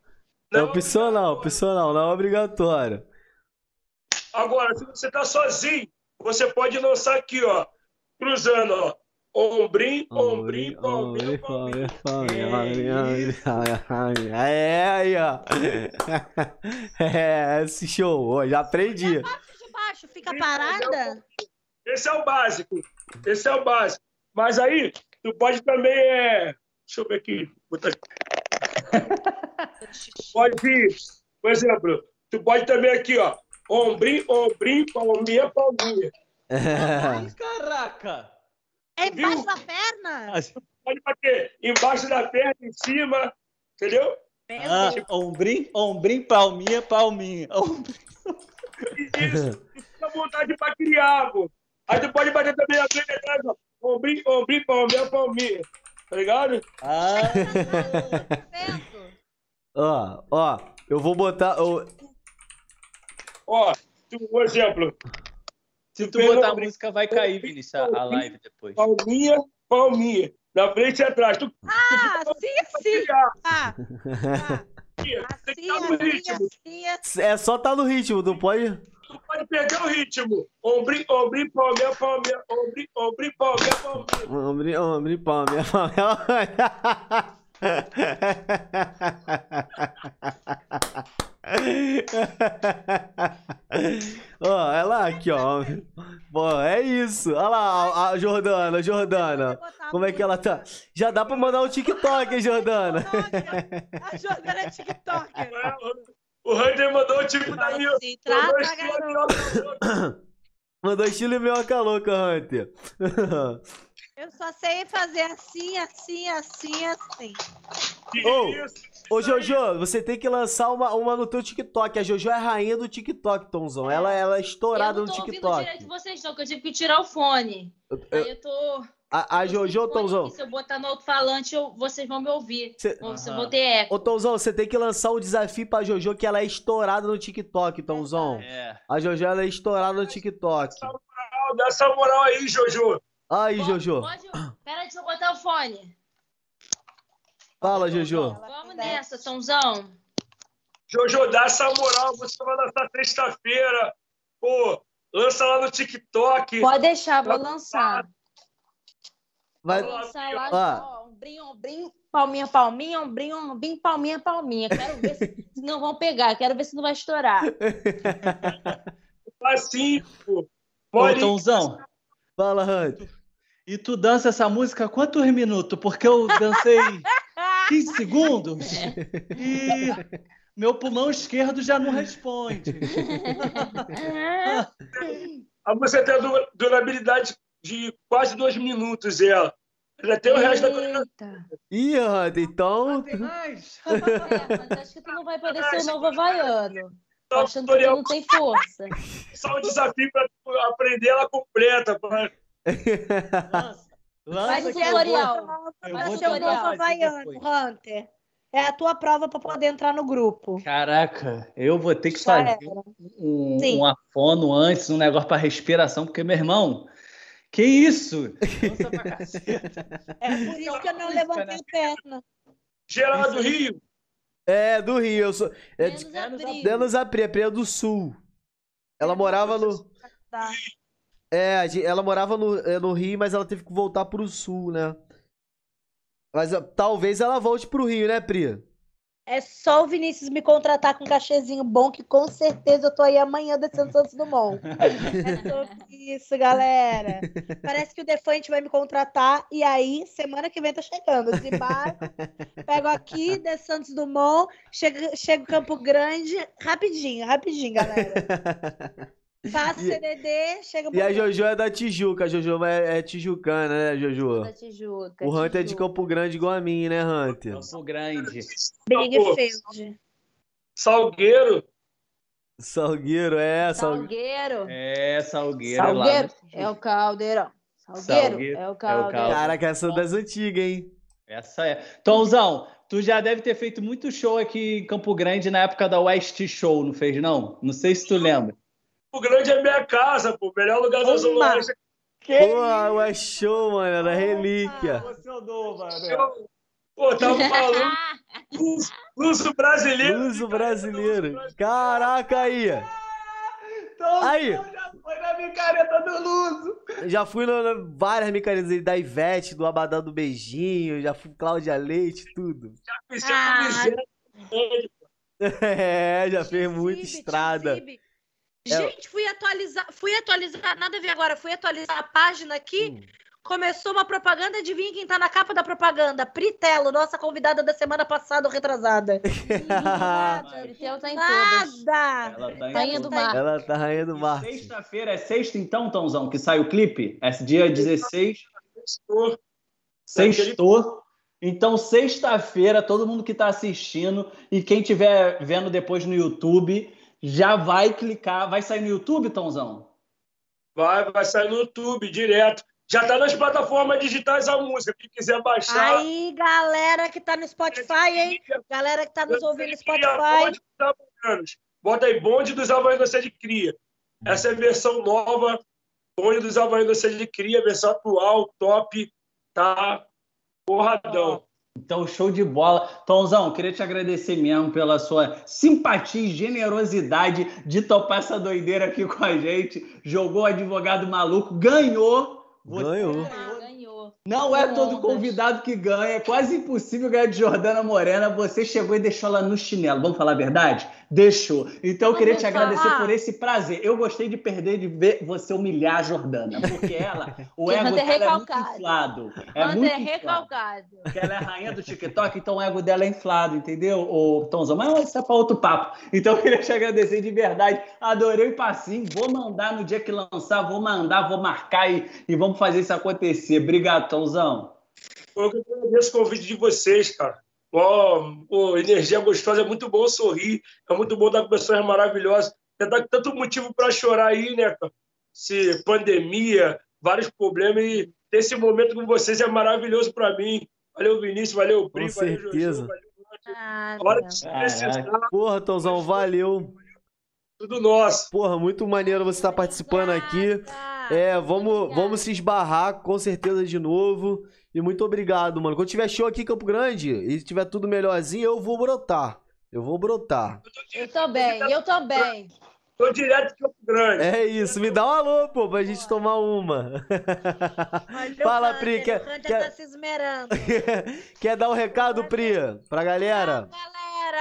[0.55, 3.07] É opcional, opcional, não é obrigatório.
[4.33, 5.89] Agora, se você tá sozinho,
[6.19, 7.67] você pode lançar aqui, ó.
[8.21, 8.95] Cruzando, ó.
[9.39, 11.89] Ombrim, ombrim, palminha, palminha.
[14.35, 15.41] É, aí, ó.
[16.99, 19.21] É, esse show, ó, já aprendi.
[19.21, 21.23] Parte de baixo, fica parada.
[21.85, 22.81] Esse é o básico.
[23.27, 24.03] Esse é o básico.
[24.35, 24.91] Mas aí,
[25.23, 25.93] tu pode também.
[25.93, 26.55] É...
[26.87, 27.53] Deixa eu ver aqui.
[30.33, 30.55] Pode,
[31.43, 33.37] por exemplo, tu pode também aqui, ó.
[33.69, 36.11] Ombrim, ombrim, palminha, palminha.
[36.49, 38.36] Ai, caraca!
[38.99, 40.33] É embaixo da perna?
[40.85, 43.33] Pode bater embaixo da perna, em cima,
[43.75, 44.17] entendeu?
[44.69, 47.49] Ah, ombrim, ombrim, palminha, palminha.
[47.51, 47.95] Ombrim.
[49.19, 49.61] Isso.
[49.73, 51.51] Fica à vontade pra criar, pô.
[51.89, 53.55] Aí tu pode bater também a frente atrás, ó.
[53.83, 55.61] Ombrim, ombrim, palminha, palminha.
[56.09, 56.61] Tá ligado?
[56.83, 57.21] Ah.
[59.75, 60.59] Ó, ó,
[60.89, 61.57] eu vou botar.
[61.61, 61.85] ó,
[63.47, 63.73] Ó,
[64.09, 64.97] tu, um exemplo.
[65.97, 68.75] Se tu botar a música, vai cair, Vinícius, a a live depois.
[68.75, 70.31] Palminha, palminha.
[70.55, 71.39] Na frente e atrás.
[71.39, 72.49] Tu Ah, sim,
[72.83, 73.03] sim.
[73.03, 73.33] criar.
[73.45, 74.65] Ah, ah.
[74.99, 76.35] Assim, no assim, ritmo.
[76.67, 77.23] assim, assim.
[77.23, 78.77] É só tá no ritmo, não pode.
[79.07, 80.47] Tu pode perder o ritmo.
[80.63, 82.43] Ombrim, ombrim, palminha, palminha.
[82.51, 84.49] Ombrim, ombrim, palminha, palminha.
[84.49, 85.65] Hombre, hombre, pão, minha
[94.41, 95.65] Ó, olha lá aqui, ó.
[96.33, 97.33] Pô, é isso.
[97.35, 99.59] Olha lá, a, a Jordana, Jordana.
[99.91, 100.63] Como é que ela tá?
[100.95, 103.05] Já dá pra mandar um TikTok, hein, Jordana?
[104.03, 105.51] A Jordana é TikToker.
[106.45, 107.91] O Hunter mandou o tipo da minha.
[107.99, 109.35] Se mandou estilo garoto.
[110.83, 112.71] Mandou estilo minhoca louca, Hunter.
[114.17, 117.33] Eu só sei fazer assim, assim, assim, assim.
[118.11, 118.75] Que Ô, isso?
[119.11, 121.99] Ô, Jojo, você tem que lançar uma, uma no teu TikTok.
[121.99, 123.91] A Jojo é a rainha do TikTok, Tomzão.
[123.91, 125.59] Ela, ela é Eu estourada não no tô ouvindo TikTok.
[125.65, 127.75] direito vocês, não, que eu tive que tirar o fone.
[127.91, 128.85] Eu- Aí eu tô.
[129.11, 130.31] A, a Jojo, Tomzão.
[130.31, 132.75] Se eu botar no alto-falante, eu- vocês vão me ouvir.
[132.79, 133.37] Cê- eu Aham.
[133.37, 133.95] vou ter eco.
[133.95, 137.19] Ô, Tomzão, você tem que lançar o desafio pra Jojo, que ela é estourada no
[137.19, 138.41] TikTok, Tomzão.
[138.41, 138.79] É.
[138.89, 140.75] A Jojo, ela é estourada no TikTok.
[141.57, 143.01] Dá essa moral aí, Jojo.
[143.29, 144.01] Aí, Pode- Jojo.
[144.01, 144.29] Pode...
[144.65, 145.97] Pera, deixa eu botar o fone.
[147.61, 148.35] Fala, Jojo.
[148.35, 149.91] Vamos nessa, Tomzão.
[150.89, 152.17] Jojo, dá essa moral.
[152.17, 153.95] Você vai lançar sexta-feira.
[154.41, 154.81] Pô,
[155.13, 156.61] lança lá no TikTok.
[156.61, 158.07] Pode deixar, vou lançar.
[159.65, 159.83] Vai...
[159.83, 160.81] Vou lançar lá, Ah.
[160.85, 164.69] ó, ombrim, ombrim, palminha, palminha, ombrim, ombrim, palminha, palminha.
[164.69, 167.43] Quero ver se, não vão pegar, quero ver se não vai estourar.
[169.43, 170.41] Assim, pô.
[170.41, 170.49] Ô,
[170.93, 171.19] Pode.
[171.21, 171.79] Tomzão,
[172.37, 173.09] Fala, Hunter.
[173.67, 175.79] e tu dança essa música há quantos minutos?
[175.79, 176.79] Porque eu dancei
[177.69, 178.73] 15 segundos
[179.37, 179.89] e
[180.57, 182.75] meu pulmão esquerdo já não responde.
[185.65, 187.35] A música tem a du- durabilidade
[187.65, 189.53] de quase dois minutos, ela.
[190.03, 191.47] Ainda tem o resto da coreografia.
[191.71, 193.03] Ih, Hunter, então.
[193.03, 193.81] Tem mais?
[193.87, 196.93] É, acho que tu não vai poder ser o novo havaiano.
[197.29, 198.85] Tô Só achando que não tem força.
[199.35, 200.29] só um desafio para
[200.71, 201.99] aprender ela completa.
[201.99, 202.31] pra-
[202.67, 203.87] Lança,
[204.27, 205.35] lança Faz o tutorial.
[206.19, 206.33] ser o
[206.73, 207.69] tutorial.
[207.69, 208.09] Hunter.
[208.53, 210.63] É a tua prova pra poder entrar no grupo.
[210.63, 212.59] Caraca, eu vou ter que Já fazer
[213.19, 213.79] um, Sim.
[213.79, 216.89] um afono antes, um negócio para respiração, porque, meu irmão,
[217.51, 218.33] que isso?
[220.21, 222.25] É por isso que eu não levantei a perna.
[222.89, 223.81] Geraldo do Rio.
[224.47, 225.25] É, do Rio.
[225.25, 225.53] Eu sou.
[225.77, 226.63] É de abril.
[226.63, 228.17] Denos Apri, é do Sul.
[229.01, 229.85] Ela morava no.
[230.31, 230.51] Tá.
[231.33, 234.97] É, ela morava no, é, no Rio, mas ela teve que voltar pro Sul, né?
[236.33, 238.63] Mas talvez ela volte pro Rio, né, Pri?
[239.27, 243.03] É só o Vinícius me contratar com um cachezinho bom, que com certeza eu tô
[243.03, 244.61] aí amanhã descendo Santos Dumont.
[244.65, 247.21] É sobre isso, galera.
[247.61, 251.33] Parece que o Defante vai me contratar e aí, semana que vem tá chegando.
[251.33, 252.09] Desembarco,
[252.65, 258.15] pego aqui, desço Santos Dumont, chego, chego Campo Grande, rapidinho, rapidinho, galera.
[259.51, 263.93] Faço E- CDD, chego E a Jojo é da Tijuca, a Jojo é, é tijucana,
[263.93, 264.43] né, Jojo?
[264.45, 265.25] Da Tijuca.
[265.25, 265.75] O Hunter é de.
[265.77, 267.55] Campo Grande igual a mim, né, Hunter?
[267.55, 268.41] Campo Grande.
[268.89, 269.97] Big Field.
[270.75, 271.65] Salgueiro.
[272.59, 274.55] Salgueiro, é, Salgueiro.
[274.55, 274.67] Salgueiro.
[274.71, 275.83] É, Salgueiro.
[275.83, 277.51] lá Salgueiro no- é o caldeirão.
[277.77, 279.31] Salgueiro, Salgueiro é é o caldeirão.
[279.31, 280.93] Caraca, essa é das antigas, hein?
[281.27, 281.75] Essa é.
[282.03, 286.01] Tomzão, tu já deve ter feito muito show aqui em Campo Grande na época da
[286.01, 287.59] West Show, não fez, não?
[287.63, 288.55] Não sei se tu lembra.
[289.17, 290.53] O grande é minha casa, pô.
[290.55, 291.55] Melhor lugar da Zona.
[291.55, 291.75] Oeste.
[292.21, 294.99] Que Pô, é show, mano, era relíquia.
[294.99, 296.49] Você é o novo, mano.
[296.95, 297.97] Pô, tava falando.
[298.53, 300.19] Luso, luso brasileiro.
[300.19, 301.39] Luso brasileiro.
[301.57, 302.69] Caraca aí.
[303.95, 304.53] Então, Aí.
[304.53, 306.79] já foi na micareta do Luso.
[307.07, 311.77] Já fui na, várias micaretas aí, da Ivete, do Abadá do Beijinho, já fui Cláudia
[311.77, 312.75] Leite, tudo.
[313.11, 313.57] Isso é Ah.
[313.57, 314.03] camiseta.
[315.61, 317.77] É, já fez muita estrada.
[317.77, 318.06] É.
[318.67, 323.01] Gente, fui atualizar, fui atualizar, nada a ver agora, fui atualizar a página aqui, Hum.
[323.43, 326.27] começou uma propaganda, adivinha quem tá na capa da propaganda?
[326.27, 329.21] Pritelo, nossa convidada da semana passada ou retrasada.
[329.69, 331.85] Nada, Pritel tá em todas.
[331.85, 332.35] Nada!
[332.37, 333.37] Ela tá em Rainha do mar.
[333.37, 334.41] Ela tá rainha do mar.
[334.41, 337.19] Sexta-feira é sexta, então, Tãozão, que sai o clipe?
[337.23, 338.39] É dia 16.
[339.07, 339.39] Pô,
[340.07, 341.03] Sextou.
[341.43, 347.57] Então, sexta-feira, todo mundo que está assistindo e quem estiver vendo depois no YouTube, já
[347.57, 348.49] vai clicar.
[348.49, 349.91] Vai sair no YouTube, Tãozão?
[350.75, 352.65] Vai, vai sair no YouTube direto.
[352.89, 354.95] Já tá nas plataformas digitais a música.
[354.99, 355.99] Quem quiser baixar.
[355.99, 358.41] Aí, galera que tá no Spotify, hein?
[358.71, 360.61] Galera que tá nos ouvindo no Spotify.
[361.83, 363.77] Bota aí, Bonde dos Havaianos Você de Cria.
[364.25, 365.61] Essa é a versão nova,
[366.19, 369.13] Bonde dos Havaianos Você de Cria, versão atual, top,
[369.53, 370.07] tá
[370.67, 371.45] porradão.
[371.77, 372.89] Então, show de bola.
[373.07, 379.05] Tãozão, queria te agradecer mesmo pela sua simpatia e generosidade de topar essa doideira aqui
[379.05, 379.85] com a gente.
[380.03, 382.45] Jogou o advogado maluco, ganhou.
[382.65, 383.13] Você Ganhou.
[383.13, 383.76] Ganhou.
[384.27, 388.29] Não é todo convidado que ganha, é quase impossível ganhar de Jordana Morena.
[388.31, 390.03] Você chegou e deixou ela no chinelo.
[390.03, 390.89] Vamos falar a verdade?
[391.09, 391.69] Deixou.
[391.85, 393.81] Então eu queria te agradecer por esse prazer.
[393.85, 398.13] Eu gostei de perder de ver você humilhar a Jordana, porque ela, o ego dela
[398.13, 399.33] é muito inflado.
[399.55, 400.05] É Hunter muito inflado.
[400.05, 400.87] recalcado.
[401.05, 404.49] Porque ela é a rainha do TikTok, então o ego dela é inflado, entendeu, ô
[404.51, 404.77] Tomzão?
[404.77, 405.97] Mas isso é para outro papo.
[406.13, 407.81] Então eu queria te agradecer de verdade.
[408.01, 409.05] Adorei o passinho.
[409.15, 412.93] Vou mandar no dia que lançar, vou mandar, vou marcar e, e vamos fazer isso
[412.93, 413.63] acontecer.
[413.63, 414.73] Obrigado, Tomzão.
[415.37, 417.39] Eu que agradeço o convite de vocês, cara.
[417.73, 422.55] Ó, pô, energia gostosa, é muito bom sorrir, é muito bom dar com pessoas maravilhosas.
[422.81, 424.93] Já dá tanto motivo para chorar aí, né, cara?
[425.33, 430.67] Se pandemia, vários problemas, e ter esse momento com vocês é maravilhoso para mim.
[430.95, 432.81] Valeu, Vinícius, valeu, Pri, Com valeu, certeza.
[432.81, 433.07] Jojo, valeu.
[433.55, 436.75] Ah, hora que precisar, Porra, Tãozão, valeu.
[437.59, 438.31] tudo nosso.
[438.31, 440.65] Porra, muito maneiro você estar participando aqui.
[441.11, 442.01] É, vamos, Obrigada.
[442.03, 444.47] vamos se esbarrar com certeza de novo.
[444.75, 445.75] E muito obrigado, mano.
[445.77, 449.39] Quando tiver show aqui em Campo Grande e tiver tudo melhorzinho, eu vou brotar.
[449.73, 450.61] Eu vou brotar.
[450.95, 452.49] Eu também, eu também.
[452.97, 454.23] Tô direto de Campo Grande.
[454.23, 457.05] É isso, me dá um alô, pô, pra gente tomar uma.
[458.15, 460.49] Olha Fala, Hunter, Pri, quer- quer- tá se esmerando.
[461.41, 462.55] Quer dar um recado, Pri,
[462.89, 463.69] pra galera?
[463.69, 463.69] Galera,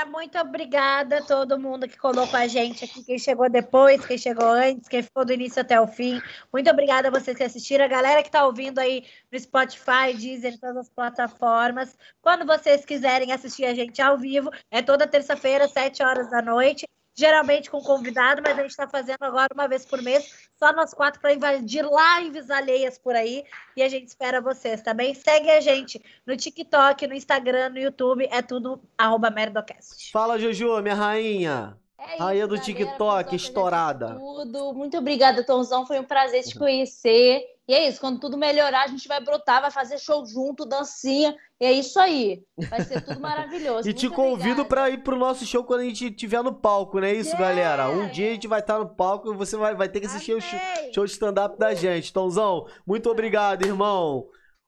[0.05, 4.17] muito obrigada a todo mundo que colou com a gente aqui, quem chegou depois, quem
[4.17, 6.21] chegou antes, quem ficou do início até o fim.
[6.51, 10.59] Muito obrigada a vocês que assistiram, a galera que tá ouvindo aí no Spotify, Deezer,
[10.59, 11.97] todas as plataformas.
[12.21, 16.85] Quando vocês quiserem assistir a gente ao vivo, é toda terça-feira, 7 horas da noite.
[17.15, 20.93] Geralmente com convidado, mas a gente está fazendo agora uma vez por mês, só nós
[20.93, 23.45] quatro para invadir lives alheias por aí.
[23.75, 25.13] E a gente espera vocês também.
[25.13, 30.11] Segue a gente no TikTok, no Instagram, no YouTube, é tudo arroba Merdocast.
[30.11, 31.77] Fala, Jojo, minha rainha.
[31.97, 32.65] É Rainha do galera.
[32.65, 34.15] TikTok, estourada.
[34.15, 34.73] Tudo.
[34.73, 35.85] Muito obrigada, Tomzão.
[35.85, 37.43] Foi um prazer te conhecer.
[37.67, 41.35] E é isso, quando tudo melhorar, a gente vai brotar, vai fazer show junto, dancinha.
[41.59, 42.43] E é isso aí.
[42.69, 43.89] Vai ser tudo maravilhoso.
[43.89, 44.65] E te Muito convido obrigada.
[44.69, 47.47] pra ir pro nosso show quando a gente estiver no palco, não é isso, Yeah!
[47.55, 47.89] galera?
[47.89, 50.33] Um dia a gente vai estar no palco e você vai, vai ter que assistir
[50.33, 50.93] o show, Amei!
[50.93, 52.13] show de stand-up da gente.
[52.13, 54.27] Tomzão, muito obrigado, irmão.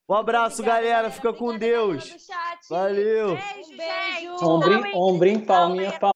[0.09, 1.11] Um abraço, Obrigada, galera.
[1.11, 2.15] Fica com Obrigada, galera Deus.
[2.69, 3.27] Valeu.
[3.35, 4.97] Beijo, Um beijo.
[4.97, 5.99] ombrinho, palminha, palminha.